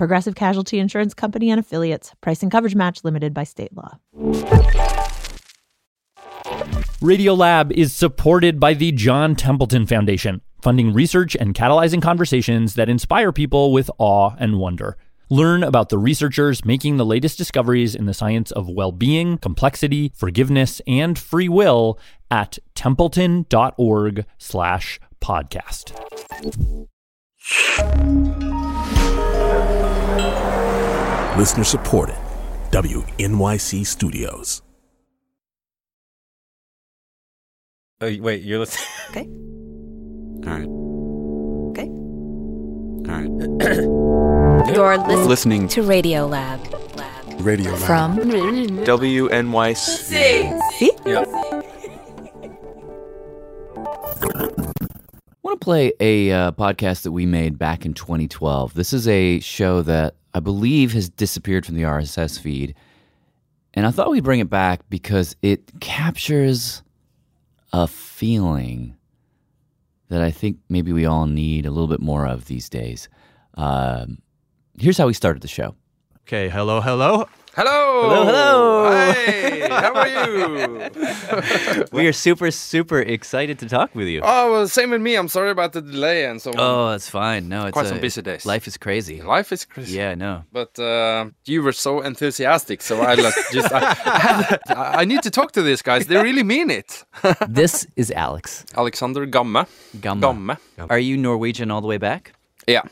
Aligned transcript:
Progressive 0.00 0.34
Casualty 0.34 0.78
Insurance 0.78 1.12
Company 1.12 1.50
and 1.50 1.60
affiliates. 1.60 2.14
Price 2.22 2.42
and 2.42 2.50
coverage 2.50 2.74
match 2.74 3.04
limited 3.04 3.34
by 3.34 3.44
state 3.44 3.76
law. 3.76 3.98
Radiolab 7.02 7.70
is 7.72 7.94
supported 7.94 8.58
by 8.58 8.72
the 8.72 8.92
John 8.92 9.36
Templeton 9.36 9.84
Foundation, 9.84 10.40
funding 10.62 10.94
research 10.94 11.36
and 11.38 11.54
catalyzing 11.54 12.00
conversations 12.00 12.76
that 12.76 12.88
inspire 12.88 13.30
people 13.30 13.74
with 13.74 13.90
awe 13.98 14.34
and 14.38 14.58
wonder. 14.58 14.96
Learn 15.28 15.62
about 15.62 15.90
the 15.90 15.98
researchers 15.98 16.64
making 16.64 16.96
the 16.96 17.04
latest 17.04 17.36
discoveries 17.36 17.94
in 17.94 18.06
the 18.06 18.14
science 18.14 18.50
of 18.52 18.70
well 18.70 18.92
being, 18.92 19.36
complexity, 19.36 20.12
forgiveness, 20.16 20.80
and 20.86 21.18
free 21.18 21.50
will 21.50 21.98
at 22.30 22.58
templeton.org 22.74 24.24
slash 24.38 24.98
podcast. 25.20 25.92
Listener 31.38 31.64
supported. 31.64 32.16
WNYC 32.70 33.86
Studios. 33.86 34.62
Oh, 38.02 38.16
wait, 38.20 38.42
you're 38.42 38.60
listening. 38.60 38.86
Okay. 39.10 39.26
All 40.46 40.54
right. 40.54 40.68
Okay. 41.70 41.88
All 43.10 43.16
right. 43.18 43.30
You're 44.74 44.98
listening, 44.98 45.28
Listening 45.28 45.68
to 45.68 45.82
Radiolab. 45.82 46.60
Radio 47.44 47.72
Lab. 47.72 47.80
From 47.80 48.16
WNYC. 48.18 49.76
See? 50.78 50.92
Yep. 51.06 51.28
I 55.50 55.52
want 55.54 55.60
to 55.62 55.64
play 55.64 55.92
a 55.98 56.30
uh, 56.30 56.52
podcast 56.52 57.02
that 57.02 57.10
we 57.10 57.26
made 57.26 57.58
back 57.58 57.84
in 57.84 57.92
2012. 57.92 58.72
This 58.74 58.92
is 58.92 59.08
a 59.08 59.40
show 59.40 59.82
that 59.82 60.14
I 60.32 60.38
believe 60.38 60.92
has 60.92 61.08
disappeared 61.08 61.66
from 61.66 61.74
the 61.74 61.82
RSS 61.82 62.38
feed. 62.38 62.76
And 63.74 63.84
I 63.84 63.90
thought 63.90 64.12
we'd 64.12 64.22
bring 64.22 64.38
it 64.38 64.48
back 64.48 64.88
because 64.88 65.34
it 65.42 65.72
captures 65.80 66.84
a 67.72 67.88
feeling 67.88 68.94
that 70.08 70.22
I 70.22 70.30
think 70.30 70.58
maybe 70.68 70.92
we 70.92 71.04
all 71.04 71.26
need 71.26 71.66
a 71.66 71.70
little 71.72 71.88
bit 71.88 72.00
more 72.00 72.28
of 72.28 72.44
these 72.44 72.68
days. 72.68 73.08
Um, 73.54 74.18
here's 74.78 74.98
how 74.98 75.08
we 75.08 75.14
started 75.14 75.42
the 75.42 75.48
show. 75.48 75.74
Okay, 76.28 76.48
hello, 76.48 76.80
hello. 76.80 77.28
Hello. 77.56 78.02
Hello, 78.08 78.24
hello. 78.24 78.89
Hi. 79.26 79.68
How 79.80 79.94
are 79.94 80.08
you? 80.08 80.90
We 81.92 82.06
are 82.06 82.12
super, 82.12 82.50
super 82.50 83.00
excited 83.00 83.58
to 83.58 83.68
talk 83.68 83.94
with 83.94 84.08
you. 84.08 84.20
oh, 84.22 84.52
well, 84.52 84.68
same 84.68 84.90
with 84.90 85.00
me. 85.02 85.16
I'm 85.16 85.28
sorry 85.28 85.50
about 85.50 85.72
the 85.72 85.82
delay 85.82 86.24
and 86.24 86.40
so 86.40 86.50
on. 86.50 86.56
Oh, 86.58 86.94
it's 86.94 87.08
fine. 87.08 87.48
No, 87.48 87.66
it's 87.66 87.72
Quite 87.72 87.86
a- 87.86 87.88
some 87.88 88.00
busy 88.00 88.22
days. 88.22 88.46
Life 88.46 88.66
is 88.68 88.76
crazy. 88.76 89.20
Life 89.22 89.52
is 89.52 89.64
crazy. 89.64 89.96
Yeah, 89.98 90.14
no. 90.14 90.44
But 90.52 90.78
uh, 90.78 91.30
you 91.46 91.62
were 91.62 91.72
so 91.72 92.00
enthusiastic, 92.00 92.82
so 92.82 93.00
I 93.00 93.14
like, 93.14 93.34
just 93.52 93.72
I, 93.72 94.58
I, 94.68 95.00
I 95.00 95.04
need 95.04 95.22
to 95.22 95.30
talk 95.30 95.52
to 95.52 95.62
these 95.62 95.82
guys. 95.82 96.06
They 96.06 96.16
really 96.22 96.44
mean 96.44 96.70
it. 96.70 97.04
this 97.48 97.86
is 97.96 98.10
Alex. 98.10 98.64
Alexander 98.76 99.26
Gamme. 99.26 99.66
Gamme. 99.98 100.20
Gamme. 100.20 100.56
Are 100.90 100.98
you 100.98 101.16
Norwegian 101.16 101.70
all 101.70 101.80
the 101.80 101.88
way 101.88 101.98
back? 101.98 102.32
Yeah, 102.66 102.82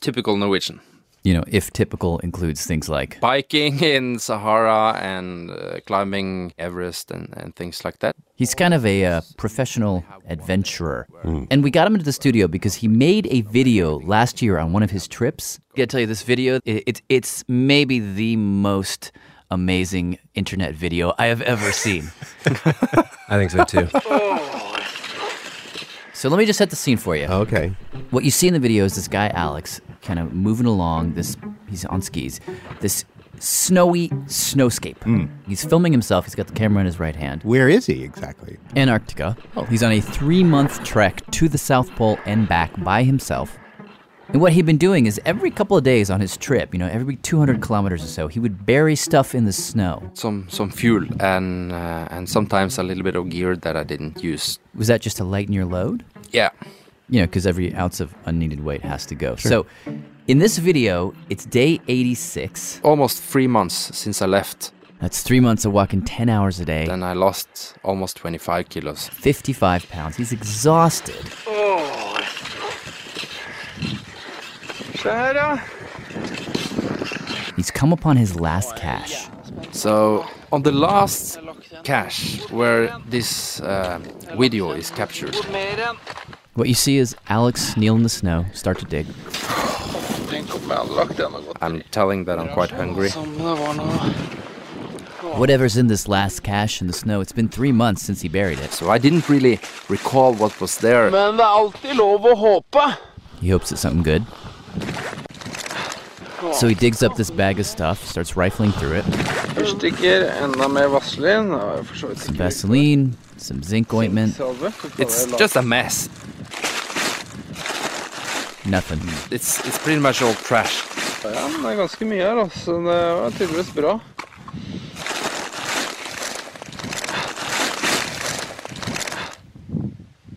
typical 0.00 0.36
Norwegian. 0.36 0.80
You 1.22 1.34
know, 1.34 1.44
if 1.48 1.70
typical 1.72 2.18
includes 2.20 2.64
things 2.64 2.88
like 2.88 3.20
Biking 3.20 3.82
in 3.94 4.18
Sahara 4.18 4.98
and 5.00 5.50
uh, 5.50 5.80
climbing 5.86 6.54
Everest 6.58 7.10
and, 7.10 7.32
and 7.36 7.54
things 7.54 7.84
like 7.84 7.98
that. 7.98 8.16
he's 8.36 8.54
kind 8.54 8.72
of 8.72 8.86
a 8.86 9.04
uh, 9.04 9.20
professional 9.36 10.04
adventurer. 10.28 11.06
And 11.50 11.62
we 11.62 11.70
got 11.70 11.86
him 11.86 11.94
into 11.94 12.04
the 12.04 12.12
studio 12.12 12.48
because 12.48 12.74
he 12.76 12.88
made 12.88 13.26
a 13.30 13.42
video 13.42 13.98
last 14.00 14.40
year 14.40 14.58
on 14.58 14.72
one 14.72 14.82
of 14.82 14.90
his 14.90 15.06
trips. 15.06 15.60
I 15.74 15.76
gotta 15.76 15.86
tell 15.88 16.00
you, 16.00 16.06
this 16.06 16.22
video, 16.22 16.60
it, 16.64 16.84
it's 16.86 17.02
it's 17.08 17.44
maybe 17.48 18.00
the 18.00 18.36
most 18.36 19.12
amazing 19.50 20.18
internet 20.34 20.74
video 20.74 21.12
I 21.18 21.26
have 21.26 21.42
ever 21.42 21.72
seen. 21.72 22.10
I 22.46 23.36
think 23.36 23.50
so 23.50 23.64
too. 23.64 23.88
So 26.20 26.28
let 26.28 26.36
me 26.36 26.44
just 26.44 26.58
set 26.58 26.68
the 26.68 26.76
scene 26.76 26.98
for 26.98 27.16
you. 27.16 27.24
okay. 27.24 27.72
What 28.10 28.24
you 28.24 28.30
see 28.30 28.46
in 28.46 28.52
the 28.52 28.60
video 28.60 28.84
is 28.84 28.94
this 28.94 29.08
guy 29.08 29.28
Alex 29.28 29.80
kind 30.02 30.18
of 30.18 30.34
moving 30.34 30.66
along. 30.66 31.14
This 31.14 31.34
he's 31.66 31.86
on 31.86 32.02
skis. 32.02 32.40
This 32.80 33.06
snowy 33.38 34.10
snowscape. 34.26 35.30
He's 35.48 35.64
filming 35.64 35.92
himself. 35.92 36.26
He's 36.26 36.34
got 36.34 36.46
the 36.46 36.52
camera 36.52 36.80
in 36.80 36.84
his 36.84 37.00
right 37.00 37.16
hand. 37.16 37.42
Where 37.42 37.70
is 37.70 37.86
he 37.86 38.04
exactly? 38.04 38.58
Antarctica. 38.76 39.34
Oh. 39.56 39.64
He's 39.64 39.82
on 39.82 39.92
a 39.92 40.02
three-month 40.02 40.84
trek 40.84 41.22
to 41.30 41.48
the 41.48 41.56
South 41.56 41.90
Pole 41.96 42.18
and 42.26 42.46
back 42.46 42.70
by 42.84 43.02
himself. 43.02 43.58
And 44.32 44.40
what 44.40 44.52
he'd 44.52 44.66
been 44.66 44.78
doing 44.78 45.06
is 45.06 45.20
every 45.24 45.50
couple 45.50 45.76
of 45.76 45.82
days 45.82 46.08
on 46.08 46.20
his 46.20 46.36
trip, 46.36 46.72
you 46.72 46.78
know, 46.78 46.86
every 46.86 47.16
200 47.16 47.60
kilometers 47.60 48.04
or 48.04 48.06
so, 48.06 48.28
he 48.28 48.38
would 48.38 48.64
bury 48.64 48.94
stuff 48.94 49.34
in 49.34 49.44
the 49.44 49.52
snow. 49.52 50.08
Some 50.14 50.46
some 50.48 50.70
fuel 50.70 51.04
and 51.18 51.72
uh, 51.72 52.06
and 52.10 52.28
sometimes 52.28 52.78
a 52.78 52.84
little 52.84 53.02
bit 53.02 53.16
of 53.16 53.28
gear 53.28 53.56
that 53.56 53.76
I 53.76 53.82
didn't 53.82 54.22
use. 54.22 54.60
Was 54.74 54.86
that 54.86 55.00
just 55.00 55.16
to 55.16 55.24
lighten 55.24 55.52
your 55.52 55.64
load? 55.64 56.04
Yeah. 56.30 56.50
you 57.08 57.20
know, 57.20 57.26
because 57.26 57.46
every 57.46 57.74
ounce 57.74 58.00
of 58.00 58.14
unneeded 58.26 58.60
weight 58.64 58.82
has 58.82 59.04
to 59.06 59.14
go. 59.14 59.36
So, 59.36 59.66
in 60.28 60.38
this 60.38 60.58
video, 60.58 61.12
it's 61.28 61.44
day 61.44 61.80
86. 61.88 62.80
Almost 62.84 63.22
three 63.22 63.46
months 63.48 63.96
since 63.96 64.22
I 64.22 64.26
left. 64.26 64.72
That's 65.00 65.22
three 65.22 65.40
months 65.40 65.64
of 65.64 65.72
walking 65.72 66.02
10 66.02 66.28
hours 66.28 66.60
a 66.60 66.64
day, 66.64 66.84
Then 66.86 67.02
I 67.02 67.14
lost 67.14 67.74
almost 67.82 68.16
25 68.18 68.68
kilos. 68.68 69.08
55 69.08 69.88
pounds. 69.88 70.16
He's 70.16 70.30
exhausted. 70.32 71.16
Oh. 71.46 71.70
He's 77.60 77.70
come 77.70 77.92
upon 77.92 78.16
his 78.16 78.40
last 78.40 78.74
cache. 78.74 79.28
So 79.72 80.24
on 80.50 80.62
the 80.62 80.72
last 80.72 81.38
cache 81.84 82.40
where 82.50 82.98
this 83.06 83.60
uh, 83.60 83.98
video 84.38 84.72
is 84.72 84.90
captured, 84.90 85.34
What 86.54 86.68
you 86.68 86.74
see 86.74 86.96
is 86.96 87.14
Alex 87.28 87.76
kneel 87.76 87.96
in 87.96 88.02
the 88.02 88.08
snow, 88.08 88.46
start 88.54 88.78
to 88.78 88.86
dig. 88.86 89.06
I'm 91.60 91.82
telling 91.90 92.24
that 92.24 92.38
I'm 92.38 92.48
quite 92.48 92.70
hungry. 92.70 93.10
Whatever's 95.36 95.76
in 95.76 95.88
this 95.88 96.08
last 96.08 96.42
cache 96.42 96.80
in 96.80 96.86
the 96.86 96.94
snow, 96.94 97.20
it's 97.20 97.32
been 97.40 97.50
three 97.50 97.72
months 97.72 98.00
since 98.02 98.22
he 98.22 98.28
buried 98.30 98.60
it. 98.60 98.72
So 98.72 98.88
I 98.88 98.96
didn't 98.96 99.28
really 99.28 99.60
recall 99.90 100.32
what 100.32 100.58
was 100.62 100.78
there. 100.78 101.10
He 103.42 103.50
hopes 103.50 103.70
it's 103.70 103.82
something 103.82 104.02
good. 104.02 104.24
So 106.54 106.66
he 106.68 106.74
digs 106.74 107.02
up 107.02 107.16
this 107.16 107.30
bag 107.30 107.58
of 107.60 107.66
stuff, 107.66 108.04
starts 108.06 108.36
rifling 108.36 108.72
through 108.72 108.94
it. 108.94 109.04
Some 112.18 112.34
Vaseline, 112.34 113.16
some 113.36 113.62
zinc 113.62 113.92
ointment, 113.94 114.38
It's 114.98 115.26
just 115.36 115.56
a 115.56 115.62
mess. 115.62 116.08
nothing. 118.66 119.00
It's 119.30 119.64
it's 119.66 119.78
pretty 119.78 120.00
much 120.00 120.22
all 120.22 120.34
trash. 120.34 120.82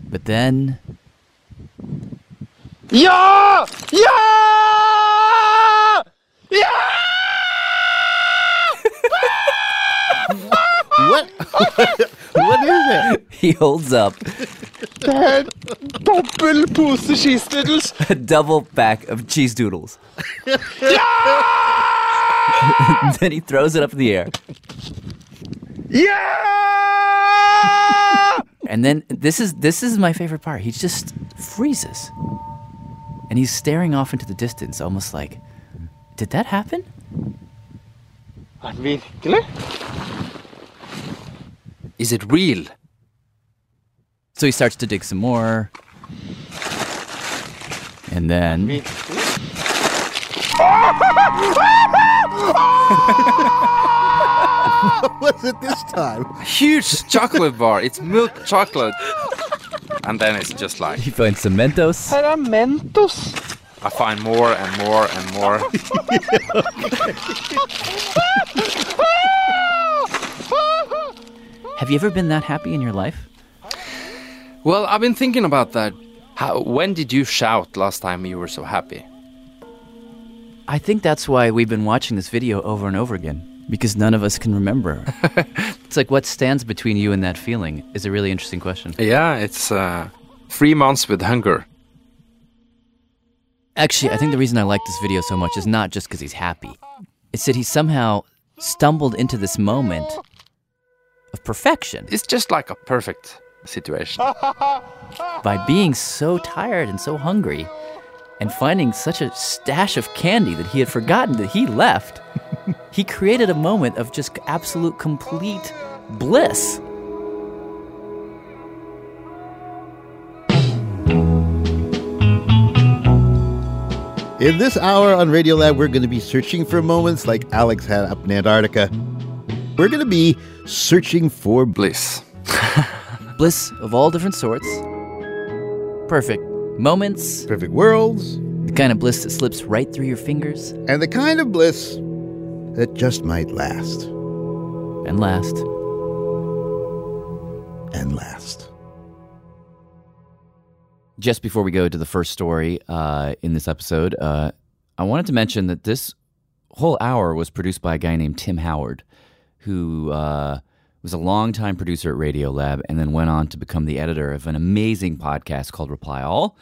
But 0.09 0.25
then 0.25 0.77
What? 10.97 11.29
what 12.33 12.63
is 12.63 13.13
it? 13.13 13.27
he 13.29 13.51
holds 13.51 13.93
up 13.93 14.15
a 18.09 18.15
double 18.15 18.63
pack 18.75 19.07
of 19.09 19.27
cheese 19.27 19.53
doodles. 19.53 19.99
then 23.19 23.31
he 23.31 23.39
throws 23.39 23.75
it 23.75 23.83
up 23.83 23.91
in 23.91 23.99
the 23.99 24.15
air. 24.15 24.29
Yeah! 25.89 26.53
And 28.67 28.83
then 28.85 29.03
this 29.09 29.39
is 29.39 29.53
this 29.55 29.83
is 29.83 29.97
my 29.97 30.13
favorite 30.13 30.41
part. 30.41 30.61
He 30.61 30.71
just 30.71 31.13
freezes. 31.37 32.11
And 33.29 33.37
he's 33.37 33.51
staring 33.51 33.93
off 33.95 34.13
into 34.13 34.25
the 34.25 34.33
distance, 34.35 34.79
almost 34.79 35.13
like, 35.13 35.39
did 36.23 36.29
that 36.29 36.45
happen? 36.45 36.85
Is 41.99 42.13
it 42.13 42.31
real? 42.31 42.63
So 44.33 44.45
he 44.45 44.53
starts 44.53 44.77
to 44.77 44.87
dig 44.87 45.03
some 45.03 45.17
more. 45.17 45.69
And 48.15 48.29
then 48.29 48.69
What 55.19 55.21
was 55.33 55.43
it 55.43 55.59
this 55.59 55.83
time? 55.91 56.23
Huge 56.45 57.09
chocolate 57.09 57.57
bar. 57.57 57.81
It's 57.81 57.99
milk 57.99 58.45
chocolate. 58.45 58.95
And 60.05 60.19
then 60.19 60.35
it's 60.35 60.53
just 60.53 60.79
like 60.81 60.99
he 60.99 61.11
finds 61.11 61.39
some 61.39 61.55
Mentos. 61.55 62.09
I 63.85 63.89
find 63.89 64.21
more 64.21 64.53
and 64.53 64.77
more 64.77 65.07
and 65.11 65.33
more. 65.33 65.57
Have 71.77 71.89
you 71.89 71.95
ever 71.95 72.09
been 72.09 72.29
that 72.29 72.43
happy 72.43 72.73
in 72.73 72.81
your 72.81 72.93
life? 72.93 73.27
Well, 74.63 74.85
I've 74.85 75.01
been 75.01 75.15
thinking 75.15 75.43
about 75.43 75.73
that. 75.73 75.93
How, 76.35 76.61
when 76.61 76.93
did 76.93 77.11
you 77.11 77.25
shout 77.25 77.75
last 77.75 77.99
time 77.99 78.25
you 78.25 78.39
were 78.39 78.47
so 78.47 78.63
happy? 78.63 79.05
I 80.67 80.77
think 80.77 81.03
that's 81.03 81.27
why 81.27 81.51
we've 81.51 81.67
been 81.67 81.83
watching 81.83 82.15
this 82.15 82.29
video 82.29 82.61
over 82.61 82.87
and 82.87 82.95
over 82.95 83.15
again 83.15 83.65
because 83.69 83.97
none 83.97 84.13
of 84.13 84.23
us 84.23 84.37
can 84.37 84.53
remember. 84.53 85.03
it's 85.85 85.97
like 85.97 86.09
what 86.09 86.25
stands 86.25 86.63
between 86.63 86.95
you 86.95 87.11
and 87.11 87.23
that 87.23 87.37
feeling 87.37 87.83
is 87.93 88.05
a 88.05 88.11
really 88.11 88.31
interesting 88.31 88.59
question. 88.59 88.93
Yeah, 88.97 89.35
it's 89.35 89.71
uh, 89.71 90.09
three 90.49 90.73
months 90.73 91.09
with 91.09 91.21
hunger. 91.21 91.65
Actually, 93.75 94.11
I 94.11 94.17
think 94.17 94.31
the 94.31 94.37
reason 94.37 94.57
I 94.57 94.63
like 94.63 94.81
this 94.85 94.99
video 95.01 95.21
so 95.21 95.35
much 95.35 95.57
is 95.57 95.65
not 95.65 95.89
just 95.89 96.07
because 96.07 96.19
he's 96.19 96.33
happy. 96.33 96.71
It's 97.31 97.45
that 97.45 97.55
he 97.55 97.63
somehow 97.63 98.21
stumbled 98.59 99.15
into 99.15 99.35
this 99.35 99.57
moment 99.57 100.11
of 101.33 101.43
perfection 101.43 102.05
It's 102.11 102.27
just 102.27 102.51
like 102.51 102.69
a 102.69 102.75
perfect 102.75 103.41
situation. 103.65 104.23
by 105.43 105.63
being 105.65 105.95
so 105.95 106.37
tired 106.37 106.87
and 106.87 107.01
so 107.01 107.17
hungry 107.17 107.67
and 108.39 108.53
finding 108.53 108.93
such 108.93 109.21
a 109.21 109.33
stash 109.33 109.97
of 109.97 110.13
candy 110.13 110.53
that 110.53 110.67
he 110.67 110.79
had 110.79 110.89
forgotten 110.89 111.37
that 111.37 111.47
he 111.47 111.65
left. 111.65 112.21
he 112.91 113.03
created 113.03 113.49
a 113.49 113.55
moment 113.55 113.97
of 113.97 114.11
just 114.11 114.37
absolute 114.45 114.99
complete 114.99 115.73
bliss. 116.11 116.79
In 124.43 124.57
this 124.57 124.75
hour 124.75 125.13
on 125.13 125.29
Radiolab, 125.29 125.77
we're 125.77 125.87
going 125.87 126.01
to 126.01 126.07
be 126.09 126.19
searching 126.19 126.65
for 126.65 126.81
moments 126.81 127.25
like 127.25 127.49
Alex 127.53 127.85
had 127.85 128.03
up 128.03 128.21
in 128.25 128.31
Antarctica. 128.31 128.89
We're 129.77 129.87
going 129.87 130.01
to 130.01 130.05
be 130.05 130.37
searching 130.65 131.29
for 131.29 131.65
Bliss. 131.65 132.21
Bliss 133.37 133.71
of 133.79 133.93
all 133.93 134.11
different 134.11 134.35
sorts. 134.35 134.67
Perfect 136.09 136.43
moments, 136.77 137.45
perfect 137.45 137.71
worlds 137.71 138.37
the 138.65 138.73
kind 138.73 138.91
of 138.91 138.99
bliss 138.99 139.23
that 139.23 139.29
slips 139.29 139.63
right 139.63 139.93
through 139.93 140.05
your 140.05 140.17
fingers 140.17 140.71
and 140.87 141.01
the 141.01 141.07
kind 141.07 141.39
of 141.39 141.51
bliss 141.51 141.95
that 142.75 142.89
just 142.95 143.23
might 143.23 143.51
last 143.51 144.03
and 144.03 145.19
last. 145.19 145.57
and 147.93 148.15
last. 148.15 148.72
Just 151.23 151.41
before 151.41 151.63
we 151.63 151.71
go 151.71 151.87
to 151.87 151.97
the 151.97 152.05
first 152.05 152.33
story 152.33 152.79
uh, 152.89 153.33
in 153.41 153.53
this 153.53 153.69
episode, 153.69 154.13
uh, 154.19 154.51
I 154.97 155.03
wanted 155.03 155.25
to 155.27 155.33
mention 155.33 155.67
that 155.67 155.85
this 155.85 156.13
whole 156.71 156.97
hour 156.99 157.33
was 157.33 157.49
produced 157.49 157.81
by 157.81 157.95
a 157.95 157.97
guy 157.97 158.17
named 158.17 158.37
Tim 158.37 158.57
Howard, 158.57 159.03
who 159.59 160.11
uh, 160.11 160.59
was 161.01 161.13
a 161.13 161.17
longtime 161.17 161.77
producer 161.77 162.11
at 162.11 162.17
Radiolab 162.17 162.81
and 162.89 162.99
then 162.99 163.13
went 163.13 163.29
on 163.29 163.47
to 163.47 163.57
become 163.57 163.85
the 163.85 163.99
editor 163.99 164.33
of 164.33 164.47
an 164.47 164.55
amazing 164.57 165.17
podcast 165.17 165.71
called 165.71 165.89
Reply 165.89 166.21
All. 166.21 166.57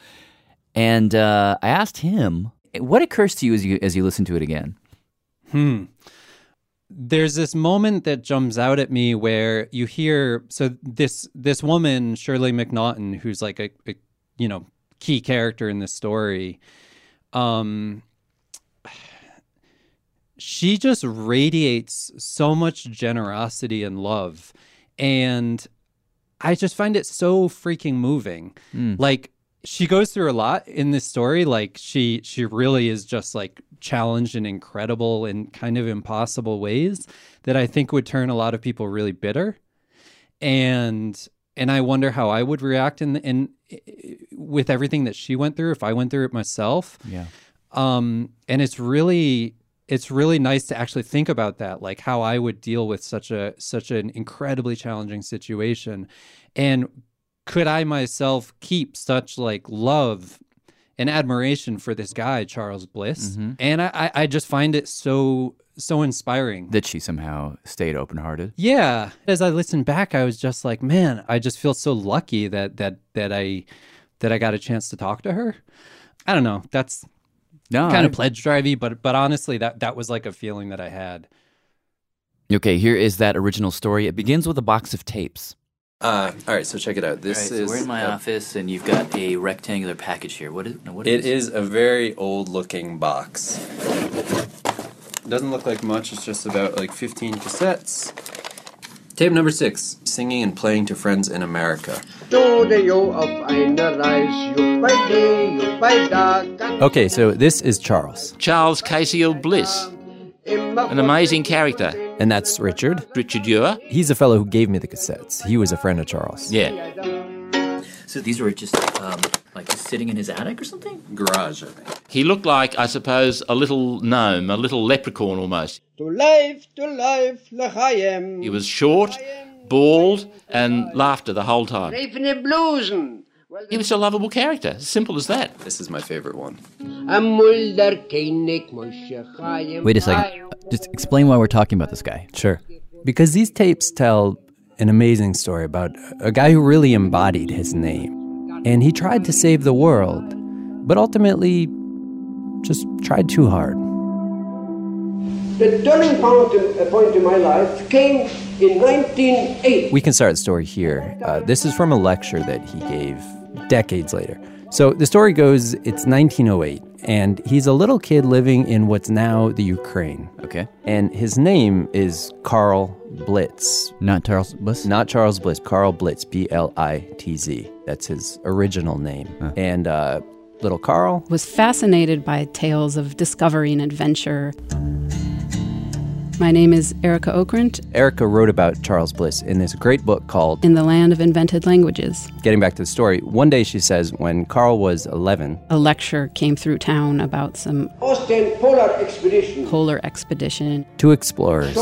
And 0.75 1.15
uh, 1.15 1.57
I 1.63 1.69
asked 1.69 1.97
him, 1.97 2.51
what 2.77 3.01
occurs 3.01 3.33
to 3.35 3.47
you 3.47 3.55
as 3.55 3.65
you 3.65 3.79
as 3.81 3.95
you 3.95 4.03
listen 4.03 4.25
to 4.25 4.35
it 4.35 4.43
again? 4.43 4.77
Hmm. 5.49 5.85
There's 6.87 7.33
this 7.33 7.55
moment 7.55 8.03
that 8.03 8.21
jumps 8.21 8.59
out 8.59 8.77
at 8.77 8.91
me 8.91 9.15
where 9.15 9.69
you 9.71 9.87
hear 9.87 10.45
so 10.49 10.69
this 10.83 11.27
this 11.33 11.63
woman 11.63 12.13
Shirley 12.15 12.51
McNaughton, 12.51 13.17
who's 13.19 13.41
like 13.41 13.59
a, 13.59 13.71
a 13.87 13.95
you 14.41 14.47
know 14.47 14.65
key 14.99 15.21
character 15.21 15.69
in 15.69 15.79
this 15.79 15.93
story, 15.93 16.59
um, 17.33 18.01
she 20.37 20.77
just 20.77 21.03
radiates 21.05 22.11
so 22.17 22.55
much 22.55 22.85
generosity 22.85 23.83
and 23.83 23.99
love, 23.99 24.53
and 24.97 25.67
I 26.41 26.55
just 26.55 26.75
find 26.75 26.95
it 26.95 27.05
so 27.05 27.47
freaking 27.47 27.95
moving. 27.95 28.57
Like 28.97 29.31
she 29.63 29.85
goes 29.85 30.11
through 30.11 30.31
a 30.31 30.33
lot 30.33 30.67
in 30.67 30.91
this 30.91 31.05
story. 31.05 31.45
Like 31.45 31.77
she 31.77 32.21
she 32.23 32.45
really 32.45 32.89
is 32.89 33.05
just 33.05 33.35
like 33.35 33.61
challenged 33.79 34.35
in 34.35 34.45
incredible 34.45 35.25
and 35.25 35.51
kind 35.53 35.77
of 35.77 35.87
impossible 35.87 36.59
ways 36.59 37.07
that 37.43 37.55
I 37.55 37.67
think 37.67 37.91
would 37.91 38.05
turn 38.05 38.29
a 38.29 38.35
lot 38.35 38.53
of 38.55 38.61
people 38.61 38.87
really 38.87 39.11
bitter. 39.11 39.57
And 40.41 41.15
and 41.61 41.71
I 41.71 41.81
wonder 41.81 42.09
how 42.09 42.29
I 42.29 42.41
would 42.41 42.61
react 42.63 43.01
in 43.01 43.17
in 43.17 43.49
with 44.31 44.69
everything 44.69 45.03
that 45.03 45.15
she 45.15 45.35
went 45.35 45.55
through 45.55 45.71
if 45.71 45.83
I 45.83 45.93
went 45.93 46.09
through 46.09 46.25
it 46.25 46.33
myself. 46.33 46.97
Yeah. 47.05 47.25
Um, 47.71 48.29
and 48.47 48.61
it's 48.61 48.79
really 48.79 49.55
it's 49.87 50.09
really 50.09 50.39
nice 50.39 50.65
to 50.67 50.77
actually 50.77 51.03
think 51.03 51.29
about 51.29 51.59
that, 51.59 51.81
like 51.81 51.99
how 51.99 52.21
I 52.21 52.39
would 52.39 52.61
deal 52.61 52.87
with 52.87 53.03
such 53.03 53.29
a 53.29 53.53
such 53.59 53.91
an 53.91 54.09
incredibly 54.15 54.75
challenging 54.75 55.21
situation, 55.21 56.07
and 56.55 56.87
could 57.45 57.67
I 57.67 57.83
myself 57.83 58.53
keep 58.59 58.97
such 58.97 59.37
like 59.37 59.69
love 59.69 60.39
and 60.97 61.09
admiration 61.09 61.77
for 61.77 61.93
this 61.93 62.11
guy 62.13 62.43
Charles 62.43 62.85
Bliss? 62.87 63.37
Mhm. 63.37 63.55
And 63.59 63.81
I 63.81 64.11
I 64.15 64.27
just 64.27 64.47
find 64.47 64.75
it 64.75 64.87
so 64.87 65.55
so 65.77 66.01
inspiring. 66.01 66.69
That 66.69 66.85
she 66.85 66.99
somehow 66.99 67.57
stayed 67.63 67.95
open 67.95 68.17
hearted. 68.17 68.53
Yeah, 68.55 69.11
as 69.27 69.41
I 69.41 69.49
listened 69.49 69.85
back, 69.85 70.13
I 70.15 70.23
was 70.25 70.37
just 70.37 70.63
like, 70.65 70.81
man, 70.83 71.23
I 71.27 71.39
just 71.39 71.57
feel 71.59 71.73
so 71.73 71.93
lucky 71.93 72.47
that 72.47 72.77
that 72.77 72.97
that 73.13 73.31
I 73.33 73.65
that 74.19 74.31
I 74.31 74.37
got 74.37 74.53
a 74.53 74.59
chance 74.59 74.89
to 74.89 74.97
talk 74.97 75.21
to 75.23 75.33
her. 75.33 75.55
I 76.27 76.33
don't 76.33 76.43
know. 76.43 76.61
That's 76.71 77.03
No, 77.71 77.87
kind 77.89 78.03
I- 78.03 78.05
of 78.05 78.11
pledge 78.11 78.43
drivey, 78.43 78.77
but 78.77 79.01
but 79.01 79.15
honestly, 79.15 79.57
that 79.59 79.79
that 79.79 79.95
was 79.95 80.09
like 80.09 80.25
a 80.25 80.31
feeling 80.31 80.69
that 80.69 80.79
I 80.81 80.89
had. 80.89 81.27
Okay, 82.53 82.77
here 82.77 82.95
is 82.95 83.17
that 83.17 83.37
original 83.37 83.71
story. 83.71 84.07
It 84.07 84.15
begins 84.15 84.45
with 84.47 84.57
a 84.57 84.61
box 84.61 84.93
of 84.93 85.05
tapes. 85.05 85.55
Uh, 86.01 86.31
all 86.47 86.55
right, 86.55 86.65
so 86.65 86.77
check 86.79 86.97
it 86.97 87.03
out. 87.03 87.21
This 87.21 87.49
so 87.49 87.55
is 87.55 87.69
we're 87.69 87.77
in 87.77 87.87
my 87.87 88.01
a- 88.01 88.09
office, 88.09 88.55
and 88.55 88.69
you've 88.69 88.83
got 88.85 89.15
a 89.15 89.35
rectangular 89.37 89.95
package 89.95 90.33
here. 90.33 90.51
What 90.51 90.65
is? 90.67 90.75
no, 90.83 90.93
What 90.93 91.07
It 91.07 91.25
is 91.25 91.47
a 91.47 91.61
very 91.61 92.15
old-looking 92.15 92.97
box. 92.97 93.59
Doesn't 95.27 95.51
look 95.51 95.65
like 95.65 95.83
much. 95.83 96.13
It's 96.13 96.25
just 96.25 96.45
about 96.45 96.77
like 96.77 96.91
15 96.91 97.35
cassettes. 97.35 98.11
Tape 99.15 99.31
number 99.31 99.51
six: 99.51 99.97
Singing 100.03 100.41
and 100.43 100.55
playing 100.55 100.87
to 100.87 100.95
friends 100.95 101.29
in 101.29 101.43
America. 101.43 102.01
Okay, 106.81 107.07
so 107.07 107.31
this 107.31 107.61
is 107.61 107.77
Charles. 107.77 108.33
Charles 108.39 108.81
Kasiel 108.81 109.39
Bliss. 109.39 109.89
An 110.45 110.97
amazing 110.99 111.43
character. 111.43 111.91
And 112.19 112.31
that's 112.31 112.59
Richard. 112.59 113.05
Richard 113.15 113.45
Ewer. 113.45 113.77
He's 113.87 114.07
the 114.07 114.15
fellow 114.15 114.37
who 114.37 114.45
gave 114.45 114.69
me 114.69 114.79
the 114.79 114.87
cassettes. 114.87 115.45
He 115.45 115.57
was 115.57 115.71
a 115.71 115.77
friend 115.77 115.99
of 115.99 116.07
Charles. 116.07 116.51
Yeah. 116.51 116.71
So 118.11 118.19
these 118.19 118.41
were 118.41 118.51
just 118.51 118.75
um, 118.99 119.21
like 119.55 119.69
just 119.69 119.87
sitting 119.87 120.09
in 120.09 120.17
his 120.17 120.29
attic 120.29 120.59
or 120.59 120.65
something. 120.65 121.01
Garage, 121.15 121.63
I 121.63 121.67
think. 121.67 121.87
He 122.09 122.25
looked 122.25 122.45
like, 122.45 122.77
I 122.77 122.85
suppose, 122.87 123.41
a 123.47 123.55
little 123.55 124.01
gnome, 124.01 124.49
a 124.49 124.57
little 124.57 124.83
leprechaun 124.83 125.39
almost. 125.39 125.79
To 125.95 126.09
life, 126.09 126.67
to 126.75 126.87
life, 126.87 127.47
l'chaim. 127.53 128.41
He 128.41 128.49
was 128.49 128.65
short, 128.65 129.17
bald, 129.69 130.29
and 130.49 130.93
laughter 130.93 131.31
the 131.31 131.43
whole 131.43 131.65
time. 131.65 131.93
Reifene 131.93 132.43
Blusen. 132.43 133.23
He 133.69 133.77
was 133.77 133.89
a 133.91 133.95
lovable 133.95 134.29
character. 134.29 134.75
Simple 134.79 135.15
as 135.15 135.27
that. 135.27 135.57
This 135.59 135.79
is 135.79 135.89
my 135.89 136.01
favorite 136.01 136.35
one. 136.35 136.59
Amul 136.81 137.77
der 137.77 137.95
König 138.09 138.73
Moshe 138.73 139.83
Wait 139.85 139.95
a 139.95 140.01
second. 140.01 140.53
Just 140.69 140.89
explain 140.91 141.29
why 141.29 141.37
we're 141.37 141.47
talking 141.47 141.77
about 141.77 141.91
this 141.91 142.01
guy. 142.01 142.27
Sure. 142.33 142.59
Because 143.05 143.31
these 143.31 143.49
tapes 143.49 143.89
tell 143.89 144.37
an 144.81 144.89
amazing 144.89 145.35
story 145.35 145.63
about 145.63 145.95
a 146.19 146.31
guy 146.31 146.51
who 146.51 146.59
really 146.59 146.95
embodied 146.95 147.51
his 147.51 147.73
name. 147.75 148.11
And 148.65 148.81
he 148.81 148.91
tried 148.91 149.23
to 149.25 149.31
save 149.31 149.63
the 149.63 149.73
world, 149.73 150.23
but 150.87 150.97
ultimately 150.97 151.67
just 152.61 152.85
tried 153.03 153.29
too 153.29 153.47
hard. 153.47 153.77
The 155.59 155.83
turning 155.83 156.19
point 156.19 156.53
in, 156.55 156.79
uh, 156.79 156.89
point 156.89 157.15
in 157.15 157.23
my 157.23 157.35
life 157.37 157.89
came 157.89 158.21
in 158.59 158.81
1980. 158.81 159.91
We 159.91 160.01
can 160.01 160.13
start 160.13 160.33
the 160.33 160.37
story 160.37 160.65
here. 160.65 161.15
Uh, 161.23 161.41
this 161.41 161.63
is 161.63 161.75
from 161.75 161.91
a 161.91 161.97
lecture 161.97 162.39
that 162.39 162.67
he 162.67 162.79
gave 162.79 163.23
decades 163.69 164.13
later. 164.13 164.41
So 164.71 164.93
the 164.93 165.05
story 165.05 165.33
goes 165.33 165.75
it's 165.75 166.07
1908, 166.07 166.81
and 167.03 167.39
he's 167.45 167.67
a 167.67 167.73
little 167.73 167.99
kid 167.99 168.25
living 168.25 168.67
in 168.67 168.87
what's 168.87 169.11
now 169.11 169.49
the 169.49 169.63
Ukraine. 169.63 170.27
Okay. 170.43 170.67
And 170.85 171.13
his 171.13 171.37
name 171.37 171.87
is 171.93 172.31
Carl 172.43 172.97
Blitz. 173.25 173.93
Not 173.99 174.23
Charles 174.23 174.53
Bliss? 174.53 174.85
Not 174.85 175.07
Charles 175.07 175.39
Bliss, 175.39 175.59
Carl 175.59 175.91
Blitz, 175.91 176.25
B 176.25 176.47
L 176.51 176.73
I 176.77 176.99
T 177.17 177.37
Z. 177.37 177.69
That's 177.85 178.07
his 178.07 178.39
original 178.45 178.97
name. 178.97 179.27
And 179.55 179.87
uh, 179.87 180.21
little 180.61 180.79
Carl 180.79 181.23
was 181.29 181.45
fascinated 181.45 182.23
by 182.23 182.45
tales 182.53 182.97
of 182.97 183.17
discovery 183.17 183.71
and 183.71 183.81
adventure. 183.81 184.53
My 186.41 186.49
name 186.49 186.73
is 186.73 186.95
Arika 187.03 187.31
Okrent. 187.35 187.81
Arika 187.91 188.27
wrote 188.27 188.49
about 188.49 188.81
Charles 188.81 189.13
Bliss 189.13 189.43
in 189.43 189.59
this 189.59 189.75
great 189.75 190.03
book 190.03 190.25
called 190.25 190.65
In 190.65 190.73
the 190.73 190.83
Land 190.83 191.13
of 191.13 191.21
Invented 191.21 191.67
Languages. 191.67 192.31
Getting 192.41 192.59
back 192.59 192.73
to 192.77 192.81
the 192.81 192.87
story, 192.87 193.19
one 193.19 193.51
day 193.51 193.63
she 193.63 193.79
says 193.79 194.11
when 194.13 194.47
Carl 194.47 194.79
was 194.79 195.05
11, 195.05 195.59
A 195.69 195.77
lecture 195.77 196.29
came 196.33 196.55
through 196.55 196.79
town 196.79 197.21
about 197.21 197.57
some 197.57 197.91
Austrian 198.01 198.57
polar 198.57 198.89
expedition. 198.95 199.67
polar 199.67 200.01
expedition. 200.03 200.83
two 200.97 201.11
explorers 201.11 201.75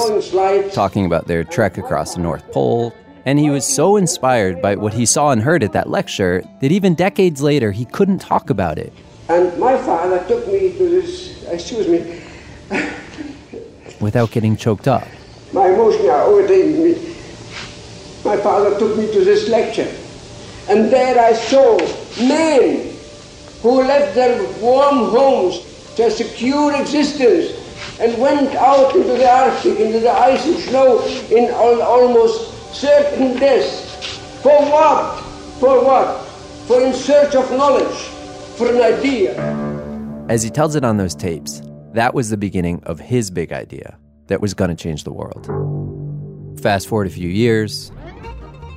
talking 0.74 1.06
about 1.06 1.28
their 1.28 1.46
trek 1.46 1.78
across 1.78 2.16
the 2.16 2.22
North 2.22 2.44
Pole. 2.52 2.94
And 3.26 3.40
he 3.40 3.50
was 3.50 3.66
so 3.66 3.96
inspired 3.96 4.62
by 4.62 4.76
what 4.76 4.94
he 4.94 5.06
saw 5.06 5.32
and 5.32 5.42
heard 5.42 5.64
at 5.64 5.72
that 5.72 5.90
lecture 5.90 6.44
that 6.60 6.70
even 6.70 6.96
decades 6.96 7.42
later 7.42 7.72
he 7.72 7.86
couldn't 7.86 8.20
talk 8.20 8.50
about 8.50 8.78
it. 8.78 8.92
And 9.30 9.58
my 9.58 9.78
father 9.78 10.22
took 10.28 10.46
me 10.48 10.74
to 10.78 10.90
this, 10.90 11.46
excuse 11.46 11.88
me, 11.88 13.00
without 14.00 14.32
getting 14.32 14.56
choked 14.56 14.88
up. 14.88 15.08
my 15.54 15.70
emotion 15.70 16.06
are 16.10 16.24
overtaking 16.24 16.84
me. 16.84 17.16
My 18.24 18.38
father 18.38 18.78
took 18.78 18.98
me 18.98 19.12
to 19.14 19.24
this 19.24 19.50
lecture. 19.50 19.90
And 20.70 20.92
there 20.92 21.18
I 21.20 21.34
saw 21.34 21.78
men 22.20 22.94
who 23.62 23.82
left 23.84 24.14
their 24.16 24.42
warm 24.62 25.10
homes, 25.10 25.64
their 25.96 26.12
secure 26.12 26.76
existence, 26.80 27.58
and 28.00 28.22
went 28.22 28.54
out 28.56 28.96
into 28.96 29.14
the 29.18 29.28
Arctic, 29.30 29.80
into 29.80 30.00
the 30.00 30.12
ice 30.12 30.46
and 30.46 30.58
snow 30.60 31.02
in 31.32 31.46
al- 31.50 31.82
almost 31.82 32.74
certain 32.74 33.38
death. 33.38 33.68
For 34.44 34.58
what? 34.72 35.20
For 35.60 35.84
what? 35.84 36.26
For 36.68 36.80
in 36.82 36.94
search 36.94 37.36
of 37.36 37.50
knowledge, 37.52 37.98
for 38.58 38.70
an 38.72 38.82
idea. 38.82 39.34
As 40.30 40.44
he 40.44 40.50
tells 40.52 40.76
it 40.76 40.84
on 40.84 40.98
those 40.98 41.16
tapes, 41.16 41.62
that 41.94 42.14
was 42.14 42.30
the 42.30 42.38
beginning 42.38 42.82
of 42.84 43.00
his 43.00 43.32
big 43.32 43.52
idea 43.52 43.98
that 44.28 44.42
was 44.42 44.54
going 44.54 44.70
to 44.70 44.76
change 44.76 45.04
the 45.04 45.14
world. 45.14 45.46
Fast 46.62 46.88
forward 46.88 47.08
a 47.08 47.10
few 47.10 47.30
years, 47.30 47.92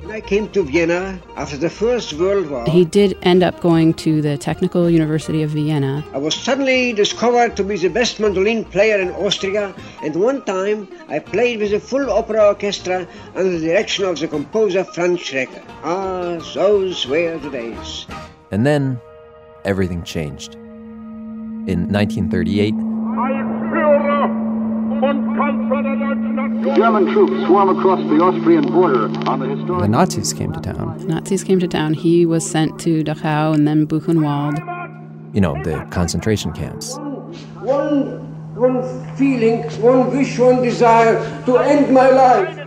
When 0.03 0.11
I 0.11 0.21
came 0.21 0.49
to 0.49 0.63
Vienna 0.63 1.19
after 1.37 1.55
the 1.57 1.69
First 1.69 2.13
World 2.13 2.49
War, 2.49 2.65
He 2.65 2.83
did 2.85 3.17
end 3.21 3.41
up 3.43 3.61
going 3.61 3.93
to 4.05 4.21
the 4.21 4.37
Technical 4.37 4.89
University 4.89 5.43
of 5.43 5.51
Vienna. 5.51 6.03
I 6.13 6.17
was 6.17 6.35
suddenly 6.35 6.91
discovered 6.93 7.55
to 7.57 7.63
be 7.63 7.77
the 7.77 7.89
best 7.89 8.19
mandolin 8.19 8.65
player 8.65 8.99
in 8.99 9.09
Austria, 9.11 9.73
and 10.03 10.15
one 10.15 10.43
time 10.45 10.87
I 11.07 11.19
played 11.19 11.59
with 11.59 11.73
a 11.73 11.79
full 11.79 12.09
opera 12.11 12.47
orchestra 12.47 13.07
under 13.35 13.57
the 13.59 13.65
direction 13.67 14.05
of 14.05 14.19
the 14.19 14.27
composer 14.27 14.83
Franz 14.83 15.19
Schreker. 15.21 15.61
Ah, 15.83 16.37
those 16.53 17.05
were 17.07 17.37
the 17.37 17.49
days. 17.49 18.05
and 18.51 18.65
then 18.65 18.99
everything 19.65 20.03
changed. 20.03 20.55
In 21.65 21.87
1938, 21.87 22.75
German 26.75 27.11
troops 27.13 27.45
swarm 27.45 27.69
across 27.77 27.99
the 28.09 28.19
Austrian 28.19 28.65
border 28.71 29.05
on 29.29 29.39
the 29.39 29.47
historic. 29.49 29.81
the 29.83 29.87
Nazis 29.87 30.33
came 30.33 30.51
to 30.51 30.59
town. 30.59 30.97
The 30.97 31.05
Nazis 31.05 31.43
came 31.43 31.59
to 31.59 31.67
town. 31.67 31.93
He 31.93 32.25
was 32.25 32.49
sent 32.49 32.79
to 32.79 33.03
Dachau 33.03 33.53
and 33.53 33.67
then 33.67 33.85
Buchenwald. 33.85 34.57
You 35.31 35.41
know, 35.41 35.53
the 35.63 35.85
concentration 35.91 36.53
camps. 36.53 36.97
One, 37.61 38.55
one 38.55 39.15
feeling, 39.15 39.61
one 39.79 40.09
wish, 40.09 40.39
one 40.39 40.63
desire 40.63 41.19
to 41.45 41.57
end 41.57 41.93
my 41.93 42.09
life. 42.09 42.59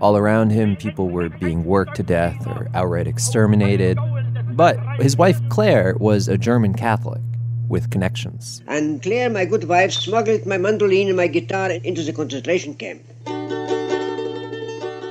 All 0.00 0.16
around 0.16 0.50
him, 0.50 0.74
people 0.74 1.10
were 1.10 1.28
being 1.28 1.64
worked 1.64 1.94
to 1.96 2.02
death 2.02 2.44
or 2.48 2.68
outright 2.74 3.06
exterminated. 3.06 3.98
But 4.50 4.80
his 4.98 5.16
wife, 5.16 5.40
Claire, 5.48 5.94
was 6.00 6.26
a 6.26 6.36
German 6.36 6.74
Catholic 6.74 7.22
with 7.68 7.90
connections. 7.90 8.62
And 8.66 9.02
Claire, 9.02 9.30
my 9.30 9.44
good 9.44 9.64
wife, 9.64 9.92
smuggled 9.92 10.46
my 10.46 10.58
mandolin 10.58 11.08
and 11.08 11.16
my 11.16 11.26
guitar 11.26 11.70
into 11.70 12.02
the 12.02 12.12
concentration 12.12 12.74
camp. 12.74 13.02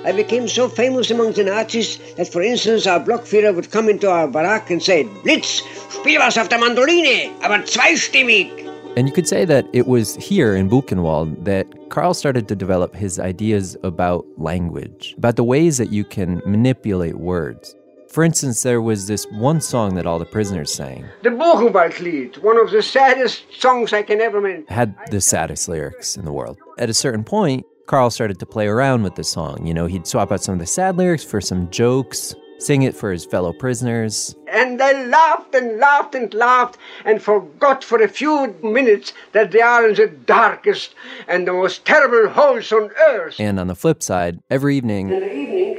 I 0.05 0.11
became 0.11 0.49
so 0.49 0.67
famous 0.67 1.11
among 1.11 1.31
the 1.31 1.45
Nazis 1.45 1.97
that, 2.17 2.27
for 2.27 2.41
instance, 2.41 2.85
our 2.85 2.99
Blockführer 2.99 3.55
would 3.55 3.71
come 3.71 3.87
into 3.87 4.09
our 4.09 4.27
barrack 4.27 4.69
and 4.69 4.83
say, 4.83 5.03
Blitz, 5.23 5.61
spiel 5.89 6.19
was 6.19 6.37
auf 6.37 6.49
der 6.49 6.59
Mandoline, 6.59 7.31
aber 7.41 7.65
zweistimmig. 7.65 8.49
And 8.95 9.07
you 9.07 9.13
could 9.13 9.27
say 9.27 9.43
that 9.45 9.65
it 9.73 9.87
was 9.87 10.15
here 10.17 10.55
in 10.55 10.69
Buchenwald 10.69 11.45
that 11.45 11.65
Carl 11.89 12.13
started 12.13 12.47
to 12.49 12.55
develop 12.55 12.93
his 12.93 13.19
ideas 13.19 13.75
about 13.83 14.25
language, 14.37 15.15
about 15.17 15.35
the 15.35 15.43
ways 15.43 15.77
that 15.77 15.91
you 15.91 16.03
can 16.03 16.41
manipulate 16.45 17.15
words. 17.17 17.75
For 18.13 18.23
instance, 18.23 18.61
there 18.61 18.79
was 18.79 19.07
this 19.07 19.25
one 19.31 19.59
song 19.59 19.95
that 19.95 20.05
all 20.05 20.19
the 20.19 20.25
prisoners 20.25 20.71
sang. 20.71 21.03
The 21.23 21.29
Buchenwaldlied, 21.29 22.37
one 22.43 22.59
of 22.59 22.69
the 22.69 22.83
saddest 22.83 23.43
songs 23.59 23.91
I 23.91 24.03
can 24.03 24.21
ever 24.21 24.39
make. 24.39 24.69
had 24.69 24.95
the 25.09 25.19
saddest 25.19 25.67
lyrics 25.67 26.15
in 26.15 26.23
the 26.23 26.31
world. 26.31 26.59
At 26.77 26.91
a 26.91 26.93
certain 26.93 27.23
point, 27.23 27.65
Carl 27.87 28.11
started 28.11 28.37
to 28.39 28.45
play 28.45 28.67
around 28.67 29.01
with 29.01 29.15
the 29.15 29.23
song. 29.23 29.65
You 29.65 29.73
know, 29.73 29.87
he'd 29.87 30.05
swap 30.05 30.31
out 30.31 30.43
some 30.43 30.53
of 30.53 30.59
the 30.59 30.67
sad 30.67 30.95
lyrics 30.95 31.23
for 31.23 31.41
some 31.41 31.71
jokes, 31.71 32.35
sing 32.59 32.83
it 32.83 32.95
for 32.95 33.11
his 33.11 33.25
fellow 33.25 33.53
prisoners. 33.53 34.35
And 34.47 34.79
they 34.79 35.07
laughed 35.07 35.55
and 35.55 35.79
laughed 35.79 36.15
and 36.15 36.33
laughed 36.33 36.77
and 37.05 37.21
forgot 37.21 37.83
for 37.83 38.01
a 38.01 38.07
few 38.07 38.55
minutes 38.61 39.13
that 39.31 39.51
they 39.51 39.61
are 39.61 39.87
in 39.87 39.95
the 39.95 40.07
darkest 40.07 40.95
and 41.27 41.47
the 41.47 41.53
most 41.53 41.85
terrible 41.85 42.29
holes 42.29 42.71
on 42.71 42.91
earth. 43.07 43.39
And 43.39 43.59
on 43.59 43.67
the 43.67 43.75
flip 43.75 44.03
side, 44.03 44.39
every 44.49 44.77
evening, 44.77 45.09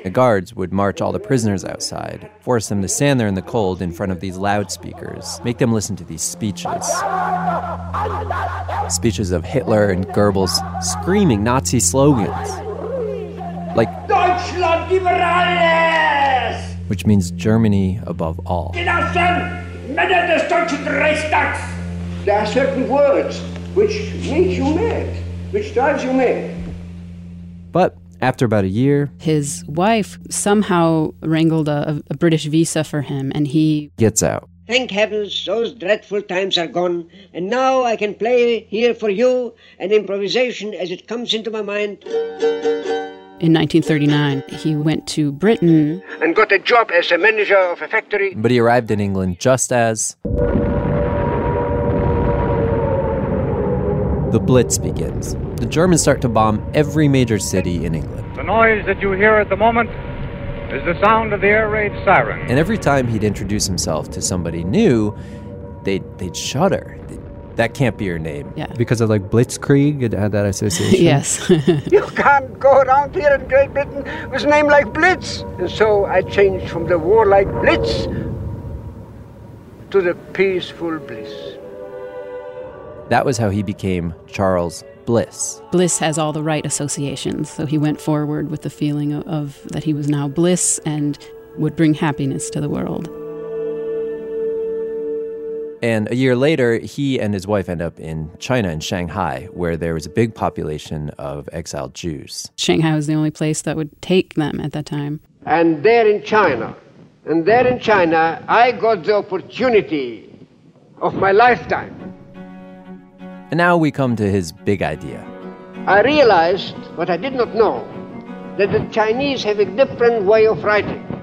the 0.03 0.11
guards 0.11 0.55
would 0.55 0.73
march 0.73 1.01
all 1.01 1.13
the 1.13 1.21
prisoners 1.21 1.65
outside, 1.65 2.31
force 2.41 2.69
them 2.69 2.83
to 2.83 2.89
stand 2.89 3.19
there 3.19 3.29
in 3.29 3.35
the 3.35 3.43
cold 3.43 3.81
in 3.81 3.93
front 3.93 4.13
of 4.13 4.21
these 4.21 4.37
loudspeakers, 4.37 5.41
make 5.45 5.59
them 5.59 5.73
listen 5.73 5.97
to 5.97 6.05
these 6.05 6.23
speeches. 6.23 6.87
Speeches 8.89 9.31
of 9.31 9.45
Hitler 9.45 9.91
and 9.91 10.07
Goebbels 10.09 10.61
screaming 10.83 11.43
Nazi 11.43 11.81
slogans, 11.81 12.51
like, 13.77 13.89
Deutschland 14.09 14.93
über 14.93 15.11
alles! 15.11 15.94
Which 16.95 17.07
means 17.07 17.33
Germany 17.33 17.99
above 18.07 18.39
all. 18.47 18.71
Genossen, 18.73 19.67
Männer 19.97 20.29
des 20.29 20.49
Deutschen 20.49 20.85
Reichstags! 20.85 21.59
There 22.25 22.39
are 22.39 22.47
certain 22.47 22.89
words 22.89 23.41
which 23.75 24.15
make 24.31 24.57
you 24.57 24.73
mad, 24.77 25.09
which 25.51 25.75
drives 25.75 26.05
you 26.05 26.13
mad. 26.13 26.55
But 27.73 27.97
after 28.21 28.45
about 28.45 28.63
a 28.63 28.69
year, 28.69 29.11
His 29.19 29.65
wife 29.67 30.21
somehow 30.31 31.15
wrangled 31.21 31.67
a, 31.67 32.01
a 32.09 32.15
British 32.15 32.45
visa 32.45 32.85
for 32.85 33.03
him, 33.03 33.33
and 33.35 33.49
he 33.49 33.91
gets 33.99 34.23
out. 34.23 34.49
Thank 34.69 34.93
heavens, 34.93 35.45
those 35.45 35.75
dreadful 35.75 36.23
times 36.23 36.57
are 36.57 36.69
gone, 36.69 37.11
and 37.33 37.51
now 37.51 37.83
I 37.83 37.97
can 37.97 38.15
play 38.15 38.69
here 38.71 38.95
for 38.95 39.11
you 39.11 39.53
an 39.81 39.91
improvisation 39.91 40.73
as 40.75 40.93
it 40.93 41.09
comes 41.09 41.35
into 41.35 41.51
my 41.51 41.63
mind. 41.63 42.05
In 43.41 43.53
1939 43.53 44.45
he 44.49 44.77
went 44.77 45.07
to 45.09 45.33
Britain 45.33 46.03
And 46.21 46.37
got 46.37 46.53
a 46.53 46.59
job 46.59 46.91
as 46.93 47.11
a 47.11 47.19
manager 47.19 47.57
of 47.57 47.83
a 47.83 47.89
factory. 47.89 48.35
But 48.35 48.51
he 48.51 48.61
arrived 48.61 48.91
in 48.91 49.01
England 49.01 49.41
just 49.41 49.73
as 49.73 50.17
the 54.33 54.41
Blitz 54.41 54.79
begins. 54.79 55.35
The 55.57 55.67
Germans 55.67 56.03
start 56.03 56.21
to 56.23 56.29
bomb 56.29 56.65
every 56.75 57.09
major 57.09 57.39
city 57.39 57.85
in 57.85 57.95
England. 57.95 58.37
The 58.37 58.43
noise 58.43 58.85
that 58.87 59.01
you 59.01 59.13
hear 59.13 59.35
at 59.35 59.49
the 59.49 59.57
moment 59.57 59.91
is 60.73 60.85
the 60.85 60.99
sound 61.05 61.33
of 61.33 61.41
the 61.41 61.49
air 61.49 61.69
raid 61.69 61.93
siren. 62.05 62.41
And 62.49 62.59
every 62.59 62.79
time 62.79 63.07
he'd 63.07 63.25
introduce 63.25 63.67
himself 63.67 64.11
to 64.11 64.23
somebody 64.23 64.65
new, 64.65 65.17
they'd, 65.85 66.03
they'd 66.19 66.37
shudder. 66.37 66.99
That 67.57 67.75
can't 67.75 67.97
be 67.97 68.05
your 68.05 68.19
name. 68.19 68.53
Yeah. 68.57 68.67
Because 68.77 69.01
of 69.01 69.11
like 69.11 69.31
Blitzkrieg, 69.31 70.03
it 70.03 70.13
had 70.13 70.35
uh, 70.35 70.43
that 70.43 70.47
association. 70.47 71.05
yes 71.05 71.49
You 71.93 72.03
can't 72.17 72.59
go 72.59 72.79
around 72.81 73.15
here 73.15 73.33
in 73.35 73.47
Great 73.49 73.73
Britain 73.73 74.03
with 74.31 74.45
a 74.45 74.47
name 74.49 74.67
like 74.67 74.93
Blitz. 74.93 75.43
And 75.59 75.71
so 75.71 76.05
I 76.05 76.23
changed 76.23 76.69
from 76.71 76.87
the 76.89 76.99
warlike 76.99 77.51
Blitz 77.63 78.07
to 79.91 80.03
the 80.03 80.15
peaceful 80.33 80.99
Bliss. 80.99 81.33
That 83.11 83.25
was 83.25 83.39
how 83.39 83.51
he 83.51 83.63
became 83.63 84.15
Charles 84.27 84.83
Bliss. 85.05 85.61
bliss 85.71 85.99
has 85.99 86.17
all 86.17 86.33
the 86.33 86.43
right 86.43 86.65
associations 86.65 87.51
so 87.51 87.67
he 87.67 87.77
went 87.77 88.01
forward 88.01 88.51
with 88.51 88.63
the 88.63 88.71
feeling 88.71 89.13
of, 89.13 89.27
of 89.29 89.63
that 89.69 89.85
he 89.85 89.93
was 89.93 90.09
now 90.09 90.27
bliss 90.27 90.81
and 90.87 91.19
would 91.59 91.77
bring 91.77 91.93
happiness 91.93 92.49
to 92.49 92.59
the 92.59 92.71
world 92.71 93.11
And 95.85 96.11
a 96.11 96.17
year 96.17 96.35
later, 96.35 96.79
he 96.79 97.21
and 97.21 97.35
his 97.35 97.47
wife 97.47 97.69
end 97.69 97.83
up 97.83 98.01
in 98.01 98.31
China, 98.39 98.71
in 98.71 98.81
Shanghai, 98.81 99.49
where 99.53 99.77
there 99.77 99.93
was 99.93 100.07
a 100.07 100.09
big 100.09 100.35
population 100.35 101.11
of 101.19 101.47
exiled 101.53 101.93
Jews. 101.93 102.51
shanghai 102.57 102.95
was 102.97 103.07
the 103.07 103.13
only 103.13 103.31
place 103.31 103.61
that 103.67 103.77
would 103.77 103.91
take 104.01 104.33
them 104.33 104.61
at 104.61 104.73
that 104.73 104.87
time 104.87 105.21
And 105.45 105.83
there 105.83 106.09
in 106.09 106.23
China, 106.25 106.75
and 107.27 107.45
there 107.45 107.67
in 107.67 107.79
China, 107.81 108.43
I 108.49 108.73
got 108.73 109.05
the 109.05 109.17
opportunity 109.17 110.09
of 111.03 111.13
my 111.17 111.33
lifetime. 111.33 111.95
And 113.51 113.59
now 113.59 113.77
we 113.77 113.91
come 113.91 114.17
to 114.17 114.27
his 114.37 114.53
big 114.53 114.81
idea. 114.81 115.21
I 115.87 116.01
realized 116.01 116.79
what 116.97 117.11
I 117.11 117.19
did 117.19 117.35
not 117.35 117.55
know 117.55 117.77
that 118.57 118.73
the 118.73 118.83
Chinese 118.91 119.45
have 119.45 119.59
a 119.59 119.67
different 119.67 120.25
way 120.25 120.47
of 120.47 120.65
writing. 120.65 121.14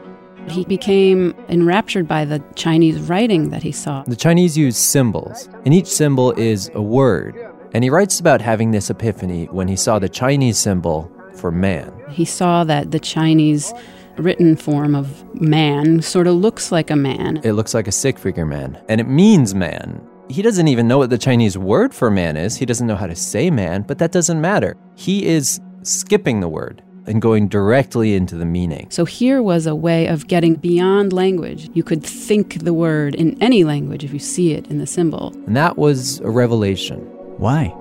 He 0.47 0.65
became 0.65 1.33
enraptured 1.49 2.07
by 2.07 2.25
the 2.25 2.43
Chinese 2.55 2.99
writing 2.99 3.49
that 3.49 3.63
he 3.63 3.71
saw. 3.71 4.03
The 4.03 4.15
Chinese 4.15 4.57
use 4.57 4.77
symbols, 4.77 5.49
and 5.65 5.73
each 5.73 5.87
symbol 5.87 6.31
is 6.33 6.69
a 6.73 6.81
word. 6.81 7.35
And 7.73 7.83
he 7.83 7.89
writes 7.89 8.19
about 8.19 8.41
having 8.41 8.71
this 8.71 8.89
epiphany 8.89 9.45
when 9.45 9.67
he 9.67 9.75
saw 9.75 9.99
the 9.99 10.09
Chinese 10.09 10.57
symbol 10.57 11.11
for 11.35 11.51
man. 11.51 11.93
He 12.09 12.25
saw 12.25 12.63
that 12.65 12.91
the 12.91 12.99
Chinese 12.99 13.73
written 14.17 14.55
form 14.55 14.93
of 14.93 15.23
man 15.39 16.01
sort 16.01 16.27
of 16.27 16.35
looks 16.35 16.71
like 16.71 16.91
a 16.91 16.95
man. 16.95 17.39
It 17.43 17.53
looks 17.53 17.73
like 17.73 17.87
a 17.87 17.91
stick 17.91 18.19
figure 18.19 18.45
man, 18.45 18.81
and 18.89 18.99
it 18.99 19.07
means 19.07 19.55
man. 19.55 20.05
He 20.29 20.41
doesn't 20.41 20.67
even 20.67 20.87
know 20.87 20.97
what 20.97 21.09
the 21.09 21.17
Chinese 21.17 21.57
word 21.57 21.93
for 21.93 22.09
man 22.09 22.37
is. 22.37 22.55
He 22.57 22.65
doesn't 22.65 22.87
know 22.87 22.95
how 22.95 23.07
to 23.07 23.15
say 23.15 23.49
man, 23.49 23.83
but 23.83 23.97
that 23.99 24.11
doesn't 24.11 24.39
matter. 24.39 24.77
He 24.95 25.25
is 25.25 25.59
skipping 25.83 26.39
the 26.39 26.49
word 26.49 26.83
and 27.07 27.21
going 27.21 27.47
directly 27.47 28.13
into 28.13 28.35
the 28.35 28.45
meaning. 28.45 28.87
So 28.89 29.05
here 29.05 29.41
was 29.41 29.65
a 29.65 29.75
way 29.75 30.07
of 30.07 30.27
getting 30.27 30.55
beyond 30.55 31.13
language. 31.13 31.69
You 31.73 31.83
could 31.83 32.03
think 32.03 32.63
the 32.63 32.73
word 32.73 33.15
in 33.15 33.41
any 33.41 33.63
language 33.63 34.03
if 34.03 34.13
you 34.13 34.19
see 34.19 34.53
it 34.53 34.67
in 34.67 34.77
the 34.77 34.87
symbol. 34.87 35.33
And 35.45 35.55
that 35.57 35.77
was 35.77 36.19
a 36.19 36.29
revelation. 36.29 36.99
Why? 37.37 37.73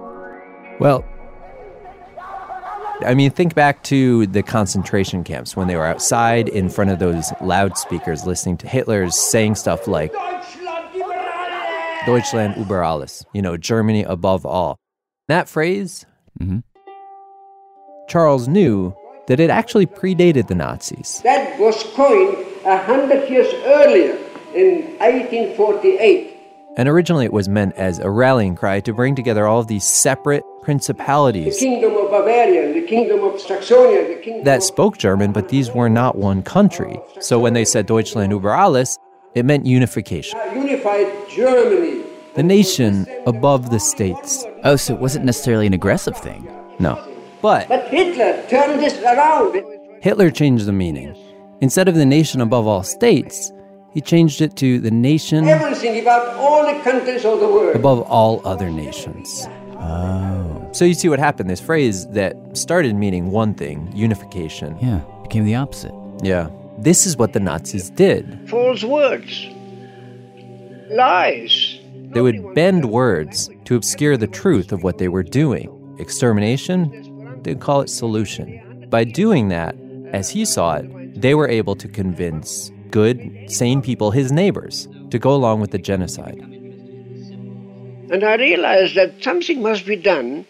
Well, 0.79 1.05
I 3.03 3.15
mean, 3.15 3.31
think 3.31 3.55
back 3.55 3.83
to 3.85 4.27
the 4.27 4.43
concentration 4.43 5.25
camps 5.25 5.57
when 5.57 5.69
they 5.69 5.77
were 5.77 5.87
outside 5.87 6.49
in 6.49 6.69
front 6.69 6.91
of 6.91 6.99
those 6.99 7.33
loudspeakers 7.41 8.27
listening 8.27 8.59
to 8.59 8.69
Hitler's 8.69 9.15
saying 9.15 9.55
stuff 9.55 9.89
like 9.89 10.13
Deutschland 12.07 12.57
über 12.57 12.83
alles, 12.83 13.25
you 13.33 13.41
know, 13.41 13.57
Germany 13.57 14.03
above 14.03 14.45
all. 14.45 14.77
That 15.29 15.49
phrase, 15.49 16.05
mm-hmm. 16.41 16.59
Charles 18.09 18.49
knew 18.49 18.95
that 19.31 19.39
it 19.39 19.49
actually 19.49 19.87
predated 19.87 20.49
the 20.49 20.57
Nazis. 20.57 21.21
That 21.23 21.57
was 21.61 21.85
coined 21.95 22.37
a 22.65 22.77
hundred 22.77 23.31
years 23.31 23.47
earlier 23.65 24.19
in 24.57 24.99
1848. 24.99 26.37
And 26.77 26.89
originally 26.89 27.27
it 27.27 27.33
was 27.33 27.49
meant 27.49 27.77
as 27.77 28.01
a 28.01 28.11
rallying 28.11 28.57
cry 28.57 28.81
to 28.81 28.93
bring 28.93 29.15
together 29.15 29.47
all 29.47 29.61
of 29.61 29.69
these 29.69 29.85
separate 29.85 30.43
principalities. 30.63 31.61
The 31.61 31.65
kingdom 31.65 31.93
of 31.93 32.11
Bavaria, 32.11 32.75
the 32.75 32.85
kingdom 32.85 33.23
of 33.23 33.35
Saxonia, 33.35 34.09
the 34.09 34.21
kingdom 34.21 34.43
that 34.43 34.65
spoke 34.65 34.99
German, 34.99 35.31
but 35.31 35.49
these 35.49 35.71
were 35.71 35.89
not 35.89 36.17
one 36.17 36.43
country. 36.43 37.01
So 37.21 37.39
when 37.39 37.53
they 37.53 37.65
said 37.65 37.87
Deutschland 37.87 38.33
über 38.33 38.53
alles, 38.53 38.99
it 39.37 39.45
meant 39.45 39.65
unification. 39.65 40.41
Unified 40.57 41.07
Germany. 41.29 42.03
The 42.35 42.43
nation 42.43 43.07
above 43.27 43.71
the 43.71 43.79
states. 43.79 44.45
Oh, 44.65 44.75
so 44.75 44.95
it 44.95 45.01
wasn't 45.01 45.25
necessarily 45.25 45.69
an 45.69 45.73
aggressive 45.73 46.17
thing. 46.17 46.51
No. 46.81 47.10
But, 47.43 47.69
but 47.69 47.89
Hitler 47.89 48.43
turned 48.49 48.81
this 48.81 48.99
around. 49.01 49.63
Hitler 50.03 50.31
changed 50.31 50.67
the 50.67 50.73
meaning. 50.73 51.17
Instead 51.61 51.89
of 51.89 51.95
the 51.95 52.07
nation 52.07 52.41
above 52.41 52.67
all 52.67 52.83
states, 52.83 53.53
he 53.93 54.01
changed 54.01 54.41
it 54.41 54.57
to 54.57 54.79
the 54.79 54.91
nation 54.91 55.49
everything 55.49 56.01
about 56.01 56.37
all 56.37 56.67
the 56.73 56.83
countries 56.83 57.25
of 57.25 57.41
the 57.41 57.49
world 57.49 57.75
above 57.75 58.01
all 58.03 58.41
other 58.47 58.71
nations. 58.71 59.47
Oh. 59.79 60.69
So 60.73 60.85
you 60.85 60.95
see 60.95 61.09
what 61.09 61.19
happened. 61.19 61.51
This 61.51 61.61
phrase 61.61 62.07
that 62.09 62.37
started 62.57 62.95
meaning 62.95 63.31
one 63.31 63.55
thing, 63.55 63.91
unification. 63.95 64.77
Yeah, 64.81 65.01
became 65.23 65.45
the 65.45 65.57
opposite. 65.57 65.93
Yeah. 66.23 66.51
This 66.79 67.05
is 67.05 67.17
what 67.17 67.33
the 67.33 67.41
Nazis 67.41 67.91
did. 67.91 68.49
False 68.49 68.85
words. 68.85 69.49
Lies. 70.91 71.79
They 72.11 72.21
would 72.21 72.55
bend 72.55 72.87
words 72.91 73.51
to 73.65 73.77
obscure 73.77 74.17
the 74.17 74.27
truth 74.27 74.73
of 74.73 74.83
what 74.83 74.99
they 74.99 75.09
were 75.09 75.23
doing. 75.23 75.77
Extermination, 75.99 77.10
they'd 77.45 77.61
call 77.61 77.81
it 77.81 77.91
solution. 77.91 78.87
By 78.91 79.05
doing 79.05 79.49
that, 79.49 79.77
as 80.13 80.31
he 80.31 80.45
saw 80.45 80.75
it, 80.75 81.21
they 81.21 81.35
were 81.35 81.49
able 81.49 81.77
to 81.77 81.89
convince 81.89 82.71
good, 82.91 83.51
sane 83.51 83.83
people, 83.83 84.11
his 84.11 84.33
neighbors, 84.33 84.89
to 85.11 85.19
go 85.19 85.33
along 85.33 85.61
with 85.61 85.71
the 85.71 85.79
genocide. 85.79 86.39
And 88.11 88.25
I 88.25 88.35
realized 88.37 88.97
that 88.97 89.23
something 89.23 89.63
must 89.63 89.87
be 89.87 89.97
done 89.97 90.45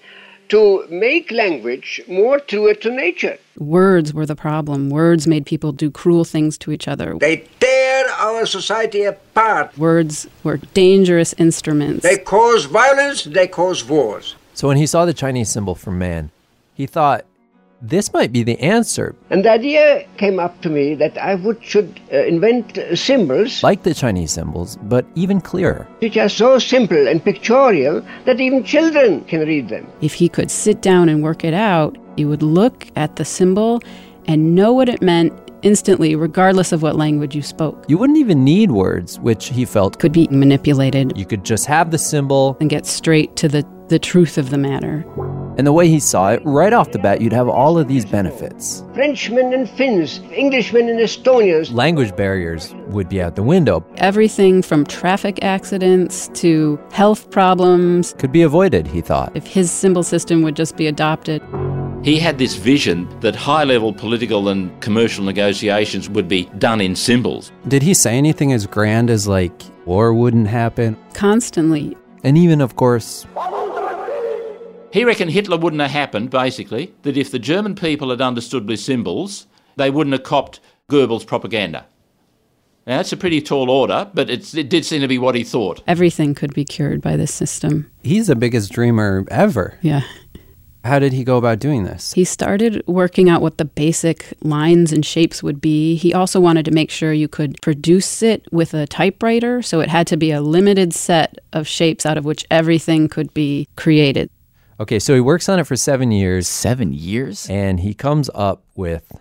to 0.49 0.87
make 0.91 1.31
language 1.31 2.01
more 2.09 2.41
truer 2.41 2.75
to 2.75 2.91
nature. 2.91 3.39
Words 3.59 4.13
were 4.13 4.27
the 4.27 4.35
problem. 4.35 4.91
Words 4.91 5.27
made 5.27 5.47
people 5.47 5.71
do 5.71 5.91
cruel 5.91 6.25
things 6.25 6.59
to 6.59 6.73
each 6.73 6.89
other. 6.89 7.17
They 7.19 7.45
tear 7.61 8.07
our 8.19 8.47
society 8.47 9.05
apart. 9.05 9.77
Words 9.79 10.27
were 10.43 10.57
dangerous 10.75 11.35
instruments. 11.35 12.03
They 12.03 12.19
cause 12.19 12.65
violence, 12.65 13.25
they 13.25 13.47
cause 13.47 13.85
wars. 13.85 14.35
So 14.55 14.67
when 14.69 14.77
he 14.77 14.87
saw 14.87 15.05
the 15.05 15.15
Chinese 15.15 15.51
symbol 15.51 15.75
for 15.75 15.93
man, 15.93 16.31
he 16.81 16.87
thought, 16.87 17.27
this 17.83 18.13
might 18.13 18.33
be 18.33 18.43
the 18.43 18.59
answer. 18.61 19.15
And 19.31 19.45
the 19.45 19.51
idea 19.51 20.07
came 20.17 20.39
up 20.39 20.61
to 20.63 20.69
me 20.69 20.95
that 20.97 21.17
I 21.17 21.35
would 21.35 21.63
should 21.65 22.01
uh, 22.13 22.25
invent 22.25 22.79
symbols 22.95 23.63
like 23.63 23.83
the 23.83 23.95
Chinese 23.95 24.33
symbols, 24.33 24.77
but 24.83 25.07
even 25.15 25.41
clearer, 25.41 25.87
which 26.01 26.17
are 26.17 26.29
so 26.29 26.59
simple 26.59 27.09
and 27.09 27.25
pictorial 27.25 28.03
that 28.27 28.41
even 28.41 28.65
children 28.65 29.25
can 29.25 29.41
read 29.41 29.69
them. 29.69 29.87
If 30.01 30.15
he 30.15 30.29
could 30.29 30.51
sit 30.51 30.83
down 30.83 31.09
and 31.09 31.23
work 31.23 31.45
it 31.45 31.55
out, 31.55 31.97
he 32.17 32.25
would 32.25 32.43
look 32.43 32.87
at 32.97 33.17
the 33.17 33.25
symbol 33.25 33.81
and 34.27 34.55
know 34.55 34.73
what 34.73 34.89
it 34.89 35.01
meant 35.01 35.33
instantly, 35.63 36.15
regardless 36.15 36.73
of 36.73 36.83
what 36.83 36.97
language 36.97 37.35
you 37.35 37.43
spoke. 37.43 37.85
You 37.89 37.99
wouldn't 37.99 38.19
even 38.19 38.45
need 38.45 38.71
words, 38.71 39.19
which 39.21 39.49
he 39.49 39.65
felt 39.65 39.99
could 39.99 40.13
be 40.13 40.29
manipulated. 40.31 41.17
You 41.17 41.27
could 41.27 41.45
just 41.45 41.67
have 41.67 41.91
the 41.91 41.99
symbol 41.99 42.57
and 42.61 42.71
get 42.71 42.87
straight 42.87 43.37
to 43.37 43.49
the, 43.49 43.67
the 43.89 43.99
truth 43.99 44.39
of 44.39 44.49
the 44.49 44.59
matter. 44.59 45.05
And 45.61 45.67
the 45.67 45.75
way 45.75 45.89
he 45.89 46.01
saw 46.01 46.31
it, 46.31 46.41
right 46.43 46.73
off 46.73 46.93
the 46.93 46.99
bat, 46.99 47.21
you'd 47.21 47.35
have 47.35 47.47
all 47.47 47.77
of 47.77 47.87
these 47.87 48.07
benefits. 48.07 48.83
Frenchmen 48.95 49.53
and 49.53 49.69
Finns, 49.69 50.21
Englishmen 50.33 50.89
and 50.89 50.99
Estonians. 50.99 51.71
Language 51.71 52.17
barriers 52.17 52.75
would 52.87 53.11
be 53.11 53.21
out 53.21 53.37
the 53.37 53.43
window. 53.43 53.85
Everything 53.99 54.63
from 54.63 54.87
traffic 54.87 55.45
accidents 55.45 56.29
to 56.29 56.81
health 56.93 57.31
problems 57.31 58.15
could 58.17 58.33
be 58.33 58.41
avoided, 58.41 58.87
he 58.87 59.03
thought. 59.03 59.33
If 59.35 59.47
his 59.47 59.71
symbol 59.71 60.03
system 60.03 60.41
would 60.41 60.57
just 60.57 60.79
be 60.79 60.87
adopted. 60.87 61.43
He 62.03 62.19
had 62.19 62.39
this 62.39 62.57
vision 62.57 63.07
that 63.21 63.37
high 63.37 63.65
level 63.65 63.93
political 63.93 64.49
and 64.49 64.81
commercial 64.81 65.27
negotiations 65.27 66.09
would 66.09 66.27
be 66.27 66.47
done 66.57 66.81
in 66.81 66.97
symbols. 66.97 67.53
Did 67.69 67.83
he 67.83 67.93
say 67.93 68.17
anything 68.17 68.55
as 68.55 68.67
grand 68.67 69.11
as, 69.11 69.29
like, 69.29 69.53
war 69.85 70.15
wouldn't 70.15 70.49
happen? 70.49 70.97
Constantly. 71.13 71.99
And 72.25 72.39
even, 72.39 72.63
of 72.63 72.77
course, 72.77 73.27
he 74.93 75.05
reckoned 75.05 75.31
Hitler 75.31 75.57
wouldn't 75.57 75.83
have 75.83 75.91
happened, 75.91 76.31
basically, 76.31 76.95
that 77.03 77.17
if 77.17 77.31
the 77.31 77.39
German 77.39 77.75
people 77.75 78.11
had 78.11 78.21
understood 78.21 78.69
with 78.69 78.81
symbols, 78.81 79.47
they 79.77 79.91
wouldn't 79.91 80.13
have 80.13 80.23
copped 80.23 80.61
Goebbels' 80.91 81.27
propaganda. 81.27 81.87
Now, 82.87 82.97
that's 82.97 83.13
a 83.13 83.17
pretty 83.17 83.41
tall 83.41 83.71
order, 83.71 84.11
but 84.15 84.31
it 84.31 84.69
did 84.69 84.85
seem 84.85 85.03
to 85.03 85.09
be 85.09 85.19
what 85.19 85.35
he 85.35 85.45
thought. 85.45 85.83
Everything 85.87 86.35
could 86.35 86.55
be 86.55 86.65
cured 86.65 87.03
by 87.03 87.17
this 87.17 87.33
system. 87.33 87.91
He's 88.03 88.27
the 88.27 88.35
biggest 88.35 88.73
dreamer 88.73 89.25
ever. 89.31 89.79
Yeah. 89.83 90.03
How 90.83 90.99
did 90.99 91.13
he 91.13 91.25
go 91.25 91.37
about 91.37 91.59
doing 91.59 91.85
this? 91.85 92.15
He 92.15 92.25
started 92.25 92.83
working 92.87 93.29
out 93.29 93.43
what 93.43 93.59
the 93.59 93.67
basic 93.67 94.33
lines 94.41 94.95
and 94.95 95.05
shapes 95.05 95.43
would 95.43 95.61
be. 95.61 95.95
He 95.97 96.15
also 96.15 96.41
wanted 96.41 96.65
to 96.65 96.71
make 96.71 96.91
sure 96.91 97.13
you 97.13 97.29
could 97.29 97.61
produce 97.61 98.23
it 98.23 98.51
with 98.51 98.73
a 98.73 98.87
typewriter, 98.87 99.61
so 99.61 99.81
it 99.81 99.91
had 99.91 100.07
to 100.07 100.17
be 100.17 100.31
a 100.31 100.41
limited 100.41 100.95
set 100.95 101.39
of 101.53 101.69
shapes 101.69 102.07
out 102.07 102.17
of 102.17 102.25
which 102.25 102.47
everything 102.51 103.09
could 103.09 103.33
be 103.35 103.69
created. 103.77 104.31
Okay, 104.81 104.99
so 104.99 105.15
he 105.15 105.21
works 105.21 105.47
on 105.51 105.59
it 105.59 105.65
for 105.65 105.77
seven 105.77 106.11
years. 106.11 106.49
Seven 106.49 106.91
years? 106.95 107.47
And 107.51 107.81
he 107.81 107.93
comes 107.93 108.31
up 108.35 108.65
with 108.75 109.13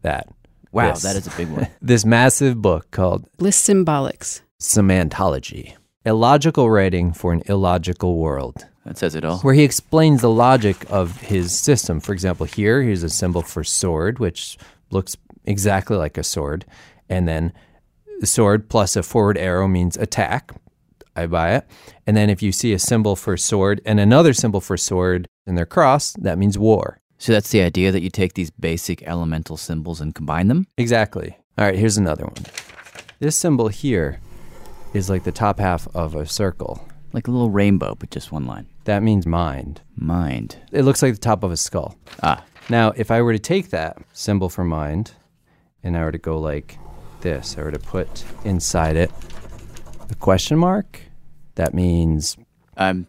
that. 0.00 0.26
Wow, 0.72 0.92
this, 0.92 1.02
that 1.02 1.16
is 1.16 1.26
a 1.26 1.36
big 1.36 1.50
one. 1.50 1.68
this 1.82 2.06
massive 2.06 2.62
book 2.62 2.90
called 2.90 3.28
Bliss 3.36 3.60
Symbolics 3.62 4.40
Semantography 4.58 5.76
Illogical 6.06 6.70
Writing 6.70 7.12
for 7.12 7.34
an 7.34 7.42
Illogical 7.44 8.16
World. 8.16 8.64
That 8.86 8.96
says 8.96 9.14
it 9.14 9.22
all. 9.22 9.38
Where 9.40 9.52
he 9.52 9.64
explains 9.64 10.22
the 10.22 10.30
logic 10.30 10.86
of 10.88 11.20
his 11.20 11.52
system. 11.52 12.00
For 12.00 12.14
example, 12.14 12.46
here, 12.46 12.82
here's 12.82 13.02
a 13.02 13.10
symbol 13.10 13.42
for 13.42 13.64
sword, 13.64 14.18
which 14.18 14.56
looks 14.90 15.14
exactly 15.44 15.98
like 15.98 16.16
a 16.16 16.24
sword. 16.24 16.64
And 17.10 17.28
then 17.28 17.52
the 18.20 18.26
sword 18.26 18.70
plus 18.70 18.96
a 18.96 19.02
forward 19.02 19.36
arrow 19.36 19.68
means 19.68 19.98
attack. 19.98 20.52
I 21.16 21.26
buy 21.26 21.54
it. 21.54 21.66
And 22.06 22.16
then 22.16 22.30
if 22.30 22.42
you 22.42 22.52
see 22.52 22.72
a 22.72 22.78
symbol 22.78 23.16
for 23.16 23.36
sword 23.36 23.80
and 23.84 24.00
another 24.00 24.32
symbol 24.32 24.60
for 24.60 24.76
sword 24.76 25.26
and 25.46 25.56
they're 25.56 25.66
crossed, 25.66 26.22
that 26.22 26.38
means 26.38 26.58
war. 26.58 26.98
So 27.18 27.32
that's 27.32 27.50
the 27.50 27.62
idea 27.62 27.92
that 27.92 28.02
you 28.02 28.10
take 28.10 28.34
these 28.34 28.50
basic 28.50 29.02
elemental 29.04 29.56
symbols 29.56 30.00
and 30.00 30.14
combine 30.14 30.48
them? 30.48 30.66
Exactly. 30.76 31.38
All 31.56 31.64
right, 31.64 31.78
here's 31.78 31.96
another 31.96 32.24
one. 32.24 32.44
This 33.20 33.36
symbol 33.36 33.68
here 33.68 34.20
is 34.92 35.08
like 35.08 35.24
the 35.24 35.32
top 35.32 35.58
half 35.58 35.86
of 35.94 36.14
a 36.14 36.26
circle. 36.26 36.86
Like 37.12 37.28
a 37.28 37.30
little 37.30 37.50
rainbow, 37.50 37.94
but 37.94 38.10
just 38.10 38.32
one 38.32 38.46
line. 38.46 38.66
That 38.84 39.02
means 39.02 39.24
mind. 39.24 39.80
Mind. 39.96 40.56
It 40.72 40.82
looks 40.82 41.00
like 41.00 41.14
the 41.14 41.20
top 41.20 41.44
of 41.44 41.52
a 41.52 41.56
skull. 41.56 41.96
Ah. 42.22 42.44
Now, 42.68 42.92
if 42.96 43.10
I 43.10 43.22
were 43.22 43.32
to 43.32 43.38
take 43.38 43.70
that 43.70 43.98
symbol 44.12 44.48
for 44.48 44.64
mind 44.64 45.12
and 45.82 45.96
I 45.96 46.04
were 46.04 46.12
to 46.12 46.18
go 46.18 46.38
like 46.38 46.78
this, 47.20 47.56
I 47.56 47.62
were 47.62 47.70
to 47.70 47.78
put 47.78 48.24
inside 48.44 48.96
it 48.96 49.10
the 50.08 50.14
question 50.14 50.58
mark, 50.58 51.00
That 51.56 51.74
means 51.74 52.36
I'm 52.76 53.06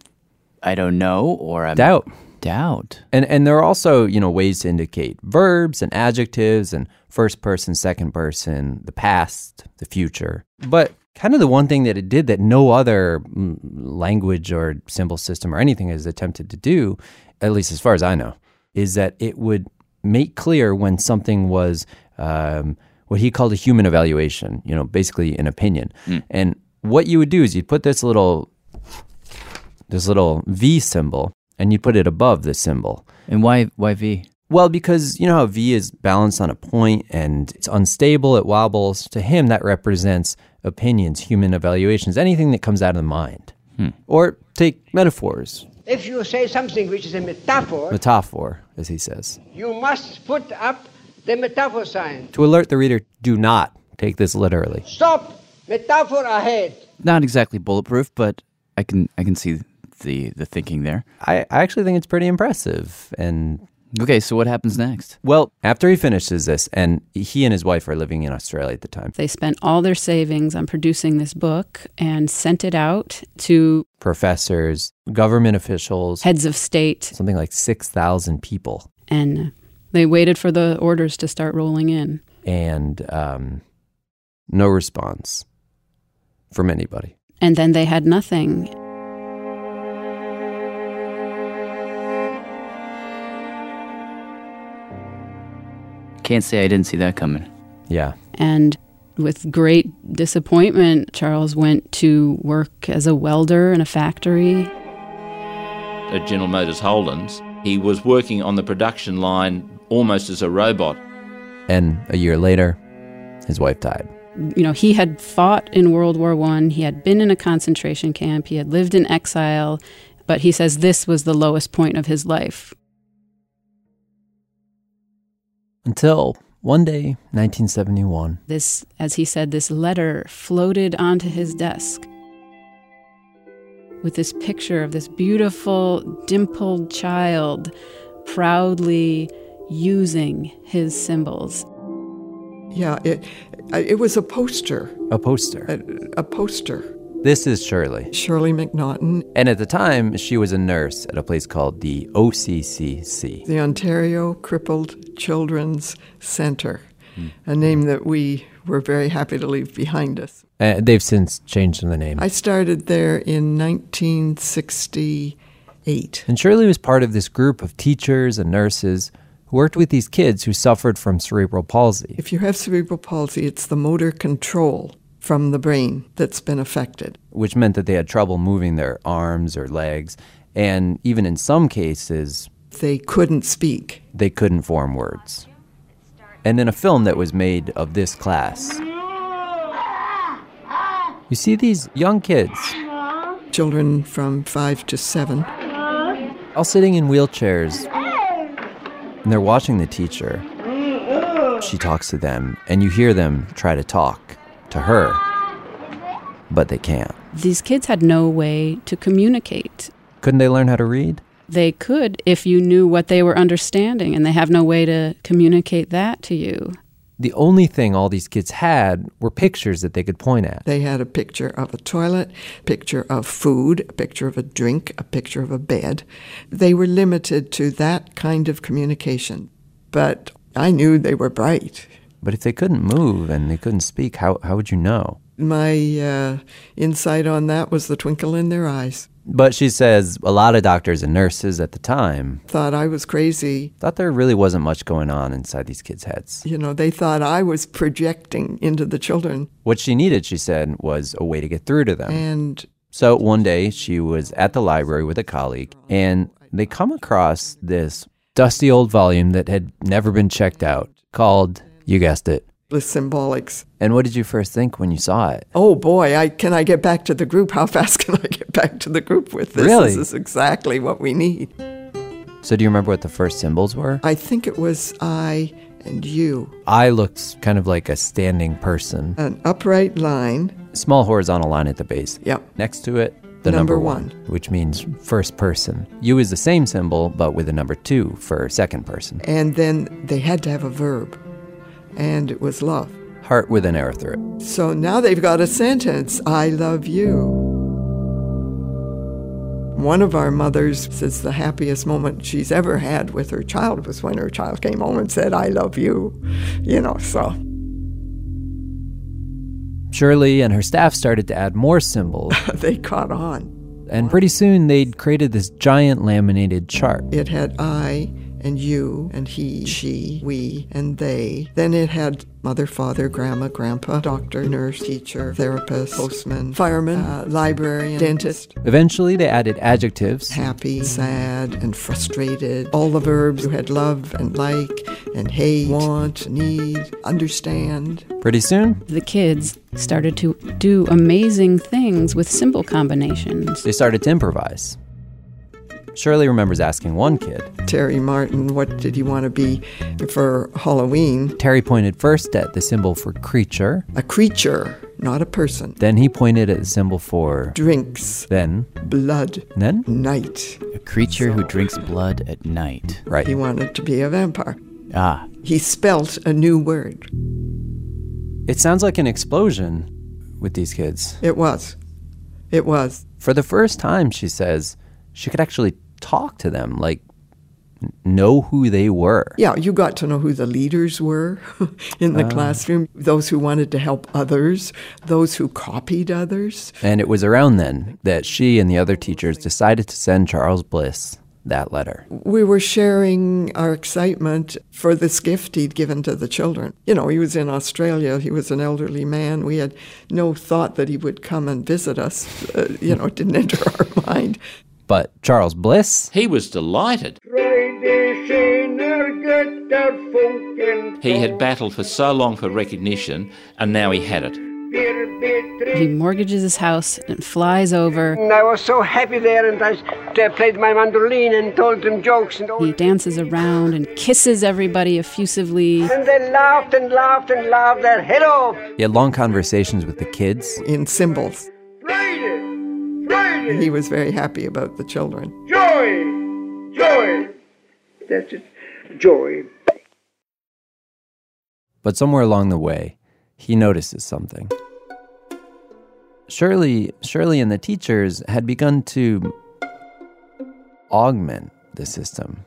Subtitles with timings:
[0.62, 2.08] I don't know or I'm doubt.
[2.42, 3.02] Doubt.
[3.12, 7.42] And and there are also, you know, ways to indicate verbs and adjectives and first
[7.42, 10.46] person, second person, the past, the future.
[10.68, 14.76] But kind of the one thing that it did that no other mm, language or
[14.88, 16.98] symbol system or anything has attempted to do,
[17.42, 18.36] at least as far as I know,
[18.74, 19.66] is that it would
[20.04, 22.78] make clear when something was um,
[23.08, 25.92] what he called a human evaluation, you know, basically an opinion.
[26.30, 26.56] And
[26.86, 28.52] what you would do is you'd put this little
[29.90, 33.06] this little V symbol and you put it above the symbol.
[33.28, 34.26] And why why V?
[34.50, 38.46] Well, because you know how V is balanced on a point and it's unstable, it
[38.46, 39.08] wobbles.
[39.10, 43.54] To him, that represents opinions, human evaluations, anything that comes out of the mind.
[43.78, 43.90] Hmm.
[44.08, 49.40] Or take metaphors, If you say something which is a metaphor, metaphor, as he says,
[49.54, 50.88] you must put up
[51.26, 52.28] the metaphor sign.
[52.34, 54.84] to alert the reader do not take this literally.
[54.86, 55.42] Stop!
[55.68, 56.76] Metaphor ahead.
[57.04, 58.42] Not exactly bulletproof, but
[58.78, 59.60] I can I can see
[60.02, 61.06] the the thinking there.
[61.22, 63.14] I, I actually think it's pretty impressive.
[63.18, 63.68] And
[64.02, 65.18] Okay, so what happens next?
[65.24, 68.82] well, after he finishes this, and he and his wife are living in Australia at
[68.82, 73.24] the time, They spent all their savings on producing this book and sent it out
[73.38, 78.92] to professors, government officials, heads of state, something like 6,000 people.
[79.08, 79.54] and
[79.94, 82.20] they waited for the orders to start rolling in.
[82.46, 83.62] and um,
[84.50, 85.46] no response
[86.56, 87.16] from anybody.
[87.42, 88.68] And then they had nothing.
[96.24, 97.48] Can't say I didn't see that coming.
[97.88, 98.14] Yeah.
[98.36, 98.76] And
[99.18, 104.64] with great disappointment, Charles went to work as a welder in a factory.
[106.12, 110.98] At General Motors Holdens, he was working on the production line almost as a robot.
[111.68, 112.78] And a year later,
[113.46, 114.08] his wife died.
[114.56, 116.70] You know, he had fought in World War One.
[116.70, 118.48] He had been in a concentration camp.
[118.48, 119.80] He had lived in exile.
[120.28, 122.74] But he says this was the lowest point of his life.
[125.86, 132.08] Until one day, 1971, This, as he said, this letter floated onto his desk
[134.02, 137.72] with this picture of this beautiful, dimpled child
[138.26, 139.30] proudly
[139.70, 141.66] using his symbols.
[142.72, 143.24] Yeah, it
[143.74, 144.90] it was a poster.
[145.12, 145.66] a poster.
[145.68, 145.80] A,
[146.20, 146.92] a poster.
[147.24, 148.14] This is Shirley.
[148.14, 152.08] Shirley McNaughton, And at the time, she was a nurse at a place called the
[152.14, 153.44] OCCC.
[153.48, 156.82] the Ontario Crippled Children's Center,
[157.48, 160.46] a name that we were very happy to leave behind us.
[160.60, 162.20] Uh, they've since changed the name.
[162.20, 166.24] I started there in 1968.
[166.28, 169.12] And Shirley was part of this group of teachers and nurses
[169.56, 172.14] worked with these kids who suffered from cerebral palsy.
[172.18, 177.18] If you have cerebral palsy, it's the motor control from the brain that's been affected.
[177.30, 180.18] which meant that they had trouble moving their arms or legs.
[180.56, 182.50] And even in some cases,
[182.82, 184.04] They couldn't speak.
[184.14, 185.48] they couldn't form words.
[186.44, 188.78] And in a film that was made of this class,
[191.30, 192.60] you see these young kids
[193.52, 195.46] Children from five to seven.
[196.58, 197.76] all sitting in wheelchairs,
[199.26, 200.40] and they're watching the teacher.
[201.62, 204.38] She talks to them, and you hear them try to talk
[204.70, 205.12] to her,
[206.52, 207.12] but they can't.
[207.34, 209.90] These kids had no way to communicate.
[210.22, 211.22] Couldn't they learn how to read?
[211.50, 215.16] They could if you knew what they were understanding, and they have no way to
[215.24, 216.74] communicate that to you.
[217.18, 220.64] The only thing all these kids had were pictures that they could point at.
[220.66, 222.32] They had a picture of a toilet,
[222.66, 226.04] picture of food, a picture of a drink, a picture of a bed.
[226.50, 229.50] They were limited to that kind of communication.
[229.92, 231.88] But I knew they were bright.
[232.22, 235.20] But if they couldn't move and they couldn't speak, how, how would you know?
[235.38, 236.38] My uh,
[236.76, 239.08] insight on that was the twinkle in their eyes.
[239.28, 243.06] But she says a lot of doctors and nurses at the time Thought I was
[243.06, 243.74] crazy.
[243.80, 246.44] thought there really wasn't much going on inside these kids' heads.
[246.46, 249.50] You know, they thought I was projecting into the children.
[249.64, 252.12] What she needed, she said, was a way to get through to them.
[252.12, 256.92] And So one day she was at the library with a colleague and they come
[256.92, 262.48] across this dusty old volume that had never been checked out called, you guessed it.
[262.70, 263.66] The symbolics.
[263.80, 265.48] And what did you first think when you saw it?
[265.54, 267.52] Oh boy, I can I get back to the group?
[267.52, 269.66] How fast can I get back to the group with this?
[269.66, 269.90] Really?
[269.90, 271.54] This is exactly what we need.
[272.42, 274.00] So do you remember what the first symbols were?
[274.04, 276.52] I think it was I and you.
[276.66, 279.14] I looked kind of like a standing person.
[279.18, 280.52] An upright line.
[280.74, 282.20] Small horizontal line at the base.
[282.24, 282.58] Yep.
[282.58, 285.88] Next to it, the number, Number one, which means first person.
[286.02, 289.22] You is the same symbol, but with a number two for second person.
[289.26, 291.20] And then they had to have a verb.
[291.98, 292.92] And it was love.
[293.24, 294.42] Heart with an through it.
[294.42, 297.46] So now they've got a sentence I love you.
[299.78, 304.02] One of our mothers says the happiest moment she's ever had with her child was
[304.02, 306.22] when her child came home and said, I love you.
[306.62, 307.36] You know, so.
[309.92, 312.34] Shirley and her staff started to add more symbols.
[312.54, 313.52] they caught on.
[313.90, 317.04] And pretty soon they'd created this giant laminated chart.
[317.14, 318.14] It had I
[318.46, 321.50] and you and he, she, we, and they.
[321.56, 328.00] Then it had mother, father, grandma, grandpa, doctor, nurse, teacher, therapist, postman, fireman, uh, librarian,
[328.00, 328.54] dentist.
[328.66, 332.68] Eventually they added adjectives happy, sad, and frustrated.
[332.68, 338.06] All the verbs you had love and like and hate, want, need, understand.
[338.22, 343.64] Pretty soon, the kids started to do amazing things with simple combinations.
[343.64, 344.78] They started to improvise.
[345.96, 349.62] Shirley remembers asking one kid, Terry Martin, what did he want to be
[350.10, 351.36] for Halloween?
[351.38, 353.86] Terry pointed first at the symbol for creature.
[353.96, 355.74] A creature, not a person.
[355.80, 358.26] Then he pointed at the symbol for drinks.
[358.26, 359.44] Then blood.
[359.56, 360.60] Then night.
[360.74, 363.02] A creature who drinks blood at night.
[363.06, 363.26] Right.
[363.26, 364.58] He wanted to be a vampire.
[364.94, 365.28] Ah.
[365.44, 367.10] He spelt a new word.
[368.50, 369.90] It sounds like an explosion
[370.40, 371.18] with these kids.
[371.22, 371.78] It was.
[372.52, 373.06] It was.
[373.18, 374.78] For the first time, she says,
[375.14, 375.76] she could actually
[376.12, 377.02] talk to them, like
[378.04, 379.26] know who they were.
[379.38, 381.38] Yeah, you got to know who the leaders were
[382.00, 382.30] in the Uh.
[382.30, 384.72] classroom, those who wanted to help others,
[385.06, 386.74] those who copied others.
[386.82, 390.64] And it was around then that she and the other teachers decided to send Charles
[390.64, 392.08] Bliss that letter.
[392.10, 396.74] We were sharing our excitement for this gift he'd given to the children.
[396.88, 399.46] You know, he was in Australia, he was an elderly man.
[399.46, 399.76] We had
[400.10, 402.26] no thought that he would come and visit us.
[402.56, 404.40] Uh, you know, it didn't enter our mind.
[404.88, 407.20] But Charles Bliss, He was delighted.
[411.02, 414.36] He had battled for so long for recognition, and now he had it.
[415.78, 418.14] He mortgages his house and flies over.
[418.14, 419.78] And I was so happy there, and I
[420.20, 422.40] I played my mandolin and told them jokes.
[422.40, 422.64] And, all.
[422.64, 425.82] He dances around and kisses everybody effusively.
[425.82, 428.56] and they laughed and laughed and laughed their head off.
[428.78, 430.60] he had long conversations with the kids.
[430.66, 431.50] In symbols.
[431.82, 432.55] Friday!
[433.08, 433.58] Friday!
[433.62, 435.32] He was very happy about the children.
[435.48, 436.04] Joy!
[436.76, 437.30] Joy!
[438.10, 438.44] That's it.
[438.98, 439.44] Joy.
[441.84, 442.98] But somewhere along the way,
[443.38, 444.50] he notices something.
[446.28, 449.34] Shirley, Shirley and the teachers had begun to
[450.90, 452.44] augment the system.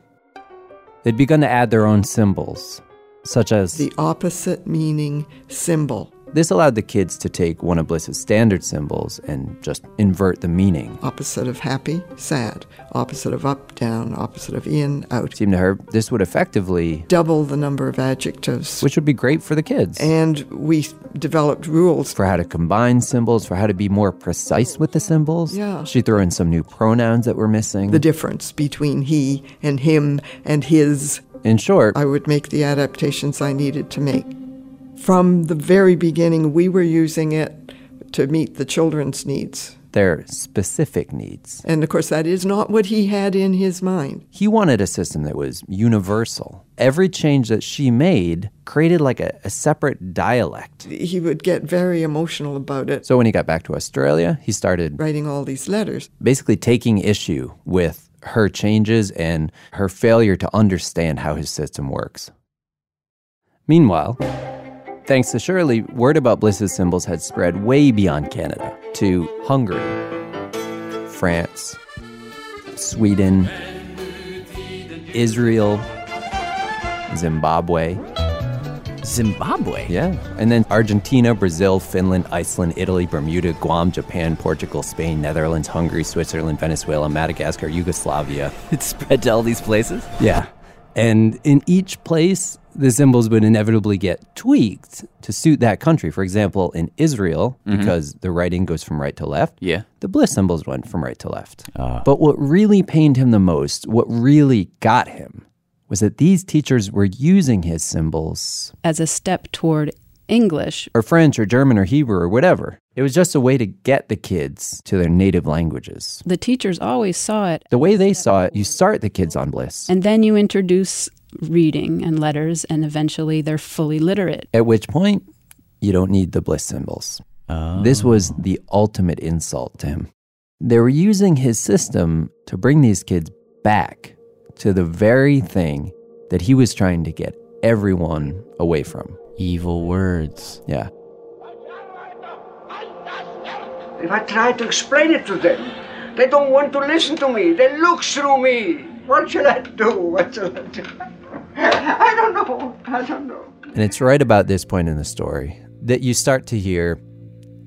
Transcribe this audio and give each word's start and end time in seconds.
They'd 1.03 1.15
begun 1.15 1.39
to 1.41 1.49
add 1.49 1.71
their 1.71 1.85
own 1.85 2.03
symbols, 2.03 2.81
such 3.23 3.53
as 3.53 3.77
The 3.77 3.93
opposite 3.97 4.67
meaning 4.67 5.25
symbol. 5.47 6.13
This 6.33 6.51
allowed 6.51 6.75
the 6.75 6.81
kids 6.81 7.17
to 7.19 7.29
take 7.29 7.63
one 7.63 7.77
of 7.79 7.87
Bliss's 7.87 8.19
standard 8.19 8.63
symbols 8.63 9.19
and 9.27 9.61
just 9.63 9.83
invert 9.97 10.41
the 10.41 10.47
meaning. 10.47 10.97
Opposite 11.01 11.47
of 11.47 11.59
happy, 11.59 12.01
sad. 12.17 12.65
Opposite 12.93 13.33
of 13.33 13.45
up, 13.45 13.75
down. 13.75 14.13
Opposite 14.15 14.55
of 14.55 14.67
in, 14.67 15.05
out. 15.11 15.35
Seemed 15.35 15.53
to 15.53 15.57
her 15.57 15.79
this 15.91 16.11
would 16.11 16.21
effectively, 16.21 17.05
Double 17.07 17.43
the 17.43 17.57
number 17.57 17.87
of 17.87 17.99
adjectives. 17.99 18.81
which 18.81 18.95
would 18.95 19.05
be 19.05 19.13
great 19.13 19.41
for 19.43 19.55
the 19.55 19.63
kids. 19.63 19.99
And 19.99 20.39
we 20.51 20.87
developed 21.17 21.67
rules. 21.67 22.13
for 22.13 22.25
how 22.25 22.37
to 22.37 22.45
combine 22.45 23.01
symbols, 23.01 23.45
for 23.45 23.55
how 23.55 23.67
to 23.67 23.73
be 23.73 23.89
more 23.89 24.11
precise 24.11 24.77
with 24.77 24.91
the 24.91 24.99
symbols. 24.99 25.55
Yeah. 25.55 25.83
She 25.83 26.01
threw 26.01 26.19
in 26.19 26.31
some 26.31 26.49
new 26.49 26.63
pronouns 26.63 27.25
that 27.25 27.35
were 27.35 27.47
missing. 27.47 27.91
The 27.91 27.99
difference 27.99 28.51
between 28.51 29.01
he 29.03 29.43
and 29.63 29.79
him 29.79 30.19
and 30.45 30.63
his. 30.63 31.21
in 31.43 31.57
short, 31.57 31.95
I 31.97 32.05
would 32.05 32.27
make 32.27 32.49
the 32.49 32.63
adaptations 32.63 33.41
I 33.41 33.53
needed 33.53 33.89
to 33.91 34.01
make. 34.01 34.25
From 34.99 35.43
the 35.45 35.55
very 35.55 35.95
beginning, 35.95 36.53
we 36.53 36.69
were 36.69 36.83
using 36.83 37.31
it 37.31 37.51
to 38.11 38.27
meet 38.27 38.55
the 38.55 38.65
children's 38.65 39.25
needs. 39.25 39.75
their 39.91 40.23
specific 40.27 41.11
needs. 41.11 41.63
And 41.65 41.81
of 41.83 41.89
course, 41.89 42.09
that 42.09 42.27
is 42.27 42.45
not 42.45 42.69
what 42.69 42.85
he 42.87 43.07
had 43.07 43.35
in 43.35 43.53
his 43.53 43.81
mind. 43.81 44.23
He 44.29 44.47
wanted 44.47 44.81
a 44.81 44.85
system 44.87 45.23
that 45.23 45.35
was 45.35 45.63
universal. 45.67 46.63
Every 46.77 47.09
change 47.09 47.49
that 47.49 47.63
she 47.63 47.89
made 47.89 48.51
created 48.65 49.01
like 49.01 49.19
a, 49.19 49.31
a 49.43 49.49
separate 49.49 50.13
dialect. 50.13 50.83
He 50.83 51.19
would 51.19 51.41
get 51.41 51.63
very 51.63 52.03
emotional 52.03 52.55
about 52.55 52.87
it, 52.91 53.05
So 53.07 53.17
when 53.17 53.25
he 53.25 53.31
got 53.31 53.47
back 53.47 53.63
to 53.63 53.73
Australia, 53.75 54.37
he 54.43 54.51
started 54.51 54.99
writing 54.99 55.25
all 55.27 55.43
these 55.43 55.67
letters. 55.67 56.09
basically 56.21 56.55
taking 56.57 56.99
issue 56.99 57.51
with 57.65 58.09
her 58.21 58.47
changes 58.47 59.09
and 59.11 59.51
her 59.71 59.89
failure 59.89 60.35
to 60.35 60.49
understand 60.55 61.19
how 61.19 61.33
his 61.33 61.49
system 61.49 61.89
works. 61.89 62.29
Meanwhile, 63.67 64.17
thanks 65.09 65.31
to 65.31 65.39
Shirley, 65.39 65.81
word 65.81 66.17
about 66.17 66.39
Bliss's 66.39 66.71
symbols 66.71 67.03
had 67.03 67.19
spread 67.23 67.63
way 67.63 67.89
beyond 67.89 68.29
Canada 68.29 68.77
to 68.93 69.27
Hungary, 69.43 69.81
France, 71.09 71.75
Sweden, 72.75 73.49
Israel, 75.15 75.81
Zimbabwe. 77.15 77.97
Zimbabwe? 79.03 79.87
Yeah. 79.89 80.15
And 80.37 80.51
then 80.51 80.63
Argentina, 80.69 81.33
Brazil, 81.33 81.79
Finland, 81.79 82.27
Iceland, 82.31 82.75
Italy, 82.77 83.07
Bermuda, 83.07 83.53
Guam, 83.53 83.91
Japan, 83.91 84.37
Portugal, 84.37 84.83
Spain, 84.83 85.21
Netherlands, 85.21 85.67
Hungary, 85.67 86.03
Switzerland, 86.03 86.59
Venezuela, 86.59 87.09
Madagascar, 87.09 87.67
Yugoslavia. 87.67 88.53
It 88.71 88.83
spread 88.83 89.23
to 89.23 89.31
all 89.31 89.41
these 89.41 89.59
places? 89.59 90.05
Yeah. 90.19 90.45
And 90.95 91.39
in 91.43 91.63
each 91.65 92.03
place, 92.03 92.58
the 92.75 92.91
symbols 92.91 93.29
would 93.29 93.43
inevitably 93.43 93.97
get 93.97 94.35
tweaked 94.35 95.05
to 95.21 95.31
suit 95.33 95.59
that 95.59 95.79
country. 95.79 96.11
For 96.11 96.23
example, 96.23 96.71
in 96.71 96.91
Israel, 96.97 97.57
Mhm. 97.67 97.77
because 97.79 98.13
the 98.21 98.31
writing 98.31 98.65
goes 98.65 98.83
from 98.83 99.01
right 99.01 99.15
to 99.17 99.25
left, 99.25 99.57
Yeah. 99.59 99.81
the 99.99 100.07
bliss 100.07 100.31
symbols 100.31 100.65
went 100.65 100.87
from 100.87 101.03
right 101.03 101.19
to 101.19 101.29
left. 101.29 101.69
But 101.75 102.19
what 102.19 102.39
really 102.39 102.83
pained 102.83 103.17
him 103.17 103.31
the 103.31 103.39
most, 103.39 103.87
what 103.87 104.05
really 104.09 104.69
got 104.79 105.07
him, 105.09 105.43
was 105.89 105.99
that 106.01 106.17
these 106.17 106.43
teachers 106.43 106.91
were 106.91 107.05
using 107.05 107.63
his 107.63 107.83
symbols, 107.83 108.71
as 108.83 108.99
a 108.99 109.07
step 109.07 109.51
toward 109.51 109.91
English. 110.27 110.87
or 110.93 111.01
French, 111.01 111.39
or 111.39 111.45
German, 111.47 111.77
or 111.79 111.85
Hebrew, 111.85 112.17
or 112.19 112.29
whatever. 112.29 112.77
It 112.95 113.01
was 113.01 113.15
just 113.15 113.33
a 113.33 113.39
way 113.39 113.57
to 113.57 113.65
get 113.65 114.09
the 114.09 114.15
kids 114.15 114.79
to 114.85 114.97
their 114.97 115.09
native 115.09 115.47
languages. 115.47 116.21
The 116.25 116.37
teachers 116.37 116.77
always 116.79 117.17
saw 117.17 117.49
it, 117.51 117.63
The 117.71 117.79
way 117.79 117.95
they 117.95 118.13
saw 118.13 118.43
it, 118.43 118.55
you 118.55 118.63
start 118.63 119.01
the 119.01 119.09
kids 119.09 119.35
on 119.35 119.49
bliss, 119.49 119.89
and 119.89 120.03
then 120.03 120.21
you 120.21 120.35
introduce 120.35 121.09
reading 121.41 122.03
and 122.03 122.19
letters, 122.19 122.63
and 122.65 122.83
eventually 122.85 123.41
they're 123.41 123.57
fully 123.57 123.99
literate. 123.99 124.47
at 124.53 124.65
which 124.65 124.87
point 124.87 125.23
you 125.81 125.91
don't 125.91 126.11
need 126.11 126.31
the 126.31 126.41
bliss 126.41 126.63
symbols. 126.63 127.21
Oh. 127.47 127.81
This 127.83 128.03
was 128.03 128.31
the 128.37 128.59
ultimate 128.71 129.19
insult 129.19 129.79
to 129.79 129.87
him. 129.87 130.07
They 130.61 130.77
were 130.79 130.89
using 130.89 131.35
his 131.35 131.59
system 131.59 132.29
to 132.47 132.57
bring 132.57 132.81
these 132.81 133.03
kids 133.03 133.31
back 133.63 134.15
to 134.55 134.73
the 134.73 134.83
very 134.83 135.39
thing 135.39 135.91
that 136.31 136.41
he 136.41 136.53
was 136.53 136.73
trying 136.73 137.03
to 137.05 137.11
get 137.11 137.35
everyone 137.63 138.43
away 138.59 138.83
from. 138.83 139.17
Evil 139.37 139.85
words. 139.87 140.61
Yeah. 140.67 140.89
If 144.01 144.11
I 144.11 144.19
try 144.19 144.51
to 144.53 144.63
explain 144.65 145.11
it 145.11 145.25
to 145.27 145.35
them, 145.35 145.59
They 146.15 146.27
don't 146.27 146.51
want 146.51 146.73
to 146.73 146.79
listen 146.79 147.15
to 147.17 147.29
me. 147.29 147.53
They 147.53 147.77
look 147.79 148.03
through 148.03 148.41
me. 148.43 148.83
What 149.07 149.29
shall 149.29 149.47
I 149.47 149.59
do? 149.61 149.97
What 149.97 150.33
shall 150.35 150.51
I 150.57 150.61
do? 150.67 150.83
I 151.59 152.15
don't 152.15 152.33
know. 152.33 152.77
I 152.85 153.05
don't 153.05 153.27
know. 153.27 153.45
And 153.63 153.79
it's 153.79 154.01
right 154.01 154.21
about 154.21 154.47
this 154.47 154.65
point 154.65 154.89
in 154.89 154.97
the 154.97 155.05
story 155.05 155.61
that 155.83 156.01
you 156.01 156.13
start 156.13 156.47
to 156.47 156.59
hear 156.59 156.99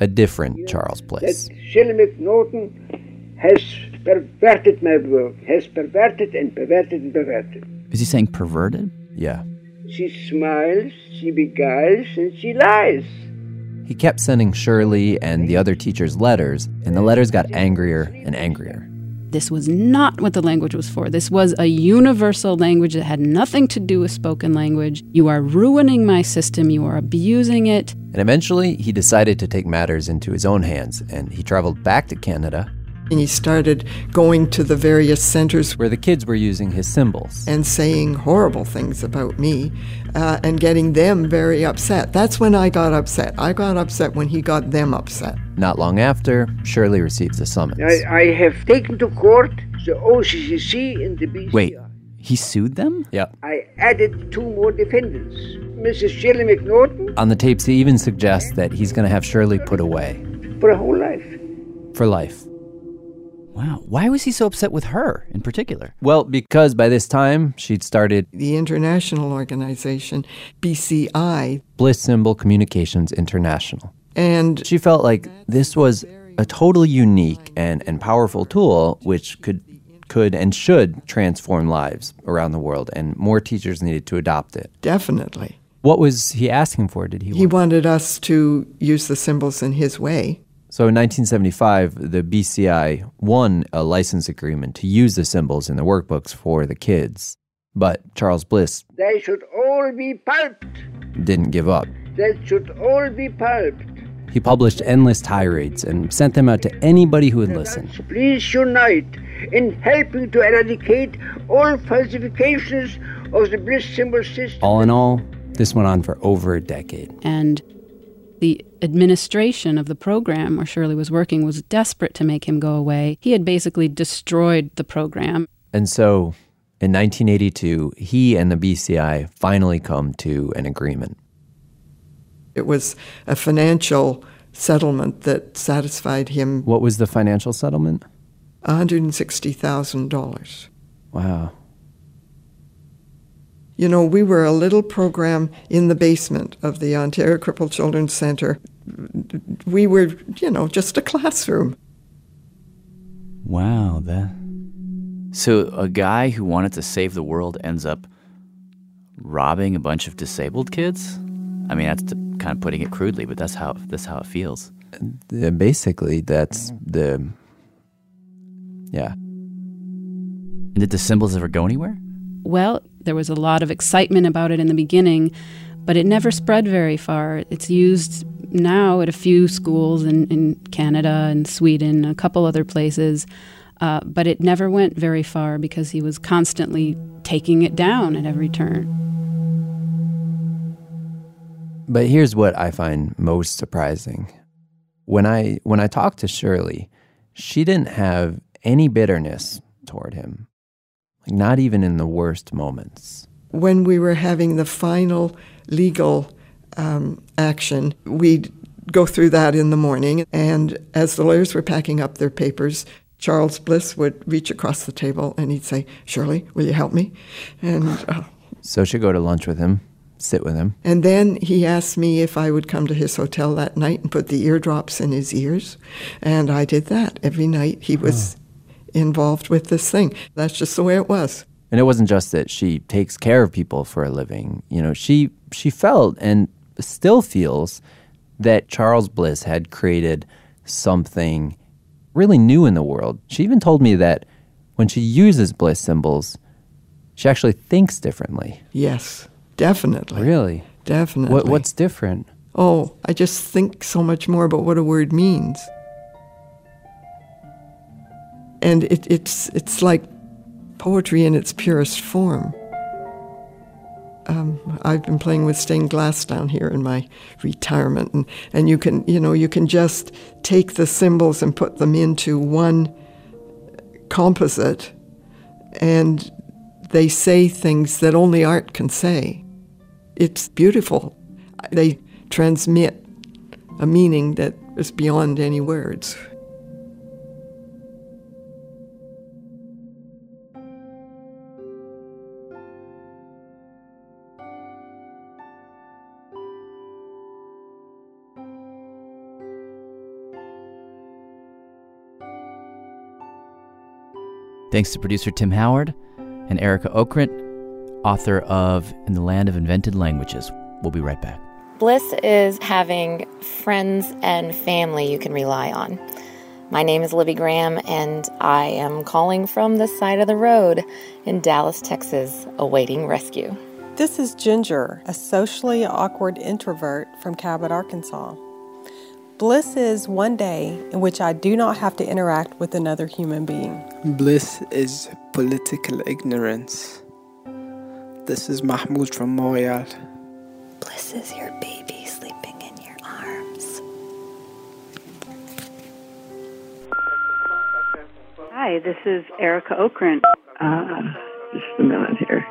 a 0.00 0.07
different 0.07 0.68
Charles 0.68 1.00
Bliss. 1.00 1.48
That 1.48 1.57
Shirley 1.70 1.92
McNaughton 1.94 3.38
has 3.38 3.62
perverted 4.05 4.83
my 4.83 4.96
work, 4.96 5.37
has 5.44 5.66
perverted 5.68 6.35
and 6.35 6.55
perverted 6.55 7.02
and 7.02 7.12
perverted. 7.12 7.87
Is 7.90 8.00
he 8.00 8.07
saying 8.07 8.28
perverted? 8.28 8.90
Yeah. 9.14 9.44
She 9.90 10.09
smiles, 10.28 10.92
she 11.20 11.31
beguiles, 11.31 12.07
and 12.16 12.37
she 12.38 12.55
lies. 12.55 13.05
He 13.87 13.94
kept 13.94 14.20
sending 14.20 14.52
Shirley 14.52 15.20
and 15.20 15.48
the 15.48 15.57
other 15.57 15.74
teachers 15.74 16.16
letters, 16.16 16.66
and 16.85 16.96
the 16.96 17.02
letters 17.02 17.31
got 17.31 17.50
angrier 17.52 18.02
and 18.24 18.35
angrier. 18.35 18.88
This 19.32 19.50
was 19.50 19.66
not 19.66 20.20
what 20.20 20.34
the 20.34 20.42
language 20.42 20.74
was 20.74 20.90
for. 20.90 21.08
This 21.08 21.30
was 21.30 21.54
a 21.58 21.64
universal 21.64 22.54
language 22.54 22.92
that 22.92 23.04
had 23.04 23.18
nothing 23.18 23.66
to 23.68 23.80
do 23.80 24.00
with 24.00 24.10
spoken 24.10 24.52
language. 24.52 25.02
You 25.12 25.28
are 25.28 25.40
ruining 25.40 26.04
my 26.04 26.20
system. 26.20 26.68
You 26.68 26.84
are 26.84 26.98
abusing 26.98 27.66
it. 27.66 27.94
And 27.94 28.18
eventually, 28.18 28.76
he 28.76 28.92
decided 28.92 29.38
to 29.38 29.48
take 29.48 29.64
matters 29.64 30.10
into 30.10 30.32
his 30.32 30.44
own 30.44 30.62
hands, 30.62 31.02
and 31.10 31.32
he 31.32 31.42
traveled 31.42 31.82
back 31.82 32.08
to 32.08 32.14
Canada. 32.14 32.70
And 33.12 33.20
he 33.20 33.27
started 33.27 33.87
going 34.11 34.48
to 34.53 34.64
the 34.64 34.75
various 34.75 35.22
centers 35.22 35.77
where 35.77 35.90
the 35.90 35.98
kids 35.98 36.25
were 36.25 36.35
using 36.35 36.70
his 36.70 36.90
symbols 36.90 37.44
and 37.46 37.66
saying 37.66 38.14
horrible 38.14 38.64
things 38.64 39.05
about 39.05 39.38
me 39.38 39.70
uh, 40.14 40.40
and 40.42 40.59
getting 40.59 40.94
them 40.94 41.29
very 41.29 41.62
upset. 41.62 42.14
That's 42.14 42.40
when 42.40 42.55
I 42.55 42.70
got 42.70 42.94
upset. 42.94 43.35
I 43.37 43.53
got 43.53 43.77
upset 43.77 44.14
when 44.14 44.29
he 44.29 44.40
got 44.40 44.70
them 44.70 44.94
upset. 44.94 45.37
Not 45.59 45.79
long 45.79 46.01
after, 46.01 46.48
Shirley 46.64 47.03
receives 47.03 47.38
a 47.38 47.44
summons. 47.44 47.83
I, 47.83 48.20
I 48.20 48.33
have 48.33 48.64
taken 48.64 48.98
to 49.01 49.11
court 49.11 49.53
the 49.85 49.92
OCCC 49.92 51.05
and 51.05 51.18
the 51.18 51.27
BCI. 51.27 51.53
Wait, 51.53 51.77
he 52.16 52.35
sued 52.35 52.77
them? 52.77 53.05
Yeah. 53.12 53.27
I 53.42 53.66
added 53.77 54.33
two 54.33 54.40
more 54.40 54.72
defendants. 54.72 55.37
Mrs. 55.77 56.18
Shirley 56.18 56.44
McNaughton. 56.44 57.12
On 57.18 57.29
the 57.29 57.37
tapes, 57.37 57.66
he 57.66 57.75
even 57.75 57.98
suggests 57.98 58.53
that 58.53 58.72
he's 58.72 58.90
going 58.90 59.05
to 59.05 59.11
have 59.11 59.22
Shirley 59.22 59.59
put 59.59 59.81
away. 59.81 60.25
For 60.61 60.70
a 60.70 60.79
whole 60.79 60.98
life. 60.98 61.27
For 61.94 62.07
life. 62.07 62.44
Wow. 63.62 63.83
Why 63.87 64.09
was 64.09 64.25
he 64.25 64.33
so 64.33 64.46
upset 64.46 64.72
with 64.72 64.85
her 64.85 65.29
in 65.31 65.40
particular? 65.40 65.94
Well, 66.01 66.25
because 66.25 66.75
by 66.75 66.88
this 66.88 67.07
time 67.07 67.55
she'd 67.57 67.85
started 67.85 68.27
the 68.33 68.57
international 68.57 69.33
organization, 69.33 70.25
BCI, 70.61 71.62
Bliss 71.77 72.01
Symbol 72.01 72.35
Communications 72.35 73.12
International. 73.12 73.94
And 74.16 74.66
she 74.66 74.79
felt 74.79 75.05
like 75.05 75.29
this 75.46 75.77
was 75.77 76.05
a 76.38 76.44
totally 76.44 76.88
unique 76.88 77.53
and, 77.57 77.85
and 77.87 78.01
powerful 78.01 78.44
tool 78.44 78.98
which 79.03 79.40
could 79.42 79.62
could 80.09 80.35
and 80.35 80.55
should 80.55 81.07
transform 81.07 81.68
lives 81.68 82.12
around 82.27 82.53
the 82.53 82.59
world 82.59 82.90
and 82.94 83.16
more 83.16 83.40
teachers 83.40 83.83
needed 83.83 84.07
to 84.07 84.16
adopt 84.16 84.57
it. 84.57 84.70
Definitely. 84.83 85.59
What 85.83 85.98
was 85.98 86.31
he 86.33 86.51
asking 86.51 86.88
for? 86.88 87.09
Did 87.09 87.22
he 87.22 87.31
He 87.31 87.46
wanted 87.46 87.87
us 87.87 88.18
to 88.20 88.66
use 88.79 89.07
the 89.09 89.16
symbols 89.16 89.62
in 89.62 89.72
his 89.72 89.98
way. 89.98 90.42
So 90.72 90.85
in 90.85 90.94
1975, 90.94 92.12
the 92.12 92.22
BCI 92.22 93.11
won 93.18 93.64
a 93.74 93.82
license 93.82 94.30
agreement 94.30 94.74
to 94.76 94.87
use 94.87 95.16
the 95.16 95.24
symbols 95.26 95.68
in 95.68 95.76
the 95.76 95.85
workbooks 95.85 96.35
for 96.35 96.64
the 96.64 96.74
kids. 96.74 97.37
But 97.74 98.14
Charles 98.14 98.42
Bliss 98.42 98.82
They 98.96 99.20
should 99.20 99.42
all 99.54 99.92
be 99.94 100.14
pulped. 100.14 100.64
didn't 101.24 101.50
give 101.50 101.68
up. 101.68 101.87
They 102.16 102.38
should 102.46 102.70
all 102.78 103.11
be 103.11 103.28
pulped. 103.28 103.85
He 104.32 104.40
published 104.40 104.80
endless 104.87 105.20
tirades 105.20 105.85
and 105.85 106.11
sent 106.11 106.32
them 106.32 106.48
out 106.48 106.62
to 106.62 106.74
anybody 106.82 107.28
who 107.28 107.40
would 107.40 107.54
listen. 107.54 107.88
Please 108.08 108.54
unite 108.54 109.14
in 109.52 109.72
helping 109.82 110.30
to 110.30 110.40
eradicate 110.40 111.18
all 111.50 111.76
falsifications 111.76 112.96
of 113.35 113.50
the 113.50 113.58
Bliss 113.58 113.85
symbol 113.85 114.24
system. 114.24 114.61
All 114.62 114.80
in 114.80 114.88
all, 114.88 115.20
this 115.48 115.74
went 115.74 115.87
on 115.87 116.02
for 116.02 116.16
over 116.22 116.54
a 116.54 116.62
decade. 116.62 117.14
And 117.24 117.61
the 118.42 118.62
administration 118.83 119.78
of 119.78 119.87
the 119.87 119.94
program 119.94 120.57
where 120.57 120.66
Shirley 120.66 120.96
was 120.96 121.12
working 121.12 121.46
was 121.46 121.62
desperate 121.62 122.12
to 122.14 122.24
make 122.24 122.48
him 122.48 122.59
go 122.59 122.74
away. 122.74 123.16
He 123.20 123.31
had 123.31 123.44
basically 123.44 123.87
destroyed 123.87 124.68
the 124.74 124.83
program. 124.83 125.46
And 125.72 125.88
so 125.88 126.35
in 126.81 126.90
1982, 126.90 127.92
he 127.96 128.37
and 128.37 128.50
the 128.50 128.57
BCI 128.57 129.31
finally 129.31 129.78
come 129.78 130.12
to 130.14 130.52
an 130.57 130.66
agreement. 130.66 131.18
It 132.57 132.66
was 132.66 132.96
a 133.28 133.37
financial 133.37 134.24
settlement 134.52 135.20
that 135.20 135.57
satisfied 135.57 136.31
him. 136.31 136.64
What 136.64 136.81
was 136.81 136.98
the 136.98 137.07
financial 137.07 137.52
settlement? 137.52 138.05
$160,000. 138.64 140.68
Wow. 141.12 141.52
You 143.76 143.88
know, 143.88 144.04
we 144.04 144.22
were 144.22 144.44
a 144.44 144.52
little 144.52 144.82
program 144.82 145.50
in 145.70 145.88
the 145.88 145.94
basement 145.94 146.56
of 146.62 146.78
the 146.78 146.94
Ontario 146.96 147.38
Crippled 147.38 147.72
Children's 147.72 148.12
Center. 148.12 148.58
We 149.66 149.87
were, 149.87 150.11
you 150.37 150.50
know, 150.50 150.68
just 150.68 150.98
a 150.98 151.02
classroom. 151.02 151.76
Wow, 153.44 154.00
that. 154.04 154.30
So 155.32 155.68
a 155.68 155.88
guy 155.88 156.28
who 156.28 156.44
wanted 156.44 156.74
to 156.74 156.82
save 156.82 157.14
the 157.14 157.22
world 157.22 157.56
ends 157.64 157.87
up 157.87 158.06
robbing 159.16 159.76
a 159.76 159.80
bunch 159.80 160.06
of 160.08 160.16
disabled 160.16 160.70
kids? 160.72 161.16
I 161.70 161.74
mean, 161.74 161.87
that's 161.87 162.12
kind 162.38 162.52
of 162.52 162.61
putting 162.61 162.82
it 162.82 162.90
crudely, 162.90 163.24
but 163.24 163.37
that's 163.37 163.54
how 163.54 163.74
that's 163.87 164.04
how 164.04 164.18
it 164.18 164.26
feels. 164.26 164.72
Uh, 164.94 165.50
basically, 165.50 166.20
that's 166.20 166.72
the. 166.85 167.26
Yeah. 168.90 169.12
And 169.12 170.74
did 170.74 170.90
the 170.90 170.98
symbols 170.98 171.35
ever 171.37 171.48
go 171.48 171.64
anywhere? 171.64 171.98
Well, 172.42 172.83
there 173.00 173.14
was 173.14 173.28
a 173.28 173.35
lot 173.35 173.62
of 173.62 173.70
excitement 173.70 174.26
about 174.26 174.50
it 174.50 174.61
in 174.61 174.66
the 174.66 174.74
beginning, 174.74 175.33
but 175.85 175.96
it 175.96 176.07
never 176.07 176.31
spread 176.31 176.66
very 176.66 176.96
far. 176.96 177.42
It's 177.50 177.70
used 177.70 178.24
now 178.52 179.00
at 179.00 179.09
a 179.09 179.12
few 179.12 179.48
schools 179.48 180.05
in, 180.05 180.26
in 180.28 180.57
Canada 180.70 181.28
and 181.31 181.46
Sweden, 181.46 182.05
a 182.05 182.14
couple 182.14 182.44
other 182.44 182.64
places, 182.64 183.26
uh, 183.81 184.00
but 184.05 184.26
it 184.26 184.40
never 184.40 184.70
went 184.70 184.96
very 184.96 185.22
far 185.22 185.59
because 185.59 185.90
he 185.90 186.00
was 186.00 186.18
constantly 186.18 186.96
taking 187.24 187.62
it 187.62 187.74
down 187.74 188.16
at 188.16 188.26
every 188.26 188.48
turn. 188.48 188.98
But 191.88 192.07
here's 192.07 192.37
what 192.37 192.57
I 192.59 192.70
find 192.70 193.18
most 193.18 193.57
surprising. 193.57 194.33
When 195.05 195.26
I 195.26 195.59
when 195.64 195.81
I 195.81 195.88
talked 195.88 196.18
to 196.18 196.28
Shirley, 196.28 196.88
she 197.35 197.64
didn't 197.64 197.88
have 197.88 198.40
any 198.62 198.88
bitterness 198.88 199.61
toward 199.85 200.14
him. 200.14 200.46
Like 201.26 201.37
not 201.37 201.58
even 201.58 201.85
in 201.85 201.96
the 201.96 202.06
worst 202.06 202.52
moments. 202.52 203.26
When 203.50 203.85
we 203.85 203.98
were 203.98 204.14
having 204.14 204.56
the 204.56 204.64
final 204.64 205.37
legal 205.68 206.30
um, 206.76 207.22
action, 207.38 207.94
we'd 208.04 208.52
go 208.90 209.06
through 209.06 209.30
that 209.30 209.54
in 209.54 209.70
the 209.70 209.76
morning. 209.76 210.26
And 210.32 210.78
as 210.94 211.16
the 211.16 211.24
lawyers 211.24 211.54
were 211.54 211.62
packing 211.62 212.00
up 212.00 212.18
their 212.18 212.30
papers, 212.30 212.87
Charles 213.18 213.58
Bliss 213.58 213.96
would 213.96 214.20
reach 214.26 214.50
across 214.50 214.85
the 214.85 214.92
table 214.92 215.35
and 215.38 215.52
he'd 215.52 215.64
say, 215.64 215.87
Shirley, 216.04 216.46
will 216.54 216.66
you 216.66 216.72
help 216.72 216.92
me? 216.92 217.12
And 217.61 217.88
uh, 218.08 218.24
so 218.62 218.85
she'd 218.85 219.00
go 219.00 219.12
to 219.12 219.20
lunch 219.20 219.46
with 219.46 219.58
him, 219.58 219.80
sit 220.18 220.44
with 220.44 220.56
him. 220.56 220.74
And 220.82 221.04
then 221.04 221.37
he 221.37 221.64
asked 221.64 221.96
me 221.96 222.20
if 222.22 222.37
I 222.37 222.50
would 222.50 222.66
come 222.66 222.88
to 222.88 222.94
his 222.94 223.14
hotel 223.14 223.54
that 223.54 223.76
night 223.76 224.00
and 224.00 224.11
put 224.11 224.26
the 224.26 224.44
eardrops 224.44 225.00
in 225.00 225.12
his 225.12 225.32
ears. 225.32 225.76
And 226.20 226.50
I 226.50 226.64
did 226.64 226.87
that 226.87 227.20
every 227.22 227.46
night. 227.46 227.82
He 227.82 227.96
was 227.96 228.37
involved 228.94 229.48
with 229.48 229.68
this 229.68 229.90
thing. 229.90 230.14
That's 230.35 230.55
just 230.55 230.76
the 230.76 230.83
way 230.83 230.96
it 230.96 231.09
was. 231.09 231.44
And 231.70 231.81
it 231.81 231.85
wasn't 231.85 232.09
just 232.09 232.33
that 232.33 232.50
she 232.50 232.81
takes 232.81 233.16
care 233.16 233.42
of 233.42 233.50
people 233.50 233.85
for 233.85 234.05
a 234.05 234.11
living. 234.11 234.62
You 234.68 234.83
know, 234.83 234.92
she 234.92 235.31
she 235.52 235.70
felt 235.70 236.18
and 236.20 236.48
still 236.78 237.22
feels 237.22 237.81
that 238.38 238.68
Charles 238.68 239.09
Bliss 239.09 239.44
had 239.44 239.70
created 239.70 240.26
something 240.64 241.57
really 242.14 242.38
new 242.38 242.66
in 242.66 242.74
the 242.74 242.83
world. 242.83 243.18
She 243.29 243.42
even 243.42 243.60
told 243.60 243.81
me 243.81 243.94
that 243.96 244.27
when 244.77 244.88
she 244.88 245.00
uses 245.00 245.52
Bliss 245.52 245.81
symbols, 245.81 246.38
she 247.14 247.29
actually 247.29 247.52
thinks 247.52 248.00
differently. 248.00 248.62
Yes, 248.73 249.29
definitely. 249.56 250.23
Really? 250.23 250.64
Definitely. 250.85 251.35
What, 251.35 251.46
what's 251.46 251.73
different? 251.73 252.29
Oh, 252.54 252.96
I 253.06 253.12
just 253.12 253.42
think 253.42 253.83
so 253.83 254.02
much 254.02 254.29
more 254.29 254.44
about 254.44 254.64
what 254.64 254.77
a 254.77 254.85
word 254.85 255.12
means. 255.12 255.58
And 258.63 258.85
it, 258.85 259.06
it's, 259.10 259.48
it's 259.50 259.83
like 259.83 260.04
poetry 260.79 261.25
in 261.25 261.35
its 261.35 261.52
purest 261.52 262.00
form. 262.00 262.54
Um, 264.27 264.81
I've 264.83 265.02
been 265.02 265.19
playing 265.19 265.44
with 265.44 265.56
stained 265.56 265.90
glass 265.90 266.25
down 266.25 266.48
here 266.48 266.69
in 266.69 266.83
my 266.83 267.08
retirement, 267.42 268.13
and, 268.13 268.27
and 268.52 268.69
you 268.69 268.79
can 268.79 269.04
you 269.06 269.19
know 269.19 269.33
you 269.33 269.48
can 269.48 269.67
just 269.67 270.13
take 270.42 270.75
the 270.75 270.87
symbols 270.87 271.42
and 271.42 271.54
put 271.54 271.79
them 271.79 271.94
into 271.94 272.38
one 272.38 272.94
composite, 274.08 274.92
and 275.81 276.31
they 276.90 277.08
say 277.08 277.48
things 277.48 277.98
that 277.98 278.15
only 278.15 278.44
art 278.44 278.73
can 278.75 278.88
say. 278.88 279.44
It's 280.15 280.48
beautiful. 280.48 281.17
They 281.71 281.98
transmit 282.31 283.04
a 283.81 283.87
meaning 283.87 284.35
that 284.35 284.54
is 284.77 284.92
beyond 284.92 285.40
any 285.40 285.60
words. 285.60 286.17
Thanks 304.73 304.90
to 304.94 304.98
producer 304.98 305.31
Tim 305.31 305.50
Howard 305.50 305.92
and 306.16 306.58
Arika 306.58 306.90
Okrent, 306.94 307.29
author 308.06 308.38
of 308.40 308.90
In 309.06 309.12
the 309.12 309.20
Land 309.20 309.50
of 309.50 309.54
Invented 309.54 309.94
Languages. 309.94 310.50
We'll 310.81 310.90
be 310.90 311.02
right 311.02 311.20
back. 311.20 311.38
Bliss 311.79 312.02
is 312.23 312.58
having 312.62 313.27
friends 313.42 314.14
and 314.23 314.54
family 314.54 315.12
you 315.12 315.18
can 315.18 315.35
rely 315.35 315.70
on. 315.70 316.00
My 316.70 316.83
name 316.83 317.02
is 317.02 317.12
Libby 317.12 317.35
Graham, 317.35 317.81
and 317.87 318.27
I 318.40 318.64
am 318.64 319.04
calling 319.04 319.46
from 319.46 319.77
the 319.77 319.87
side 319.87 320.20
of 320.20 320.27
the 320.27 320.37
road 320.37 320.83
in 321.27 321.40
Dallas, 321.40 321.83
Texas, 321.83 322.46
awaiting 322.56 323.06
rescue. 323.06 323.54
This 323.96 324.18
is 324.18 324.35
Ginger, 324.35 325.02
a 325.04 325.12
socially 325.12 325.85
awkward 325.85 326.38
introvert 326.38 327.08
from 327.20 327.35
Cabot, 327.35 327.70
Arkansas. 327.70 328.35
Bliss 329.37 329.77
is 329.77 330.08
one 330.08 330.35
day 330.35 330.68
in 330.92 331.02
which 331.02 331.20
I 331.20 331.35
do 331.35 331.58
not 331.58 331.77
have 331.77 331.94
to 331.96 332.08
interact 332.08 332.58
with 332.58 332.75
another 332.75 333.06
human 333.06 333.44
being. 333.44 333.85
Bliss 334.05 334.61
is 334.73 335.09
political 335.33 336.03
ignorance. 336.09 337.05
This 338.27 338.50
is 338.50 338.61
Mahmoud 338.61 339.15
from 339.15 339.37
Montreal. 339.37 339.87
Bliss 340.81 341.15
is 341.15 341.33
your 341.37 341.53
baby 341.61 342.05
sleeping 342.07 342.61
in 342.63 342.77
your 342.83 342.96
arms. 343.05 343.81
Hi, 348.50 348.81
this 348.81 348.96
is 349.07 349.23
Arika 349.40 349.79
Okrent. 349.79 350.23
Uh, 350.59 351.03
just 351.53 351.65
a 351.79 351.85
minute 351.85 352.17
here. 352.27 352.44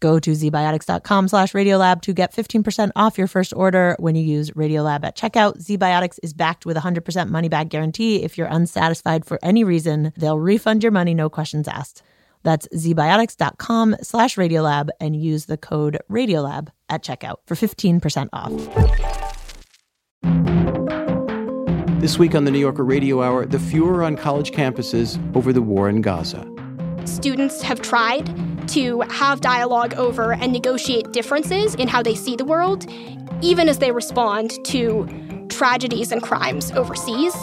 Go 0.00 0.18
to 0.20 0.30
zbiotics.com 0.30 1.28
slash 1.28 1.52
radiolab 1.52 2.02
to 2.02 2.12
get 2.12 2.32
15% 2.34 2.90
off 2.94 3.18
your 3.18 3.26
first 3.26 3.52
order 3.54 3.96
when 3.98 4.14
you 4.14 4.22
use 4.22 4.50
Radiolab 4.52 5.04
at 5.04 5.16
checkout. 5.16 5.58
ZBiotics 5.62 6.18
is 6.22 6.32
backed 6.32 6.64
with 6.64 6.76
a 6.76 6.80
100% 6.80 7.28
money 7.30 7.48
back 7.48 7.68
guarantee. 7.68 8.22
If 8.22 8.38
you're 8.38 8.46
unsatisfied 8.46 9.24
for 9.24 9.38
any 9.42 9.64
reason, 9.64 10.12
they'll 10.16 10.38
refund 10.38 10.82
your 10.82 10.92
money, 10.92 11.14
no 11.14 11.28
questions 11.28 11.66
asked. 11.66 12.02
That's 12.44 12.68
zbiotics.com 12.68 13.96
slash 14.02 14.36
radiolab 14.36 14.90
and 15.00 15.16
use 15.16 15.46
the 15.46 15.56
code 15.56 15.98
radiolab 16.08 16.68
at 16.88 17.02
checkout 17.02 17.38
for 17.46 17.56
15% 17.56 18.28
off. 18.32 18.52
This 22.00 22.16
week 22.16 22.36
on 22.36 22.44
the 22.44 22.52
New 22.52 22.60
Yorker 22.60 22.84
Radio 22.84 23.22
Hour, 23.22 23.44
the 23.44 23.58
furor 23.58 24.04
on 24.04 24.16
college 24.16 24.52
campuses 24.52 25.18
over 25.36 25.52
the 25.52 25.62
war 25.62 25.88
in 25.88 26.00
Gaza. 26.00 26.57
Students 27.04 27.62
have 27.62 27.80
tried 27.80 28.68
to 28.68 29.00
have 29.02 29.40
dialogue 29.40 29.94
over 29.94 30.32
and 30.32 30.52
negotiate 30.52 31.12
differences 31.12 31.74
in 31.74 31.88
how 31.88 32.02
they 32.02 32.14
see 32.14 32.36
the 32.36 32.44
world, 32.44 32.86
even 33.40 33.68
as 33.68 33.78
they 33.78 33.90
respond 33.90 34.52
to 34.66 35.08
tragedies 35.48 36.12
and 36.12 36.22
crimes 36.22 36.70
overseas. 36.72 37.34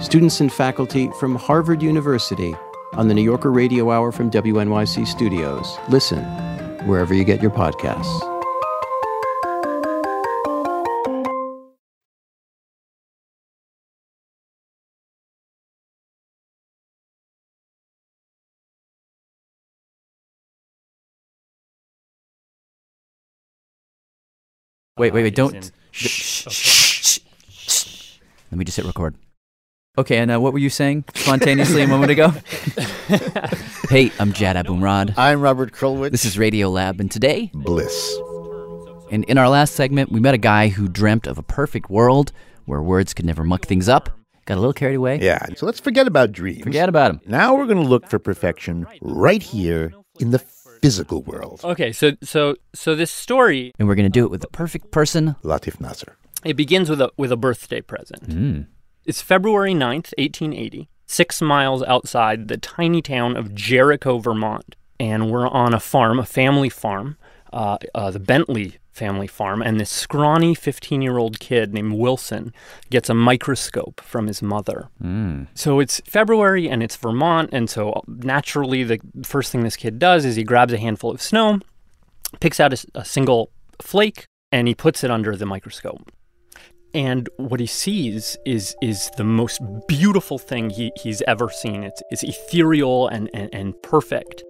Students 0.00 0.40
and 0.40 0.52
faculty 0.52 1.08
from 1.20 1.36
Harvard 1.36 1.82
University 1.82 2.54
on 2.94 3.08
the 3.08 3.14
New 3.14 3.22
Yorker 3.22 3.52
Radio 3.52 3.90
Hour 3.90 4.12
from 4.12 4.30
WNYC 4.30 5.06
Studios. 5.06 5.78
Listen 5.88 6.24
wherever 6.86 7.14
you 7.14 7.24
get 7.24 7.40
your 7.40 7.52
podcasts. 7.52 8.31
Wait, 24.98 25.14
wait, 25.14 25.22
wait! 25.22 25.34
Don't. 25.34 25.70
Shh, 25.90 26.06
shh, 26.06 26.50
shh, 26.50 27.18
shh. 27.48 28.18
Let 28.50 28.58
me 28.58 28.64
just 28.66 28.76
hit 28.76 28.84
record. 28.84 29.14
Okay, 29.96 30.18
and 30.18 30.30
uh, 30.30 30.38
what 30.38 30.52
were 30.52 30.58
you 30.58 30.68
saying 30.68 31.04
spontaneously 31.14 31.80
a 31.80 31.86
moment 31.86 32.10
ago? 32.10 32.28
hey, 33.88 34.12
I'm 34.20 34.34
Jad 34.34 34.56
Abumrad. 34.56 35.14
I'm 35.16 35.40
Robert 35.40 35.72
Krulwich. 35.72 36.10
This 36.10 36.26
is 36.26 36.36
Radiolab, 36.36 37.00
and 37.00 37.10
today, 37.10 37.50
Bliss. 37.54 38.18
And 39.10 39.24
in 39.24 39.38
our 39.38 39.48
last 39.48 39.74
segment, 39.74 40.12
we 40.12 40.20
met 40.20 40.34
a 40.34 40.38
guy 40.38 40.68
who 40.68 40.88
dreamt 40.90 41.26
of 41.26 41.38
a 41.38 41.42
perfect 41.42 41.88
world 41.88 42.30
where 42.66 42.82
words 42.82 43.14
could 43.14 43.24
never 43.24 43.44
muck 43.44 43.64
things 43.64 43.88
up. 43.88 44.10
Got 44.44 44.58
a 44.58 44.60
little 44.60 44.74
carried 44.74 44.96
away. 44.96 45.20
Yeah, 45.22 45.42
so 45.56 45.64
let's 45.64 45.80
forget 45.80 46.06
about 46.06 46.32
dreams. 46.32 46.64
Forget 46.64 46.90
about 46.90 47.12
them. 47.12 47.20
Now 47.26 47.54
we're 47.54 47.66
going 47.66 47.82
to 47.82 47.88
look 47.88 48.10
for 48.10 48.18
perfection 48.18 48.86
right 49.00 49.42
here 49.42 49.94
in 50.20 50.32
the 50.32 50.38
physical 50.82 51.22
world. 51.22 51.60
Okay, 51.64 51.92
so 51.92 52.12
so 52.22 52.56
so 52.74 52.94
this 52.94 53.10
story 53.10 53.72
And 53.78 53.88
we're 53.88 53.94
going 53.94 54.04
to 54.04 54.10
do 54.10 54.24
it 54.24 54.30
with 54.30 54.42
the 54.42 54.48
perfect 54.48 54.90
person. 54.90 55.36
Latif 55.42 55.80
Nasser. 55.80 56.16
it 56.44 56.54
begins 56.54 56.90
with 56.90 57.00
a 57.00 57.10
with 57.16 57.32
a 57.32 57.36
birthday 57.36 57.80
present. 57.80 58.28
Mm. 58.28 58.66
It's 59.04 59.22
February 59.22 59.74
9th, 59.74 60.12
1880, 60.16 60.88
6 61.06 61.42
miles 61.42 61.82
outside 61.82 62.46
the 62.46 62.56
tiny 62.56 63.02
town 63.02 63.36
of 63.36 63.52
Jericho, 63.54 64.18
Vermont. 64.18 64.76
And 65.00 65.28
we're 65.28 65.48
on 65.48 65.74
a 65.74 65.80
farm, 65.80 66.20
a 66.20 66.24
family 66.24 66.68
farm, 66.68 67.16
uh, 67.52 67.78
uh, 67.94 68.12
the 68.12 68.20
Bentley 68.20 68.76
family 68.92 69.26
farm, 69.26 69.62
and 69.62 69.80
this 69.80 69.90
scrawny 69.90 70.54
15-year-old 70.54 71.40
kid 71.40 71.72
named 71.72 71.94
Wilson 71.94 72.52
gets 72.90 73.08
a 73.08 73.14
microscope 73.14 74.00
from 74.02 74.26
his 74.26 74.42
mother. 74.42 74.88
Mm. 75.02 75.48
So 75.54 75.80
it's 75.80 76.00
February 76.04 76.68
and 76.68 76.82
it's 76.82 76.96
Vermont, 76.96 77.50
and 77.52 77.68
so 77.68 78.02
naturally 78.06 78.84
the 78.84 79.00
first 79.24 79.50
thing 79.50 79.62
this 79.62 79.76
kid 79.76 79.98
does 79.98 80.24
is 80.24 80.36
he 80.36 80.44
grabs 80.44 80.72
a 80.72 80.78
handful 80.78 81.10
of 81.10 81.22
snow, 81.22 81.60
picks 82.40 82.60
out 82.60 82.74
a 82.94 83.04
single 83.04 83.50
flake, 83.80 84.26
and 84.50 84.68
he 84.68 84.74
puts 84.74 85.02
it 85.02 85.10
under 85.10 85.34
the 85.36 85.46
microscope. 85.46 86.12
And 86.94 87.28
what 87.36 87.60
he 87.60 87.66
sees 87.66 88.36
is 88.44 88.76
is 88.82 89.10
the 89.16 89.24
most 89.24 89.60
beautiful 89.88 90.38
thing 90.38 90.68
he, 90.70 90.92
he's 90.96 91.22
ever 91.22 91.48
seen. 91.48 91.84
It's, 91.84 92.02
it's 92.10 92.22
ethereal 92.22 93.08
and, 93.08 93.30
and, 93.32 93.48
and 93.54 93.82
perfect. 93.82 94.44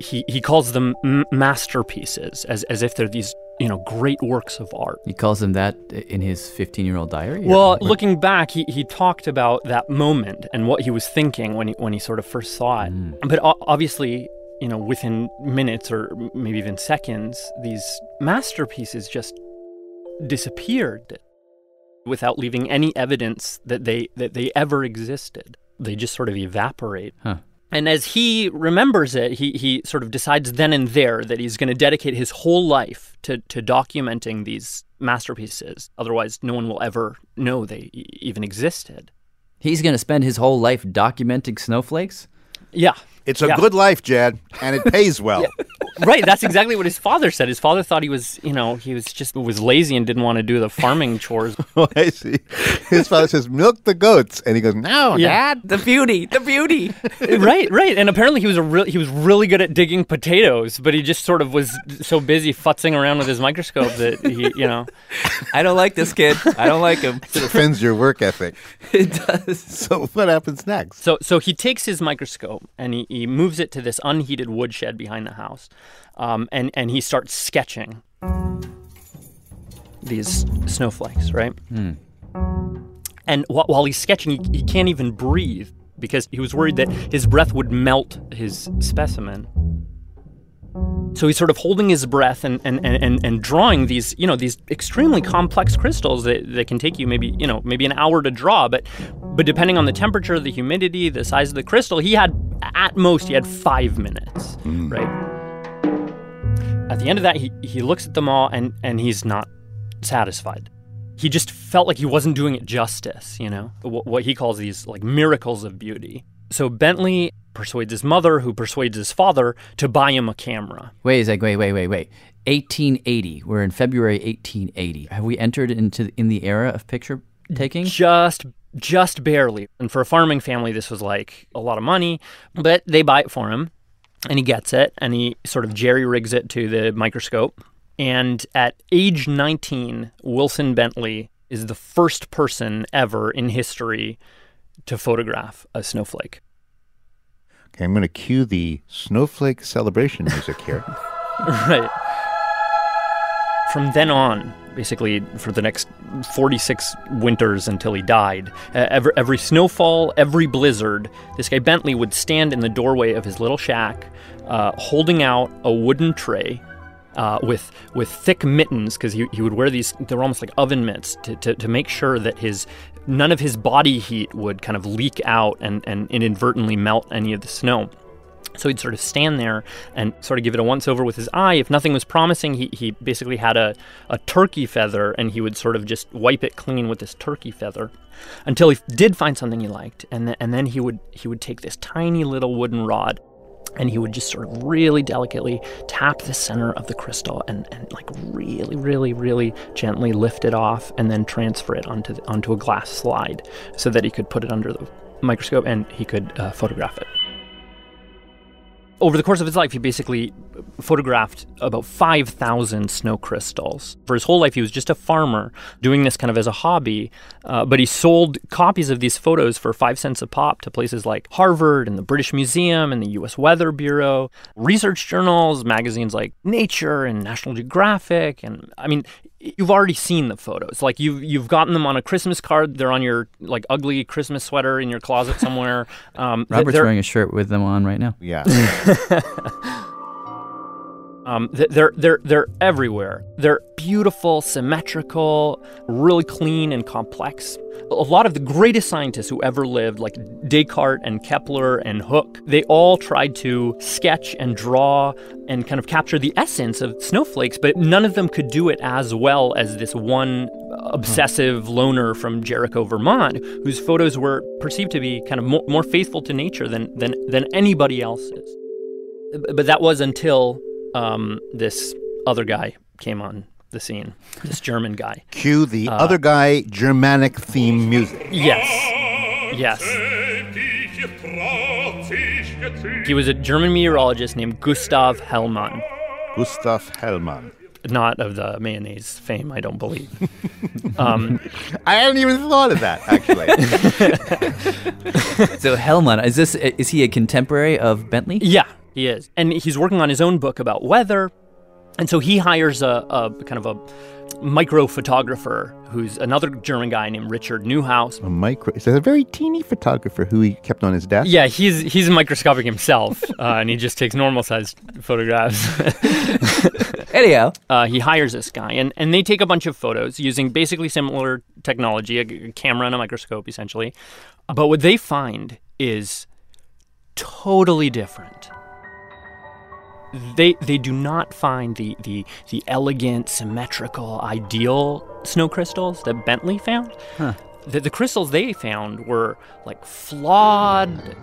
He, 0.00 0.24
he 0.26 0.40
calls 0.40 0.72
them 0.72 0.94
m- 1.04 1.26
masterpieces, 1.30 2.44
as, 2.46 2.64
as 2.64 2.82
if 2.82 2.94
they're 2.94 3.08
these 3.08 3.34
you 3.62 3.68
know, 3.68 3.78
great 3.86 4.20
works 4.20 4.58
of 4.58 4.68
art. 4.74 4.98
He 5.04 5.14
calls 5.14 5.38
them 5.38 5.52
that 5.52 5.76
in 5.92 6.20
his 6.20 6.50
15 6.50 6.84
year 6.84 6.96
old 6.96 7.10
diary? 7.10 7.46
Well, 7.46 7.78
looking 7.80 8.18
back, 8.18 8.50
he, 8.50 8.64
he 8.66 8.82
talked 8.82 9.28
about 9.28 9.62
that 9.64 9.88
moment 9.88 10.46
and 10.52 10.66
what 10.66 10.80
he 10.80 10.90
was 10.90 11.06
thinking 11.06 11.54
when 11.54 11.68
he, 11.68 11.74
when 11.78 11.92
he 11.92 12.00
sort 12.00 12.18
of 12.18 12.26
first 12.26 12.56
saw 12.56 12.82
it. 12.82 12.92
Mm. 12.92 13.20
But 13.28 13.38
obviously, 13.42 14.28
you 14.60 14.66
know, 14.66 14.78
within 14.78 15.28
minutes 15.44 15.92
or 15.92 16.12
maybe 16.34 16.58
even 16.58 16.76
seconds, 16.76 17.52
these 17.62 17.84
masterpieces 18.20 19.06
just 19.06 19.38
disappeared 20.26 21.20
without 22.04 22.40
leaving 22.40 22.68
any 22.68 22.94
evidence 22.96 23.60
that 23.64 23.84
they 23.84 24.08
that 24.16 24.34
they 24.34 24.50
ever 24.56 24.82
existed. 24.82 25.56
They 25.78 25.94
just 25.94 26.14
sort 26.14 26.28
of 26.28 26.36
evaporate. 26.36 27.14
Huh. 27.22 27.36
And 27.72 27.88
as 27.88 28.04
he 28.04 28.50
remembers 28.52 29.14
it, 29.14 29.32
he, 29.32 29.52
he 29.52 29.80
sort 29.84 30.02
of 30.02 30.10
decides 30.10 30.52
then 30.52 30.74
and 30.74 30.88
there 30.88 31.24
that 31.24 31.40
he's 31.40 31.56
going 31.56 31.68
to 31.68 31.74
dedicate 31.74 32.14
his 32.14 32.30
whole 32.30 32.66
life 32.66 33.16
to, 33.22 33.38
to 33.48 33.62
documenting 33.62 34.44
these 34.44 34.84
masterpieces. 35.00 35.90
Otherwise, 35.96 36.38
no 36.42 36.52
one 36.52 36.68
will 36.68 36.82
ever 36.82 37.16
know 37.34 37.64
they 37.64 37.88
even 37.92 38.44
existed. 38.44 39.10
He's 39.58 39.80
going 39.80 39.94
to 39.94 39.98
spend 39.98 40.22
his 40.22 40.36
whole 40.36 40.60
life 40.60 40.82
documenting 40.82 41.58
snowflakes? 41.58 42.28
Yeah. 42.72 42.94
It's 43.26 43.42
a 43.42 43.46
Yeah. 43.48 43.56
good 43.56 43.74
life, 43.74 44.02
Jad, 44.02 44.38
and 44.60 44.74
it 44.76 44.84
pays 44.92 45.20
well. 45.28 45.46
right. 46.00 46.24
That's 46.24 46.42
exactly 46.42 46.74
what 46.76 46.86
his 46.86 46.98
father 46.98 47.30
said. 47.30 47.48
His 47.48 47.60
father 47.60 47.82
thought 47.82 48.02
he 48.02 48.08
was, 48.08 48.40
you 48.42 48.52
know, 48.52 48.76
he 48.76 48.94
was 48.94 49.04
just 49.04 49.34
was 49.36 49.60
lazy 49.60 49.96
and 49.96 50.06
didn't 50.06 50.22
want 50.22 50.36
to 50.36 50.42
do 50.42 50.58
the 50.60 50.68
farming 50.70 51.18
chores. 51.18 51.56
oh, 51.76 51.88
I 51.96 52.10
see. 52.10 52.38
His 52.90 53.08
father 53.08 53.28
says, 53.28 53.48
"Milk 53.48 53.84
the 53.84 53.94
goats," 53.94 54.40
and 54.42 54.56
he 54.56 54.60
goes, 54.60 54.74
"No, 54.74 55.16
Yeah. 55.16 55.54
Dad, 55.54 55.60
the 55.64 55.78
beauty, 55.78 56.26
the 56.26 56.40
beauty." 56.40 56.92
right, 57.38 57.70
right. 57.70 57.96
And 57.96 58.08
apparently 58.08 58.40
he 58.40 58.46
was 58.46 58.56
a 58.56 58.62
real 58.62 58.84
he 58.84 58.98
was 58.98 59.08
really 59.08 59.46
good 59.46 59.60
at 59.60 59.74
digging 59.74 60.04
potatoes, 60.04 60.78
but 60.78 60.94
he 60.94 61.02
just 61.02 61.24
sort 61.24 61.42
of 61.42 61.52
was 61.54 61.70
so 62.00 62.20
busy 62.20 62.52
futzing 62.52 62.94
around 62.94 63.18
with 63.18 63.28
his 63.28 63.40
microscope 63.40 63.92
that 63.96 64.20
he, 64.26 64.52
you 64.60 64.66
know. 64.66 64.86
I 65.54 65.62
don't 65.62 65.76
like 65.76 65.94
this 65.94 66.12
kid. 66.12 66.36
I 66.58 66.66
don't 66.66 66.80
like 66.80 66.98
him. 67.00 67.20
It 67.34 67.42
offends 67.42 67.82
your 67.82 67.94
work 67.94 68.22
ethic. 68.22 68.54
It 68.92 69.12
does. 69.26 69.60
So 69.60 70.06
what 70.06 70.28
happens 70.28 70.66
next? 70.66 71.02
So 71.02 71.18
so 71.22 71.38
he 71.38 71.54
takes 71.54 71.84
his 71.84 72.00
microscope 72.00 72.68
and 72.78 72.94
he, 72.94 73.06
he 73.12 73.26
moves 73.26 73.60
it 73.60 73.70
to 73.72 73.82
this 73.82 74.00
unheated 74.04 74.50
woodshed 74.50 74.96
behind 74.96 75.26
the 75.26 75.34
house, 75.34 75.68
um, 76.16 76.48
and 76.50 76.70
and 76.74 76.90
he 76.90 77.00
starts 77.00 77.32
sketching 77.32 78.02
these 80.02 80.44
snowflakes, 80.66 81.32
right? 81.32 81.52
Hmm. 81.68 81.92
And 83.26 83.44
wh- 83.46 83.68
while 83.68 83.84
he's 83.84 83.96
sketching, 83.96 84.42
he, 84.42 84.58
he 84.58 84.62
can't 84.64 84.88
even 84.88 85.12
breathe 85.12 85.70
because 85.98 86.28
he 86.32 86.40
was 86.40 86.54
worried 86.54 86.76
that 86.76 86.90
his 86.90 87.26
breath 87.26 87.52
would 87.52 87.70
melt 87.70 88.18
his 88.32 88.68
specimen. 88.80 89.46
So 91.14 91.26
he's 91.26 91.36
sort 91.36 91.50
of 91.50 91.58
holding 91.58 91.90
his 91.90 92.06
breath 92.06 92.42
and, 92.42 92.60
and, 92.64 92.84
and, 92.84 93.02
and, 93.04 93.24
and 93.24 93.42
drawing 93.42 93.86
these, 93.86 94.14
you 94.18 94.26
know, 94.26 94.34
these 94.34 94.56
extremely 94.70 95.20
complex 95.20 95.76
crystals 95.76 96.24
that, 96.24 96.50
that 96.54 96.66
can 96.66 96.78
take 96.78 96.98
you 96.98 97.06
maybe, 97.06 97.34
you 97.38 97.46
know, 97.46 97.60
maybe 97.64 97.84
an 97.84 97.92
hour 97.92 98.22
to 98.22 98.30
draw. 98.30 98.66
But 98.68 98.86
but 99.36 99.46
depending 99.46 99.78
on 99.78 99.84
the 99.84 99.92
temperature, 99.92 100.40
the 100.40 100.50
humidity, 100.50 101.10
the 101.10 101.24
size 101.24 101.50
of 101.50 101.54
the 101.54 101.62
crystal, 101.62 101.98
he 101.98 102.14
had 102.14 102.32
at 102.74 102.96
most 102.96 103.28
he 103.28 103.34
had 103.34 103.46
five 103.46 103.98
minutes, 103.98 104.54
hmm. 104.56 104.88
right? 104.88 105.32
At 106.90 106.98
the 106.98 107.08
end 107.08 107.18
of 107.18 107.22
that, 107.22 107.36
he, 107.36 107.50
he 107.62 107.80
looks 107.80 108.06
at 108.06 108.14
them 108.14 108.28
all 108.28 108.48
and, 108.48 108.72
and 108.82 109.00
he's 109.00 109.24
not 109.24 109.48
satisfied. 110.02 110.68
He 111.16 111.28
just 111.28 111.50
felt 111.50 111.86
like 111.86 111.98
he 111.98 112.06
wasn't 112.06 112.36
doing 112.36 112.54
it 112.54 112.66
justice, 112.66 113.38
you 113.38 113.48
know, 113.48 113.70
what, 113.82 114.06
what 114.06 114.22
he 114.24 114.34
calls 114.34 114.58
these 114.58 114.86
like 114.86 115.02
miracles 115.02 115.64
of 115.64 115.78
beauty. 115.78 116.24
So 116.50 116.68
Bentley 116.68 117.32
persuades 117.54 117.90
his 117.90 118.04
mother, 118.04 118.40
who 118.40 118.52
persuades 118.52 118.96
his 118.96 119.12
father, 119.12 119.56
to 119.78 119.88
buy 119.88 120.12
him 120.12 120.28
a 120.28 120.34
camera. 120.34 120.92
Wait 121.02 121.20
a 121.20 121.24
sec. 121.24 121.42
Wait, 121.42 121.56
wait, 121.56 121.72
wait, 121.72 121.88
wait. 121.88 122.10
1880. 122.46 123.42
We're 123.44 123.62
in 123.62 123.70
February 123.70 124.18
1880. 124.18 125.08
Have 125.10 125.24
we 125.24 125.38
entered 125.38 125.70
into 125.70 126.10
in 126.16 126.28
the 126.28 126.44
era 126.44 126.70
of 126.70 126.86
picture 126.86 127.22
taking? 127.54 127.84
Just 127.84 128.44
just 128.76 129.22
barely. 129.24 129.68
And 129.78 129.90
for 129.90 130.00
a 130.00 130.06
farming 130.06 130.40
family, 130.40 130.72
this 130.72 130.90
was 130.90 131.02
like 131.02 131.46
a 131.54 131.60
lot 131.60 131.78
of 131.78 131.84
money, 131.84 132.20
but 132.54 132.82
they 132.86 133.02
buy 133.02 133.20
it 133.20 133.30
for 133.30 133.50
him 133.50 133.70
and 134.28 134.38
he 134.38 134.44
gets 134.44 134.72
it 134.72 134.94
and 134.98 135.14
he 135.14 135.36
sort 135.44 135.64
of 135.64 135.74
jerry 135.74 136.06
rigs 136.06 136.32
it 136.32 136.48
to 136.50 136.68
the 136.68 136.92
microscope. 136.92 137.64
And 137.98 138.44
at 138.54 138.82
age 138.90 139.28
19, 139.28 140.10
Wilson 140.22 140.74
Bentley 140.74 141.30
is 141.50 141.66
the 141.66 141.74
first 141.74 142.30
person 142.30 142.86
ever 142.92 143.30
in 143.30 143.50
history 143.50 144.18
to 144.86 144.96
photograph 144.96 145.66
a 145.74 145.82
snowflake. 145.82 146.40
Okay, 147.68 147.84
I'm 147.84 147.92
going 147.92 148.02
to 148.02 148.08
cue 148.08 148.44
the 148.44 148.80
snowflake 148.86 149.62
celebration 149.64 150.26
music 150.26 150.60
here. 150.62 150.84
right. 151.68 151.90
From 153.72 153.90
then 153.92 154.10
on, 154.10 154.52
basically 154.74 155.20
for 155.38 155.50
the 155.50 155.62
next 155.62 155.88
46 156.34 156.94
winters 157.12 157.68
until 157.68 157.94
he 157.94 158.02
died, 158.02 158.52
uh, 158.74 158.86
every, 158.90 159.12
every 159.16 159.38
snowfall, 159.38 160.12
every 160.18 160.46
blizzard, 160.46 161.08
this 161.38 161.48
guy 161.48 161.58
Bentley 161.58 161.94
would 161.94 162.12
stand 162.12 162.52
in 162.52 162.60
the 162.60 162.68
doorway 162.68 163.14
of 163.14 163.24
his 163.24 163.40
little 163.40 163.56
shack, 163.56 164.06
uh, 164.46 164.72
holding 164.76 165.22
out 165.22 165.50
a 165.64 165.72
wooden 165.72 166.12
tray. 166.12 166.60
Uh, 167.14 167.38
with 167.42 167.70
with 167.94 168.08
thick 168.08 168.42
mittens 168.42 168.96
because 168.96 169.12
he, 169.12 169.26
he 169.34 169.42
would 169.42 169.52
wear 169.52 169.68
these 169.68 169.92
they 170.00 170.14
were 170.16 170.22
almost 170.22 170.40
like 170.40 170.50
oven 170.56 170.86
mitts 170.86 171.18
to, 171.22 171.36
to, 171.36 171.54
to 171.54 171.68
make 171.68 171.86
sure 171.86 172.18
that 172.18 172.38
his 172.38 172.66
none 173.06 173.30
of 173.30 173.38
his 173.38 173.54
body 173.54 173.98
heat 173.98 174.32
would 174.32 174.62
kind 174.62 174.76
of 174.76 174.86
leak 174.86 175.20
out 175.26 175.58
and, 175.60 175.84
and 175.86 176.10
inadvertently 176.10 176.74
melt 176.74 177.06
any 177.12 177.34
of 177.34 177.42
the 177.42 177.48
snow 177.48 177.90
so 178.56 178.68
he'd 178.68 178.80
sort 178.80 178.94
of 178.94 179.00
stand 179.00 179.38
there 179.38 179.64
and 179.94 180.12
sort 180.20 180.38
of 180.38 180.44
give 180.44 180.54
it 180.54 180.60
a 180.60 180.64
once 180.64 180.88
over 180.88 181.04
with 181.04 181.16
his 181.16 181.28
eye. 181.32 181.54
If 181.54 181.70
nothing 181.70 181.92
was 181.92 182.04
promising, 182.04 182.54
he, 182.54 182.70
he 182.72 182.90
basically 182.92 183.36
had 183.36 183.56
a, 183.56 183.74
a 184.08 184.18
turkey 184.18 184.66
feather 184.66 185.12
and 185.12 185.30
he 185.30 185.40
would 185.40 185.56
sort 185.56 185.76
of 185.76 185.84
just 185.84 186.12
wipe 186.12 186.44
it 186.44 186.56
clean 186.56 186.88
with 186.88 186.98
this 186.98 187.14
turkey 187.14 187.50
feather 187.50 187.90
until 188.46 188.70
he 188.70 188.78
did 188.88 189.16
find 189.16 189.36
something 189.36 189.60
he 189.60 189.68
liked. 189.68 190.04
And, 190.10 190.26
th- 190.26 190.36
and 190.40 190.52
then 190.52 190.66
he 190.66 190.80
would, 190.80 190.98
he 191.10 191.28
would 191.28 191.40
take 191.40 191.62
this 191.62 191.76
tiny 191.76 192.24
little 192.24 192.54
wooden 192.54 192.86
rod 192.86 193.20
and 193.76 193.88
he 193.88 193.96
would 193.96 194.12
just 194.12 194.30
sort 194.30 194.46
of 194.46 194.62
really 194.62 195.02
delicately 195.02 195.60
tap 195.88 196.18
the 196.22 196.34
center 196.34 196.72
of 196.74 196.86
the 196.88 196.94
crystal 196.94 197.42
and, 197.48 197.66
and 197.72 197.90
like 197.92 198.08
really, 198.24 198.76
really, 198.76 199.12
really 199.12 199.54
gently 199.74 200.12
lift 200.12 200.44
it 200.44 200.52
off 200.52 200.92
and 200.98 201.10
then 201.10 201.24
transfer 201.24 201.74
it 201.74 201.86
onto, 201.86 202.12
the, 202.12 202.22
onto 202.28 202.52
a 202.52 202.56
glass 202.56 202.90
slide 202.90 203.48
so 203.76 203.88
that 203.88 204.04
he 204.04 204.10
could 204.10 204.28
put 204.28 204.44
it 204.44 204.52
under 204.52 204.72
the 204.72 204.86
microscope 205.22 205.64
and 205.66 205.86
he 205.92 206.04
could 206.04 206.38
uh, 206.38 206.50
photograph 206.50 206.98
it 206.98 207.06
over 209.02 209.16
the 209.16 209.22
course 209.22 209.40
of 209.40 209.46
his 209.46 209.56
life, 209.56 209.72
he 209.72 209.78
basically 209.78 210.32
photographed 210.80 211.46
about 211.60 211.84
5,000 211.84 212.88
snow 212.88 213.18
crystals. 213.18 213.96
For 214.06 214.14
his 214.14 214.22
whole 214.24 214.38
life, 214.38 214.54
he 214.54 214.60
was 214.60 214.70
just 214.70 214.88
a 214.90 214.94
farmer 214.94 215.52
doing 215.80 216.04
this 216.04 216.16
kind 216.16 216.30
of 216.30 216.38
as 216.38 216.46
a 216.46 216.52
hobby. 216.52 217.10
Uh, 217.44 217.64
but 217.64 217.80
he 217.80 217.86
sold 217.86 218.38
copies 218.48 218.90
of 218.90 219.00
these 219.00 219.18
photos 219.18 219.58
for 219.58 219.72
five 219.72 219.98
cents 219.98 220.22
a 220.22 220.26
pop 220.26 220.60
to 220.62 220.70
places 220.70 221.04
like 221.04 221.26
Harvard 221.32 221.88
and 221.88 221.98
the 221.98 222.02
British 222.02 222.32
Museum 222.32 222.92
and 222.92 223.02
the 223.02 223.10
U.S. 223.10 223.36
Weather 223.36 223.72
Bureau, 223.72 224.30
research 224.54 225.08
journals, 225.08 225.64
magazines 225.64 226.14
like 226.14 226.32
Nature 226.44 227.04
and 227.04 227.22
National 227.22 227.56
Geographic. 227.56 228.44
And 228.44 228.72
I 228.78 228.86
mean, 228.86 229.04
you've 229.42 229.70
already 229.70 229.94
seen 229.94 230.28
the 230.28 230.36
photos. 230.36 230.82
Like 230.82 231.00
you've 231.00 231.22
you've 231.22 231.48
gotten 231.48 231.74
them 231.74 231.86
on 231.86 231.96
a 231.96 232.02
Christmas 232.02 232.40
card. 232.40 232.78
They're 232.78 232.92
on 232.92 233.02
your 233.02 233.28
like 233.40 233.64
ugly 233.68 234.04
Christmas 234.04 234.44
sweater 234.44 234.80
in 234.80 234.88
your 234.88 235.00
closet 235.00 235.40
somewhere. 235.40 235.86
Um, 236.14 236.46
Robert's 236.50 236.76
wearing 236.76 236.98
a 236.98 237.02
shirt 237.02 237.32
with 237.32 237.48
them 237.48 237.62
on 237.62 237.84
right 237.84 237.98
now. 237.98 238.14
Yeah. 238.20 238.44
Um, 241.24 241.50
they're 241.52 241.92
they're 241.96 242.18
they're 242.24 242.46
everywhere. 242.60 243.24
They're 243.38 243.60
beautiful, 243.76 244.40
symmetrical, 244.40 245.62
really 245.88 246.24
clean 246.24 246.72
and 246.72 246.84
complex. 246.84 247.56
A 247.90 247.94
lot 247.94 248.26
of 248.26 248.34
the 248.34 248.40
greatest 248.40 248.88
scientists 248.88 249.28
who 249.28 249.42
ever 249.42 249.66
lived, 249.66 249.98
like 249.98 250.14
Descartes 250.48 251.02
and 251.04 251.22
Kepler 251.22 251.78
and 251.78 252.02
Hooke, 252.02 252.38
they 252.46 252.62
all 252.64 252.96
tried 252.96 253.34
to 253.36 253.76
sketch 253.80 254.34
and 254.38 254.56
draw 254.56 255.12
and 255.48 255.66
kind 255.66 255.78
of 255.78 255.86
capture 255.86 256.18
the 256.18 256.32
essence 256.36 256.80
of 256.80 257.00
snowflakes, 257.02 257.58
but 257.60 257.76
none 257.76 258.04
of 258.04 258.14
them 258.14 258.28
could 258.28 258.48
do 258.48 258.68
it 258.68 258.78
as 258.82 259.14
well 259.14 259.54
as 259.56 259.76
this 259.76 259.94
one 259.94 260.48
obsessive 260.84 261.68
loner 261.68 262.14
from 262.14 262.42
Jericho, 262.42 262.84
Vermont, 262.84 263.38
whose 263.64 263.78
photos 263.78 264.16
were 264.18 264.42
perceived 264.60 264.90
to 264.92 265.00
be 265.00 265.22
kind 265.28 265.38
of 265.38 265.44
more, 265.44 265.64
more 265.68 265.82
faithful 265.82 266.22
to 266.22 266.32
nature 266.32 266.68
than 266.68 266.92
than 266.96 267.14
than 267.28 267.46
anybody 267.54 268.00
else's. 268.00 268.56
But 269.54 269.66
that 269.66 269.80
was 269.80 270.00
until 270.00 270.60
um, 270.94 271.40
this 271.52 271.94
other 272.26 272.44
guy 272.44 272.76
came 273.00 273.20
on 273.22 273.46
the 273.70 273.80
scene, 273.80 274.14
this 274.44 274.60
German 274.60 274.92
guy. 274.92 275.24
Cue 275.30 275.64
the 275.66 275.88
Uh, 275.88 275.92
other 275.96 276.18
guy 276.18 276.62
Germanic 276.68 277.38
theme 277.40 277.88
music. 277.88 278.28
Yes. 278.30 278.68
Yes. 279.56 279.82
He 283.06 283.14
was 283.14 283.28
a 283.28 283.34
German 283.34 283.72
meteorologist 283.72 284.36
named 284.36 284.60
Gustav 284.60 285.20
Hellmann. 285.20 285.82
Gustav 286.36 286.90
Hellmann. 286.96 287.52
Not 287.88 288.20
of 288.20 288.36
the 288.36 288.60
mayonnaise 288.60 289.18
fame, 289.18 289.50
I 289.50 289.60
don't 289.60 289.78
believe. 289.78 290.08
um, 290.98 291.40
I 291.84 291.96
hadn't 291.96 292.18
even 292.18 292.48
thought 292.48 292.70
of 292.70 292.78
that, 292.80 293.00
actually. 293.08 293.48
so 295.58 295.74
Hellmann, 295.76 296.24
is 296.24 296.36
this 296.36 296.54
is 296.54 296.90
he 296.90 297.02
a 297.02 297.08
contemporary 297.08 297.76
of 297.78 298.08
Bentley? 298.08 298.38
Yeah, 298.40 298.66
he 298.94 299.06
is. 299.06 299.30
And 299.36 299.52
he's 299.52 299.78
working 299.78 300.00
on 300.00 300.08
his 300.08 300.20
own 300.20 300.38
book 300.38 300.58
about 300.58 300.82
weather. 300.82 301.30
And 301.98 302.08
so 302.08 302.18
he 302.18 302.38
hires 302.38 302.82
a, 302.82 303.04
a 303.10 303.30
kind 303.44 303.58
of 303.58 303.66
a 303.66 304.42
micro 304.42 304.86
photographer 304.86 305.74
who's 305.90 306.16
another 306.18 306.50
German 306.50 306.88
guy 306.88 307.08
named 307.08 307.30
Richard 307.30 307.64
Neuhauss. 307.64 308.22
A 308.22 308.28
micro. 308.28 308.72
It's 308.74 308.86
a 308.86 309.00
very 309.00 309.24
teeny 309.24 309.62
photographer 309.62 310.24
who 310.24 310.40
he 310.40 310.54
kept 310.54 310.82
on 310.84 310.92
his 310.92 311.06
desk. 311.06 311.30
Yeah, 311.30 311.46
he's 311.46 311.80
he's 311.80 312.08
microscopic 312.08 312.64
himself, 312.64 313.22
uh, 313.38 313.58
and 313.60 313.70
he 313.70 313.76
just 313.76 313.98
takes 313.98 314.14
normal 314.14 314.42
sized 314.42 314.80
photographs. 315.00 315.68
Anyhow, 317.14 317.52
uh, 317.68 317.86
he 317.86 317.98
hires 317.98 318.32
this 318.32 318.50
guy, 318.50 318.72
and, 318.72 318.92
and 318.96 319.12
they 319.12 319.22
take 319.22 319.42
a 319.42 319.46
bunch 319.46 319.66
of 319.66 319.76
photos 319.76 320.18
using 320.18 320.48
basically 320.48 320.88
similar 320.88 321.42
technology, 321.62 322.18
a, 322.18 322.48
a 322.48 322.52
camera 322.52 322.86
and 322.86 322.94
a 322.94 322.98
microscope, 322.98 323.48
essentially. 323.48 323.92
But 324.46 324.68
what 324.68 324.80
they 324.80 324.96
find 324.96 325.58
is 325.78 326.26
totally 327.14 327.90
different. 327.90 328.50
They 330.36 330.54
they 330.60 330.78
do 330.78 330.92
not 330.92 331.32
find 331.32 331.76
the 331.76 331.96
the 332.02 332.24
the 332.50 332.62
elegant, 332.66 333.28
symmetrical, 333.28 334.20
ideal 334.22 335.06
snow 335.24 335.48
crystals 335.48 336.02
that 336.02 336.26
Bentley 336.26 336.58
found. 336.58 336.92
Huh. 337.16 337.34
The, 337.66 337.80
the 337.80 337.90
crystals 337.90 338.30
they 338.30 338.52
found 338.52 339.06
were 339.06 339.38
like 339.64 339.84
flawed, 339.84 341.16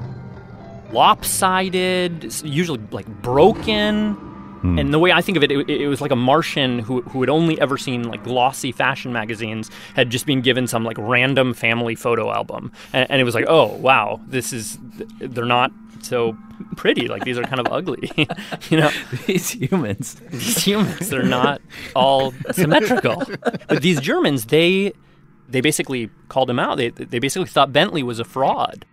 lopsided, 0.92 2.34
usually 2.44 2.80
like 2.92 3.08
broken. 3.22 4.14
Hmm. 4.14 4.78
And 4.78 4.94
the 4.94 5.00
way 5.00 5.12
I 5.12 5.22
think 5.22 5.38
of 5.38 5.44
it, 5.44 5.52
it, 5.52 5.70
it 5.70 5.88
was 5.88 6.02
like 6.02 6.12
a 6.12 6.18
Martian 6.18 6.80
who, 6.80 7.02
who 7.02 7.22
had 7.22 7.30
only 7.30 7.60
ever 7.62 7.78
seen 7.78 8.04
like 8.04 8.24
glossy 8.24 8.74
fashion 8.74 9.14
magazines 9.14 9.70
had 9.96 10.10
just 10.10 10.26
been 10.26 10.42
given 10.42 10.68
some 10.68 10.84
like 10.84 10.98
random 10.98 11.54
family 11.54 11.96
photo 11.96 12.32
album, 12.32 12.72
and, 12.92 13.10
and 13.10 13.22
it 13.22 13.24
was 13.24 13.36
like, 13.36 13.46
oh 13.48 13.68
wow, 13.76 14.20
this 14.28 14.52
is 14.52 14.78
they're 15.20 15.46
not 15.46 15.72
so 16.02 16.38
pretty. 16.76 17.08
Like 17.08 17.24
these 17.24 17.38
are 17.38 17.44
kind 17.44 17.60
of 17.60 17.68
ugly, 17.72 18.12
you 18.70 18.78
know. 18.80 18.90
These 19.26 19.52
humans, 19.52 20.16
these 20.30 20.64
humans, 20.64 21.10
they're 21.10 21.24
not 21.24 21.62
all 21.96 22.34
symmetrical. 22.52 23.24
But 23.68 23.82
these 23.82 24.00
Germans, 24.02 24.46
they 24.46 24.94
they 25.48 25.62
basically 25.62 26.10
called 26.30 26.50
him 26.50 26.60
out. 26.60 26.78
They 26.78 26.90
they 26.90 27.20
basically 27.20 27.48
thought 27.48 27.74
Bentley 27.74 28.04
was 28.04 28.20
a 28.20 28.26
fraud. 28.26 28.86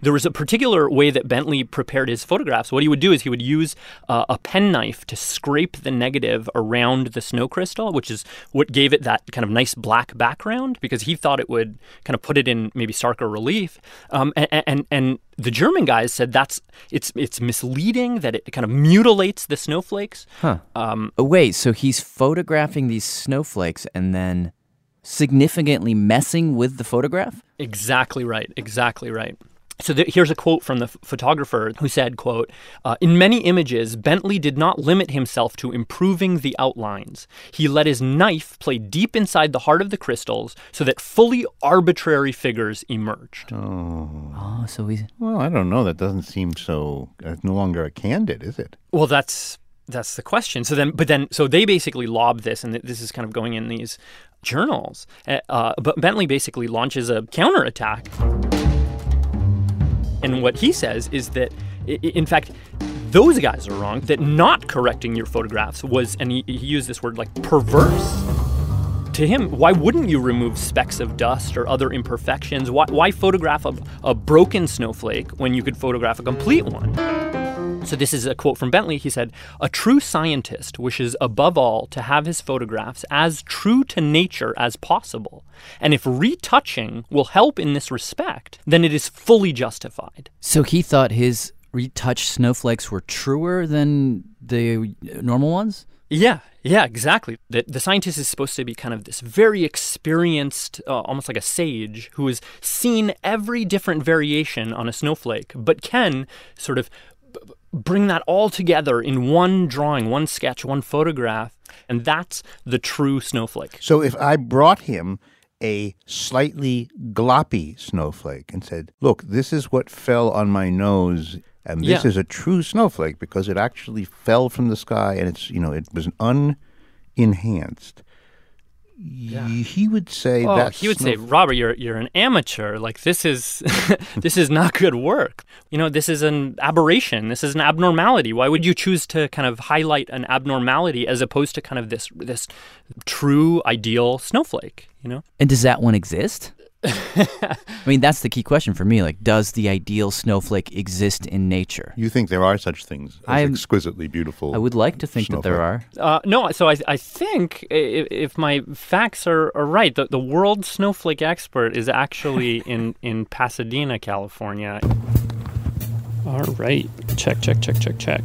There 0.00 0.12
was 0.12 0.26
a 0.26 0.30
particular 0.30 0.90
way 0.90 1.10
that 1.10 1.28
Bentley 1.28 1.64
prepared 1.64 2.08
his 2.08 2.24
photographs. 2.24 2.72
What 2.72 2.82
he 2.82 2.88
would 2.88 3.00
do 3.00 3.12
is 3.12 3.22
he 3.22 3.28
would 3.28 3.42
use 3.42 3.76
uh, 4.08 4.24
a 4.28 4.38
penknife 4.38 5.04
to 5.06 5.16
scrape 5.16 5.78
the 5.78 5.90
negative 5.90 6.48
around 6.54 7.08
the 7.08 7.20
snow 7.20 7.48
crystal, 7.48 7.92
which 7.92 8.10
is 8.10 8.24
what 8.52 8.72
gave 8.72 8.92
it 8.92 9.02
that 9.02 9.22
kind 9.32 9.44
of 9.44 9.50
nice 9.50 9.74
black 9.74 10.16
background 10.16 10.78
because 10.80 11.02
he 11.02 11.14
thought 11.14 11.40
it 11.40 11.48
would 11.48 11.78
kind 12.04 12.14
of 12.14 12.22
put 12.22 12.36
it 12.38 12.48
in 12.48 12.70
maybe 12.74 12.92
starker 12.92 13.30
relief. 13.30 13.78
Um, 14.10 14.32
and, 14.36 14.62
and 14.66 14.86
and 14.90 15.18
the 15.36 15.50
German 15.50 15.84
guys 15.84 16.12
said 16.12 16.32
that's 16.32 16.60
it's 16.90 17.12
it's 17.16 17.40
misleading 17.40 18.20
that 18.20 18.34
it 18.34 18.50
kind 18.52 18.64
of 18.64 18.70
mutilates 18.70 19.46
the 19.46 19.56
snowflakes. 19.56 20.26
Huh. 20.40 20.58
Um, 20.74 21.12
oh, 21.18 21.24
wait, 21.24 21.54
so 21.54 21.72
he's 21.72 22.00
photographing 22.00 22.88
these 22.88 23.04
snowflakes 23.04 23.86
and 23.94 24.14
then 24.14 24.52
significantly 25.02 25.94
messing 25.94 26.56
with 26.56 26.76
the 26.76 26.84
photograph? 26.84 27.42
Exactly 27.58 28.24
right. 28.24 28.52
Exactly 28.56 29.10
right. 29.10 29.36
So 29.80 29.94
th- 29.94 30.14
here's 30.14 30.30
a 30.30 30.34
quote 30.34 30.62
from 30.62 30.78
the 30.78 30.84
f- 30.84 30.96
photographer 31.02 31.72
who 31.80 31.88
said, 31.88 32.16
"quote 32.16 32.50
uh, 32.84 32.96
In 33.00 33.16
many 33.18 33.38
images, 33.38 33.96
Bentley 33.96 34.38
did 34.38 34.56
not 34.58 34.78
limit 34.78 35.10
himself 35.10 35.56
to 35.56 35.72
improving 35.72 36.38
the 36.38 36.54
outlines. 36.58 37.26
He 37.52 37.66
let 37.68 37.86
his 37.86 38.00
knife 38.02 38.58
play 38.58 38.78
deep 38.78 39.16
inside 39.16 39.52
the 39.52 39.60
heart 39.60 39.82
of 39.82 39.90
the 39.90 39.96
crystals, 39.96 40.54
so 40.72 40.84
that 40.84 41.00
fully 41.00 41.44
arbitrary 41.62 42.32
figures 42.32 42.84
emerged." 42.88 43.52
Oh. 43.52 44.32
Oh, 44.36 44.64
so 44.66 44.86
he's. 44.86 45.02
Well, 45.18 45.40
I 45.40 45.48
don't 45.48 45.70
know. 45.70 45.84
That 45.84 45.96
doesn't 45.96 46.22
seem 46.22 46.54
so. 46.56 47.08
It's 47.22 47.42
no 47.44 47.54
longer 47.54 47.84
a 47.84 47.90
candid, 47.90 48.42
is 48.42 48.58
it? 48.58 48.76
Well, 48.92 49.06
that's 49.06 49.58
that's 49.88 50.14
the 50.16 50.22
question. 50.22 50.62
So 50.64 50.74
then, 50.74 50.90
but 50.92 51.08
then, 51.08 51.26
so 51.32 51.48
they 51.48 51.64
basically 51.64 52.06
lob 52.06 52.42
this, 52.42 52.62
and 52.62 52.74
th- 52.74 52.84
this 52.84 53.00
is 53.00 53.10
kind 53.10 53.24
of 53.24 53.32
going 53.32 53.54
in 53.54 53.68
these 53.68 53.98
journals. 54.42 55.06
Uh, 55.26 55.38
Uh, 55.48 55.74
but 55.82 56.00
Bentley 56.00 56.26
basically 56.26 56.68
launches 56.68 57.10
a 57.10 57.22
counterattack. 57.32 58.06
And 60.22 60.42
what 60.42 60.56
he 60.56 60.72
says 60.72 61.08
is 61.12 61.30
that, 61.30 61.52
in 61.86 62.26
fact, 62.26 62.50
those 63.10 63.38
guys 63.38 63.66
are 63.68 63.74
wrong. 63.74 64.00
That 64.00 64.20
not 64.20 64.68
correcting 64.68 65.16
your 65.16 65.26
photographs 65.26 65.82
was, 65.82 66.16
and 66.20 66.30
he, 66.30 66.44
he 66.46 66.52
used 66.52 66.88
this 66.88 67.02
word 67.02 67.18
like 67.18 67.32
perverse. 67.42 68.24
To 69.14 69.26
him, 69.26 69.50
why 69.50 69.72
wouldn't 69.72 70.08
you 70.08 70.20
remove 70.20 70.56
specks 70.56 71.00
of 71.00 71.16
dust 71.16 71.56
or 71.56 71.68
other 71.68 71.90
imperfections? 71.90 72.70
Why, 72.70 72.86
why 72.88 73.10
photograph 73.10 73.64
a, 73.66 73.74
a 74.04 74.14
broken 74.14 74.66
snowflake 74.66 75.32
when 75.32 75.52
you 75.52 75.62
could 75.62 75.76
photograph 75.76 76.20
a 76.20 76.22
complete 76.22 76.64
one? 76.64 76.94
So, 77.84 77.96
this 77.96 78.12
is 78.12 78.26
a 78.26 78.34
quote 78.34 78.58
from 78.58 78.70
Bentley. 78.70 78.98
He 78.98 79.10
said, 79.10 79.32
A 79.60 79.68
true 79.68 80.00
scientist 80.00 80.78
wishes 80.78 81.16
above 81.20 81.58
all 81.58 81.86
to 81.88 82.02
have 82.02 82.26
his 82.26 82.40
photographs 82.40 83.04
as 83.10 83.42
true 83.42 83.84
to 83.84 84.00
nature 84.00 84.54
as 84.56 84.76
possible. 84.76 85.44
And 85.80 85.92
if 85.94 86.06
retouching 86.06 87.04
will 87.10 87.24
help 87.24 87.58
in 87.58 87.72
this 87.72 87.90
respect, 87.90 88.58
then 88.66 88.84
it 88.84 88.92
is 88.92 89.08
fully 89.08 89.52
justified. 89.52 90.30
So 90.40 90.62
he 90.62 90.82
thought 90.82 91.10
his 91.10 91.52
retouched 91.72 92.28
snowflakes 92.28 92.90
were 92.90 93.00
truer 93.00 93.66
than 93.66 94.24
the 94.40 94.94
normal 95.22 95.50
ones? 95.50 95.86
Yeah, 96.08 96.40
yeah, 96.62 96.84
exactly. 96.84 97.38
The, 97.48 97.64
the 97.68 97.78
scientist 97.78 98.18
is 98.18 98.28
supposed 98.28 98.56
to 98.56 98.64
be 98.64 98.74
kind 98.74 98.92
of 98.92 99.04
this 99.04 99.20
very 99.20 99.64
experienced, 99.64 100.80
uh, 100.86 101.02
almost 101.02 101.28
like 101.28 101.36
a 101.36 101.42
sage, 101.42 102.10
who 102.14 102.26
has 102.26 102.40
seen 102.60 103.14
every 103.22 103.64
different 103.64 104.02
variation 104.02 104.72
on 104.72 104.88
a 104.88 104.92
snowflake, 104.92 105.52
but 105.54 105.82
can 105.82 106.26
sort 106.58 106.78
of 106.78 106.90
bring 107.72 108.06
that 108.08 108.22
all 108.26 108.50
together 108.50 109.00
in 109.00 109.28
one 109.30 109.66
drawing, 109.66 110.10
one 110.10 110.26
sketch, 110.26 110.64
one 110.64 110.82
photograph. 110.82 111.56
And 111.88 112.04
that's 112.04 112.42
the 112.64 112.78
true 112.78 113.20
snowflake. 113.20 113.78
So 113.80 114.02
if 114.02 114.16
I 114.16 114.36
brought 114.36 114.80
him 114.80 115.18
a 115.62 115.94
slightly 116.06 116.88
gloppy 117.12 117.78
snowflake 117.78 118.52
and 118.52 118.64
said, 118.64 118.92
"Look, 119.00 119.22
this 119.24 119.52
is 119.52 119.70
what 119.70 119.90
fell 119.90 120.30
on 120.30 120.48
my 120.50 120.70
nose." 120.70 121.38
And 121.66 121.82
this 121.82 122.04
Yeah. 122.04 122.08
is 122.08 122.16
a 122.16 122.24
true 122.24 122.62
snowflake 122.62 123.18
because 123.18 123.46
it 123.48 123.56
actually 123.58 124.04
fell 124.04 124.48
from 124.48 124.68
the 124.68 124.76
sky 124.76 125.14
and 125.14 125.28
it's, 125.28 125.50
you 125.50 125.60
know, 125.60 125.72
it 125.72 125.86
was 125.92 126.08
unenhanced. 126.18 128.02
Yeah. 129.02 129.48
He 129.48 129.88
would 129.88 130.10
say 130.10 130.44
Oh, 130.44 130.56
that 130.56 130.74
he 130.74 130.88
would 130.88 130.98
say, 130.98 131.16
Robert, 131.16 131.54
you're 131.54 131.74
you're 131.74 131.96
an 131.96 132.10
amateur. 132.14 132.78
Like 132.78 133.00
this 133.00 133.24
is 133.24 133.62
this 134.16 134.36
is 134.36 134.50
not 134.50 134.74
good 134.74 134.94
work. 134.94 135.44
You 135.70 135.78
know, 135.78 135.88
this 135.88 136.08
is 136.08 136.20
an 136.22 136.56
aberration. 136.60 137.28
This 137.28 137.42
is 137.42 137.54
an 137.54 137.62
abnormality. 137.62 138.32
Why 138.32 138.48
would 138.48 138.66
you 138.66 138.74
choose 138.74 139.06
to 139.08 139.28
kind 139.28 139.48
of 139.48 139.58
highlight 139.58 140.10
an 140.10 140.26
abnormality 140.26 141.06
as 141.08 141.22
opposed 141.22 141.54
to 141.54 141.62
kind 141.62 141.78
of 141.78 141.88
this 141.88 142.10
this 142.14 142.46
true 143.06 143.62
ideal 143.64 144.18
snowflake? 144.18 144.88
You 145.02 145.08
know. 145.10 145.24
And 145.38 145.48
does 145.48 145.62
that 145.62 145.80
one 145.80 145.94
exist? 145.94 146.52
I 146.82 147.56
mean, 147.86 148.00
that's 148.00 148.20
the 148.20 148.28
key 148.28 148.42
question 148.42 148.72
for 148.74 148.84
me. 148.84 149.02
Like, 149.02 149.22
does 149.22 149.52
the 149.52 149.68
ideal 149.68 150.10
snowflake 150.10 150.74
exist 150.74 151.26
in 151.26 151.48
nature? 151.48 151.92
You 151.96 152.08
think 152.08 152.30
there 152.30 152.44
are 152.44 152.56
such 152.58 152.84
things 152.84 153.16
as 153.16 153.28
I'm- 153.28 153.50
exquisitely 153.52 154.06
beautiful? 154.08 154.54
I 154.54 154.58
would 154.58 154.74
like 154.74 154.98
to 154.98 155.06
think 155.06 155.28
that 155.28 155.42
there 155.42 155.60
are. 155.60 155.84
Uh, 155.98 156.20
no, 156.24 156.50
so 156.52 156.68
I, 156.68 156.76
I 156.88 156.96
think 156.96 157.66
if, 157.70 158.06
if 158.10 158.38
my 158.38 158.60
facts 158.74 159.26
are, 159.26 159.52
are 159.54 159.66
right, 159.66 159.94
the, 159.94 160.06
the 160.10 160.18
world 160.18 160.64
snowflake 160.64 161.20
expert 161.22 161.76
is 161.76 161.88
actually 161.88 162.58
in, 162.66 162.94
in 163.02 163.26
Pasadena, 163.26 163.98
California. 163.98 164.80
All 166.26 166.40
right. 166.54 166.88
Check, 167.16 167.40
check, 167.40 167.60
check, 167.60 167.78
check, 167.80 167.98
check. 167.98 168.22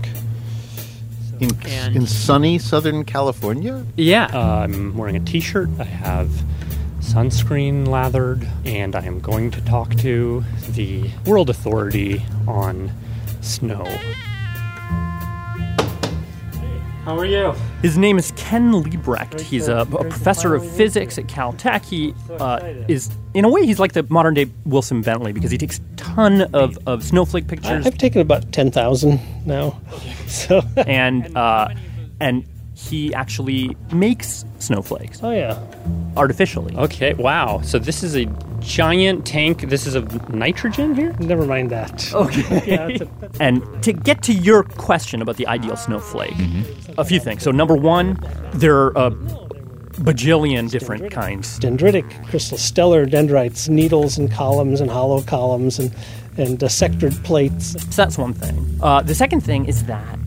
In, 1.41 1.49
And- 1.65 1.95
in 1.97 2.07
sunny 2.07 2.57
Southern 2.57 3.03
California? 3.03 3.85
Yeah. 3.97 4.27
Uh, 4.33 4.59
I'm 4.63 4.95
wearing 4.95 5.17
a 5.17 5.19
t 5.19 5.41
shirt. 5.41 5.67
I 5.79 5.83
have 5.83 6.29
sunscreen 7.05 7.87
lathered, 7.87 8.47
and 8.65 8.95
I 8.95 9.03
am 9.03 9.19
going 9.19 9.51
to 9.51 9.61
talk 9.61 9.93
to 9.97 10.43
the 10.69 11.09
World 11.25 11.49
Authority 11.51 12.21
on 12.47 12.91
Snow. 13.41 13.85
How 17.03 17.15
are 17.19 17.25
you? 17.25 17.53
His 17.83 17.99
name 17.99 18.17
is 18.17 18.31
Ken 18.35 18.71
Libbrecht. 18.71 19.39
He's 19.39 19.67
a, 19.67 19.81
a 19.81 19.85
professor 19.85 20.55
of 20.55 20.67
physics 20.67 21.19
at 21.19 21.25
Caltech. 21.27 21.85
He 21.85 22.15
uh, 22.39 22.59
is, 22.87 23.11
in 23.35 23.45
a 23.45 23.49
way, 23.49 23.63
he's 23.63 23.77
like 23.77 23.93
the 23.93 24.01
modern 24.09 24.33
day 24.33 24.49
Wilson 24.65 25.03
Bentley 25.03 25.31
because 25.31 25.51
he 25.51 25.59
takes 25.59 25.77
a 25.77 25.95
ton 25.97 26.41
of, 26.55 26.79
of 26.87 27.03
snowflake 27.03 27.47
pictures. 27.47 27.85
I've 27.85 27.99
taken 27.99 28.21
about 28.21 28.51
10,000 28.51 29.19
now. 29.45 29.79
So 30.27 30.63
and 30.75 31.37
uh, 31.37 31.69
and 32.19 32.45
he 32.89 33.13
actually 33.13 33.75
makes 33.91 34.45
snowflakes. 34.59 35.19
Oh 35.23 35.31
yeah, 35.31 35.57
artificially. 36.17 36.75
Okay, 36.75 37.13
wow. 37.15 37.61
So 37.61 37.79
this 37.79 38.03
is 38.03 38.15
a 38.15 38.25
giant 38.59 39.25
tank. 39.25 39.69
This 39.69 39.85
is 39.87 39.95
of 39.95 40.33
nitrogen 40.33 40.95
here. 40.95 41.13
Never 41.19 41.45
mind 41.45 41.69
that. 41.71 42.13
Okay. 42.13 42.63
Yeah, 42.75 42.87
it's 42.87 43.01
a- 43.01 43.09
and 43.39 43.61
to 43.83 43.91
get 43.93 44.23
to 44.23 44.33
your 44.33 44.63
question 44.63 45.21
about 45.21 45.37
the 45.37 45.47
ideal 45.47 45.75
snowflake, 45.77 46.33
a 46.97 47.03
few 47.05 47.19
things. 47.19 47.43
So 47.43 47.51
number 47.51 47.75
one, 47.75 48.17
there 48.53 48.75
are 48.75 48.91
a 48.95 49.11
bajillion 50.01 50.69
different 50.69 51.11
kinds. 51.11 51.59
dendritic 51.59 52.05
crystal, 52.29 52.57
stellar 52.57 53.05
dendrites, 53.05 53.69
needles 53.69 54.17
and 54.17 54.31
columns 54.31 54.81
and 54.81 54.89
hollow 54.91 55.21
columns 55.21 55.79
and 55.79 55.93
and 56.37 56.61
uh, 56.61 56.67
sectored 56.67 57.15
plates. 57.23 57.71
So 57.95 58.01
that's 58.01 58.17
one 58.17 58.33
thing. 58.33 58.77
Uh, 58.81 59.01
the 59.01 59.15
second 59.15 59.39
thing 59.41 59.65
is 59.67 59.85
that 59.85 60.19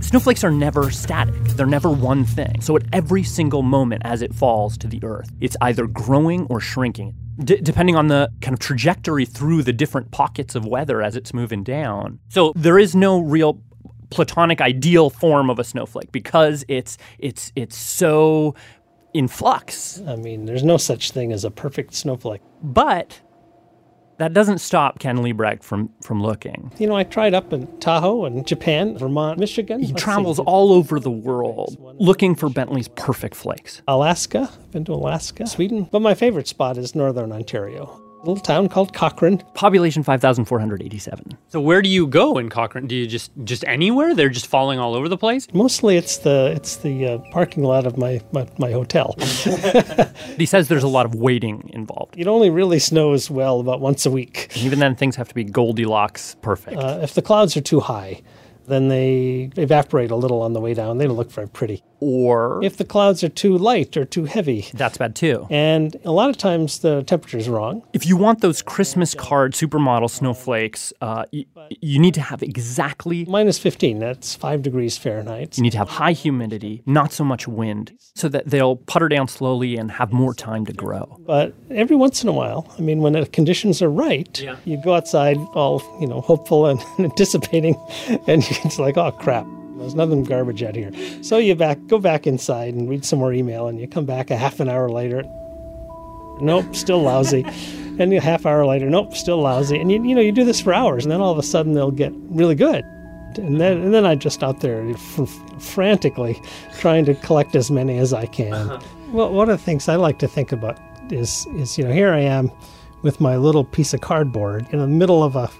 Snowflakes 0.00 0.44
are 0.44 0.50
never 0.50 0.90
static. 0.90 1.34
They're 1.56 1.66
never 1.66 1.90
one 1.90 2.24
thing. 2.24 2.60
So 2.60 2.76
at 2.76 2.82
every 2.92 3.22
single 3.24 3.62
moment 3.62 4.02
as 4.04 4.22
it 4.22 4.32
falls 4.34 4.78
to 4.78 4.86
the 4.86 5.00
earth, 5.02 5.30
it's 5.40 5.56
either 5.60 5.86
growing 5.86 6.46
or 6.46 6.60
shrinking. 6.60 7.14
D- 7.42 7.60
depending 7.60 7.96
on 7.96 8.08
the 8.08 8.30
kind 8.40 8.54
of 8.54 8.60
trajectory 8.60 9.24
through 9.24 9.62
the 9.62 9.72
different 9.72 10.10
pockets 10.10 10.54
of 10.54 10.64
weather 10.64 11.02
as 11.02 11.16
it's 11.16 11.34
moving 11.34 11.62
down. 11.62 12.18
So 12.28 12.52
there 12.56 12.78
is 12.78 12.94
no 12.94 13.20
real 13.20 13.60
platonic 14.10 14.60
ideal 14.60 15.10
form 15.10 15.50
of 15.50 15.58
a 15.58 15.64
snowflake 15.64 16.10
because 16.12 16.64
it's 16.68 16.96
it's 17.18 17.52
it's 17.54 17.76
so 17.76 18.54
in 19.14 19.28
flux. 19.28 20.00
I 20.06 20.16
mean, 20.16 20.46
there's 20.46 20.64
no 20.64 20.76
such 20.76 21.10
thing 21.10 21.32
as 21.32 21.44
a 21.44 21.50
perfect 21.50 21.94
snowflake. 21.94 22.40
But 22.62 23.20
that 24.18 24.32
doesn't 24.32 24.58
stop 24.58 24.98
Ken 24.98 25.18
Libbrecht 25.18 25.62
from 25.62 25.90
from 26.02 26.22
looking. 26.22 26.72
You 26.78 26.86
know, 26.86 26.96
I 26.96 27.04
tried 27.04 27.34
up 27.34 27.52
in 27.52 27.66
Tahoe 27.78 28.24
and 28.24 28.46
Japan, 28.46 28.98
Vermont, 28.98 29.38
Michigan. 29.38 29.80
He 29.80 29.88
Let's 29.88 30.02
travels 30.02 30.36
see. 30.36 30.42
all 30.44 30.72
over 30.72 31.00
the 31.00 31.10
world 31.10 31.76
looking 31.98 32.34
for 32.34 32.48
Bentley's 32.48 32.88
perfect 32.88 33.34
flakes. 33.34 33.82
Alaska. 33.88 34.50
I've 34.52 34.70
been 34.70 34.84
to 34.86 34.92
Alaska, 34.92 35.46
Sweden. 35.46 35.88
But 35.90 36.02
my 36.02 36.14
favorite 36.14 36.48
spot 36.48 36.76
is 36.78 36.94
northern 36.94 37.32
Ontario. 37.32 38.00
A 38.28 38.32
little 38.32 38.44
town 38.44 38.68
called 38.68 38.92
Cochrane. 38.92 39.38
Population 39.54 40.02
5,487. 40.02 41.38
So 41.48 41.62
where 41.62 41.80
do 41.80 41.88
you 41.88 42.06
go 42.06 42.36
in 42.36 42.50
Cochrane? 42.50 42.86
Do 42.86 42.94
you 42.94 43.06
just 43.06 43.30
just 43.44 43.64
anywhere? 43.66 44.14
They're 44.14 44.28
just 44.28 44.46
falling 44.46 44.78
all 44.78 44.94
over 44.94 45.08
the 45.08 45.16
place. 45.16 45.48
Mostly 45.54 45.96
it's 45.96 46.18
the 46.18 46.52
it's 46.54 46.76
the 46.76 47.06
uh, 47.06 47.18
parking 47.32 47.64
lot 47.64 47.86
of 47.86 47.96
my, 47.96 48.20
my, 48.32 48.46
my 48.58 48.70
hotel. 48.70 49.14
He 50.36 50.44
says 50.44 50.68
there's 50.68 50.82
a 50.82 50.88
lot 50.88 51.06
of 51.06 51.14
waiting 51.14 51.70
involved. 51.72 52.16
It 52.18 52.26
only 52.26 52.50
really 52.50 52.78
snows 52.78 53.30
well 53.30 53.60
about 53.60 53.80
once 53.80 54.04
a 54.04 54.10
week. 54.10 54.50
And 54.54 54.64
even 54.64 54.78
then, 54.78 54.94
things 54.94 55.16
have 55.16 55.28
to 55.28 55.34
be 55.34 55.44
Goldilocks 55.44 56.36
perfect. 56.42 56.76
Uh, 56.76 56.98
if 57.00 57.14
the 57.14 57.22
clouds 57.22 57.56
are 57.56 57.62
too 57.62 57.80
high, 57.80 58.20
then 58.66 58.88
they 58.88 59.50
evaporate 59.56 60.10
a 60.10 60.16
little 60.16 60.42
on 60.42 60.52
the 60.52 60.60
way 60.60 60.74
down. 60.74 60.98
They 60.98 61.06
don't 61.06 61.16
look 61.16 61.32
very 61.32 61.48
pretty. 61.48 61.82
Or 62.00 62.62
if 62.62 62.76
the 62.76 62.84
clouds 62.84 63.24
are 63.24 63.28
too 63.28 63.56
light 63.58 63.96
or 63.96 64.04
too 64.04 64.24
heavy, 64.24 64.66
that's 64.74 64.98
bad 64.98 65.14
too. 65.16 65.46
And 65.50 65.96
a 66.04 66.12
lot 66.12 66.30
of 66.30 66.36
times 66.36 66.78
the 66.80 67.02
temperature's 67.02 67.48
wrong. 67.48 67.82
If 67.92 68.06
you 68.06 68.16
want 68.16 68.40
those 68.40 68.62
Christmas 68.62 69.14
card 69.14 69.52
supermodel 69.54 70.08
snowflakes, 70.10 70.92
uh, 71.00 71.24
y- 71.32 71.46
you 71.80 71.98
need 71.98 72.14
to 72.14 72.20
have 72.20 72.42
exactly 72.42 73.24
minus 73.24 73.58
15. 73.58 73.98
That's 73.98 74.34
five 74.34 74.62
degrees 74.62 74.96
Fahrenheit. 74.96 75.56
You 75.56 75.62
need 75.62 75.72
to 75.72 75.78
have 75.78 75.88
high 75.88 76.12
humidity, 76.12 76.82
not 76.86 77.12
so 77.12 77.24
much 77.24 77.48
wind, 77.48 77.92
so 78.14 78.28
that 78.28 78.46
they'll 78.46 78.76
putter 78.76 79.08
down 79.08 79.26
slowly 79.28 79.76
and 79.76 79.90
have 79.90 80.12
more 80.12 80.34
time 80.34 80.64
to 80.66 80.72
grow. 80.72 81.16
But 81.26 81.54
every 81.70 81.96
once 81.96 82.22
in 82.22 82.28
a 82.28 82.32
while, 82.32 82.72
I 82.78 82.82
mean, 82.82 83.00
when 83.00 83.14
the 83.14 83.26
conditions 83.26 83.82
are 83.82 83.90
right, 83.90 84.40
Yeah. 84.40 84.56
you 84.64 84.76
go 84.82 84.94
outside 84.94 85.36
all, 85.54 85.82
you 86.00 86.06
know, 86.06 86.20
hopeful 86.20 86.66
and 86.66 86.80
anticipating, 86.98 87.74
and 88.26 88.42
it's 88.64 88.78
like, 88.78 88.96
oh 88.96 89.10
crap, 89.12 89.46
there's 89.80 89.94
nothing 89.94 90.24
garbage 90.24 90.62
out 90.62 90.74
here. 90.74 90.92
So 91.22 91.38
you 91.38 91.54
back, 91.54 91.78
go 91.86 91.98
back 91.98 92.26
inside 92.26 92.74
and 92.74 92.88
read 92.88 93.04
some 93.04 93.18
more 93.18 93.32
email, 93.32 93.68
and 93.68 93.80
you 93.80 93.88
come 93.88 94.04
back 94.04 94.30
a 94.30 94.36
half 94.36 94.60
an 94.60 94.68
hour 94.68 94.88
later. 94.88 95.22
Nope, 96.40 96.74
still 96.74 97.02
lousy. 97.02 97.44
and 97.98 98.12
a 98.12 98.20
half 98.20 98.46
hour 98.46 98.64
later, 98.64 98.88
nope, 98.88 99.14
still 99.14 99.40
lousy. 99.40 99.78
And 99.78 99.90
you, 99.90 100.02
you 100.04 100.14
know, 100.14 100.20
you 100.20 100.32
do 100.32 100.44
this 100.44 100.60
for 100.60 100.72
hours, 100.72 101.04
and 101.04 101.12
then 101.12 101.20
all 101.20 101.32
of 101.32 101.38
a 101.38 101.42
sudden 101.42 101.74
they'll 101.74 101.90
get 101.90 102.12
really 102.14 102.54
good. 102.54 102.84
And 103.36 103.60
then, 103.60 103.78
and 103.78 103.94
then 103.94 104.06
I'm 104.06 104.18
just 104.18 104.42
out 104.42 104.60
there 104.60 104.94
frantically 105.58 106.40
trying 106.78 107.04
to 107.04 107.14
collect 107.14 107.54
as 107.54 107.70
many 107.70 107.98
as 107.98 108.12
I 108.12 108.26
can. 108.26 108.52
Uh-huh. 108.52 108.80
Well, 109.12 109.32
one 109.32 109.48
of 109.48 109.58
the 109.58 109.64
things 109.64 109.88
I 109.88 109.96
like 109.96 110.18
to 110.20 110.28
think 110.28 110.52
about 110.52 110.78
is, 111.10 111.46
is 111.56 111.76
you 111.78 111.84
know, 111.84 111.92
here 111.92 112.12
I 112.12 112.20
am 112.20 112.50
with 113.02 113.20
my 113.20 113.36
little 113.36 113.64
piece 113.64 113.94
of 113.94 114.00
cardboard 114.00 114.66
in 114.72 114.78
the 114.80 114.86
middle 114.86 115.22
of 115.22 115.36
a 115.36 115.50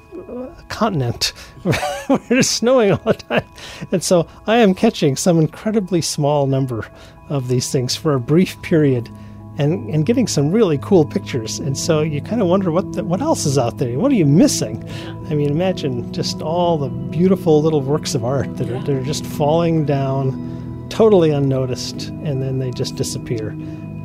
continent 0.64 1.32
where 1.62 2.20
it's 2.30 2.48
snowing 2.48 2.92
all 2.92 3.00
the 3.04 3.14
time. 3.14 3.44
And 3.92 4.02
so 4.02 4.26
I 4.46 4.58
am 4.58 4.74
catching 4.74 5.16
some 5.16 5.38
incredibly 5.38 6.00
small 6.02 6.46
number 6.46 6.86
of 7.28 7.48
these 7.48 7.70
things 7.70 7.94
for 7.96 8.14
a 8.14 8.20
brief 8.20 8.60
period 8.62 9.10
and, 9.58 9.90
and 9.90 10.06
getting 10.06 10.26
some 10.26 10.52
really 10.52 10.78
cool 10.78 11.04
pictures. 11.04 11.58
And 11.58 11.76
so 11.76 12.00
you 12.00 12.22
kind 12.22 12.40
of 12.40 12.46
wonder 12.46 12.70
what 12.70 12.92
the, 12.92 13.04
what 13.04 13.20
else 13.20 13.44
is 13.44 13.58
out 13.58 13.78
there? 13.78 13.98
What 13.98 14.12
are 14.12 14.14
you 14.14 14.26
missing? 14.26 14.88
I 15.28 15.34
mean, 15.34 15.50
imagine 15.50 16.12
just 16.12 16.40
all 16.40 16.78
the 16.78 16.88
beautiful 16.88 17.60
little 17.60 17.80
works 17.80 18.14
of 18.14 18.24
art 18.24 18.56
that 18.56 18.70
are, 18.70 18.78
that 18.78 18.88
are 18.88 19.02
just 19.02 19.26
falling 19.26 19.84
down 19.84 20.86
totally 20.90 21.30
unnoticed 21.30 22.08
and 22.08 22.40
then 22.40 22.58
they 22.58 22.70
just 22.70 22.96
disappear. 22.96 23.50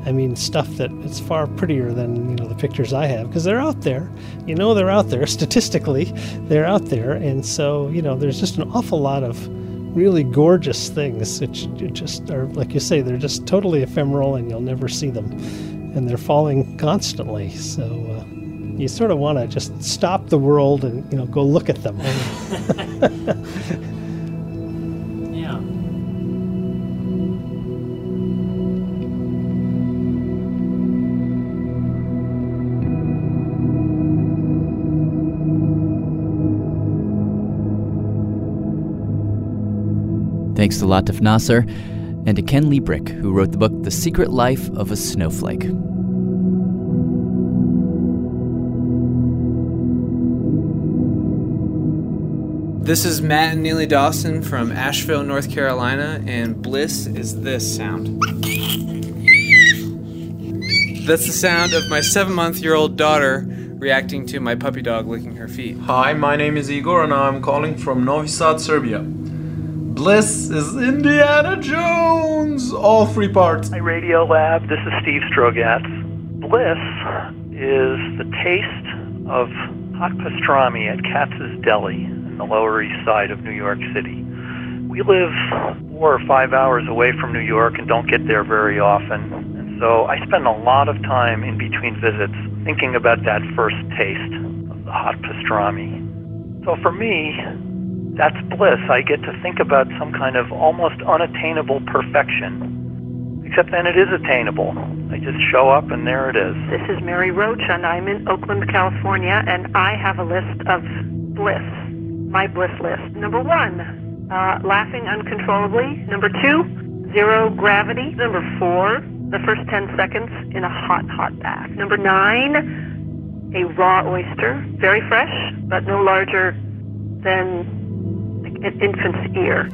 I 0.06 0.12
mean, 0.12 0.36
stuff 0.36 0.68
that 0.78 0.92
it's 1.04 1.20
far 1.20 1.48
prettier 1.48 1.92
than 1.92 2.30
you 2.30 2.36
know 2.36 2.48
the 2.48 2.56
pictures 2.56 2.94
I 2.94 3.06
have 3.06 3.28
because 3.28 3.44
they're 3.44 3.60
out 3.60 3.82
there. 3.82 4.10
You 4.46 4.56
know, 4.56 4.74
they're 4.74 4.90
out 4.90 5.10
there 5.10 5.26
statistically. 5.40 6.06
They're 6.48 6.66
out 6.66 6.86
there, 6.86 7.14
and 7.14 7.46
so 7.46 7.90
you 7.90 8.02
know, 8.02 8.16
there's 8.16 8.40
just 8.40 8.58
an 8.58 8.70
awful 8.72 9.00
lot 9.00 9.24
of 9.24 9.48
really 9.96 10.24
gorgeous 10.24 10.90
things 10.90 11.40
that 11.40 11.52
just 11.94 12.30
are 12.32 12.48
like 12.48 12.74
you 12.74 12.80
say, 12.80 13.02
they're 13.02 13.18
just 13.18 13.46
totally 13.48 13.84
ephemeral, 13.84 14.36
and 14.36 14.50
you'll 14.50 14.62
never 14.62 14.88
see 14.88 15.10
them, 15.10 15.32
and 15.96 16.10
they're 16.10 16.18
falling 16.18 16.78
constantly. 16.78 17.50
So. 17.50 17.84
Uh, 17.84 18.24
you 18.76 18.88
sort 18.88 19.12
of 19.12 19.20
want 19.20 19.38
to 19.38 19.46
just 19.46 19.84
stop 19.84 20.30
the 20.30 20.38
world 20.40 20.84
and 20.84 21.10
you 21.12 21.18
know 21.18 21.28
go 21.28 21.44
look 21.44 21.70
at 21.70 21.84
them. 21.84 21.96
Thanks 40.64 40.78
to 40.78 40.86
Latif 40.86 41.20
Nasser 41.20 41.66
and 42.26 42.38
to 42.38 42.42
Ken 42.42 42.68
Libbrecht, 42.68 43.10
who 43.10 43.34
wrote 43.34 43.52
the 43.52 43.58
book 43.58 43.84
The 43.84 43.92
Secret 43.92 44.30
Life 44.30 44.70
of 44.78 44.92
a 44.92 44.96
Snowflake. 44.96 45.60
This 52.82 53.04
is 53.04 53.22
Matt 53.22 53.56
and 53.56 53.62
Neely 53.62 53.86
Dawson 53.86 54.42
from 54.42 54.72
Asheville, 54.72 55.24
North 55.24 55.52
Carolina, 55.52 56.24
and 56.26 56.62
bliss 56.62 57.08
is 57.08 57.42
this 57.42 57.76
sound. 57.76 58.24
That's 61.06 61.26
the 61.26 61.34
sound 61.34 61.74
of 61.74 61.90
my 61.90 62.00
seven 62.00 62.32
month 62.32 62.60
year 62.60 62.76
old 62.76 62.96
daughter 62.96 63.46
reacting 63.80 64.26
to 64.28 64.40
my 64.40 64.56
puppy 64.56 64.82
dog 64.82 65.10
licking 65.10 65.36
her 65.36 65.50
feet. 65.50 65.78
Hi, 65.80 66.14
my 66.14 66.38
name 66.38 66.56
is 66.56 66.72
Igor 66.72 67.04
and 67.04 67.14
I'm 67.14 67.42
calling 67.42 67.76
from 67.76 68.06
Novi 68.06 68.30
Sad, 68.30 68.62
Serbia. 68.62 69.06
Bliss 69.94 70.50
is 70.50 70.76
Indiana 70.76 71.56
Jones! 71.62 72.74
All 72.74 73.06
three 73.06 73.32
parts. 73.32 73.70
Hi, 73.70 73.78
Radiolab. 73.78 74.68
This 74.68 74.80
is 74.80 74.94
Steve 75.04 75.22
Strogatz. 75.32 75.86
Bliss 76.42 76.82
is 77.54 78.02
the 78.18 78.26
taste 78.44 78.88
of 79.30 79.50
hot 79.96 80.12
pastrami 80.18 80.92
at 80.92 81.04
Katz's 81.04 81.62
Deli 81.62 82.06
in 82.06 82.38
the 82.40 82.44
Lower 82.44 82.82
East 82.82 83.06
Side 83.06 83.30
of 83.30 83.44
New 83.44 83.52
York 83.52 83.78
City. 83.94 84.24
We 84.90 85.04
live 85.04 85.32
four 85.92 86.16
or 86.16 86.26
five 86.28 86.54
hours 86.54 86.88
away 86.88 87.12
from 87.22 87.32
New 87.32 87.46
York 87.46 87.78
and 87.78 87.88
don't 87.88 88.10
get 88.10 88.26
there 88.26 88.44
very 88.44 88.80
often. 88.80 89.32
And 89.32 89.80
so 89.80 90.06
I 90.06 90.18
spend 90.26 90.48
a 90.48 90.58
lot 90.58 90.90
of 90.90 91.00
time 91.04 91.44
in 91.44 91.56
between 91.56 92.02
visits 92.02 92.34
thinking 92.66 92.96
about 92.96 93.24
that 93.26 93.44
first 93.56 93.78
taste 93.96 94.34
of 94.72 94.86
the 94.86 94.92
hot 94.92 95.22
pastrami. 95.22 96.02
So 96.66 96.78
for 96.82 96.92
me, 96.92 97.38
that's 98.16 98.38
bliss. 98.56 98.80
I 98.90 99.02
get 99.02 99.22
to 99.24 99.34
think 99.42 99.60
about 99.60 99.88
some 99.98 100.14
kind 100.14 100.36
of 100.36 100.52
almost 100.52 101.02
unattainable 101.02 101.82
perfection. 101.88 103.42
Except 103.46 103.72
then 103.72 103.88
it 103.88 103.98
is 103.98 104.08
attainable. 104.14 104.74
I 105.12 105.18
just 105.18 105.38
show 105.52 105.70
up 105.70 105.90
and 105.90 106.06
there 106.06 106.30
it 106.30 106.36
is. 106.36 106.56
This 106.70 106.96
is 106.96 107.04
Mary 107.04 107.32
Roach, 107.32 107.62
and 107.62 107.86
I'm 107.86 108.08
in 108.08 108.28
Oakland, 108.28 108.70
California, 108.70 109.44
and 109.48 109.76
I 109.76 109.96
have 109.96 110.20
a 110.20 110.24
list 110.24 110.62
of 110.68 110.82
bliss. 111.36 111.62
My 112.30 112.48
bliss 112.48 112.72
list. 112.82 113.16
Number 113.16 113.42
one, 113.42 113.80
uh, 114.32 114.60
laughing 114.64 115.08
uncontrollably. 115.08 115.98
Number 116.10 116.30
two, 116.30 117.10
zero 117.14 117.50
gravity. 117.50 118.14
Number 118.16 118.42
four, 118.60 119.02
the 119.30 119.40
first 119.46 119.62
10 119.70 119.94
seconds 119.98 120.30
in 120.56 120.64
a 120.64 120.70
hot, 120.70 121.10
hot 121.10 121.38
bath. 121.40 121.70
Number 121.72 121.98
nine, 121.98 123.54
a 123.56 123.66
raw 123.74 124.08
oyster. 124.08 124.64
Very 124.78 125.02
fresh, 125.08 125.34
but 125.66 125.84
no 125.86 126.02
larger 126.02 126.52
than 127.24 127.83
an 128.66 128.80
infant's 128.82 129.36
ear. 129.36 129.70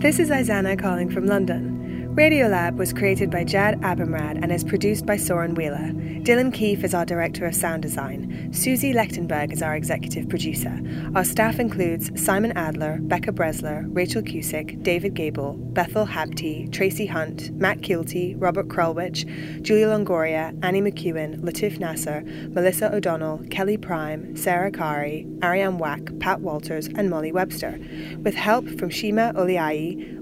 This 0.00 0.18
is 0.18 0.28
Isana 0.28 0.78
calling 0.78 1.10
from 1.10 1.26
London. 1.26 1.81
Radiolab 2.12 2.76
was 2.76 2.92
created 2.92 3.30
by 3.30 3.42
Jad 3.42 3.80
Abumrad 3.80 4.38
and 4.42 4.52
is 4.52 4.64
produced 4.64 5.06
by 5.06 5.16
Soren 5.16 5.54
Wheeler. 5.54 5.92
Dylan 6.22 6.52
Keefe 6.52 6.84
is 6.84 6.92
our 6.92 7.06
director 7.06 7.46
of 7.46 7.54
sound 7.54 7.80
design. 7.80 8.52
Susie 8.52 8.92
Lechtenberg 8.92 9.50
is 9.50 9.62
our 9.62 9.74
executive 9.74 10.28
producer. 10.28 10.78
Our 11.14 11.24
staff 11.24 11.58
includes 11.58 12.10
Simon 12.22 12.52
Adler, 12.52 12.98
Becca 13.00 13.32
Bressler, 13.32 13.86
Rachael 13.88 14.20
Cusick, 14.20 14.82
David 14.82 15.14
Gebel, 15.14 15.54
Bethel 15.54 16.06
Habte, 16.06 16.70
Tracie 16.70 17.08
Hunte, 17.08 17.50
Matt 17.52 17.80
Kielty, 17.80 18.34
Robert 18.38 18.68
Krulwich, 18.68 19.24
Julia 19.62 19.86
Longoria, 19.86 20.54
Annie 20.62 20.82
McEwen, 20.82 21.40
Latif 21.40 21.78
Nasser, 21.78 22.22
Melissa 22.50 22.94
O'Donnell, 22.94 23.40
Kelly 23.50 23.78
Prime, 23.78 24.36
Sarah 24.36 24.70
Qari, 24.70 25.26
Arianne 25.38 25.78
Wack, 25.78 26.10
Pat 26.20 26.42
Walters, 26.42 26.88
and 26.88 27.08
Molly 27.08 27.32
Webster, 27.32 27.80
with 28.18 28.34
help 28.34 28.68
from 28.78 28.90
Shima 28.90 29.32
Oliaee, 29.34 30.21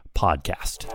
podcast. 0.13 0.87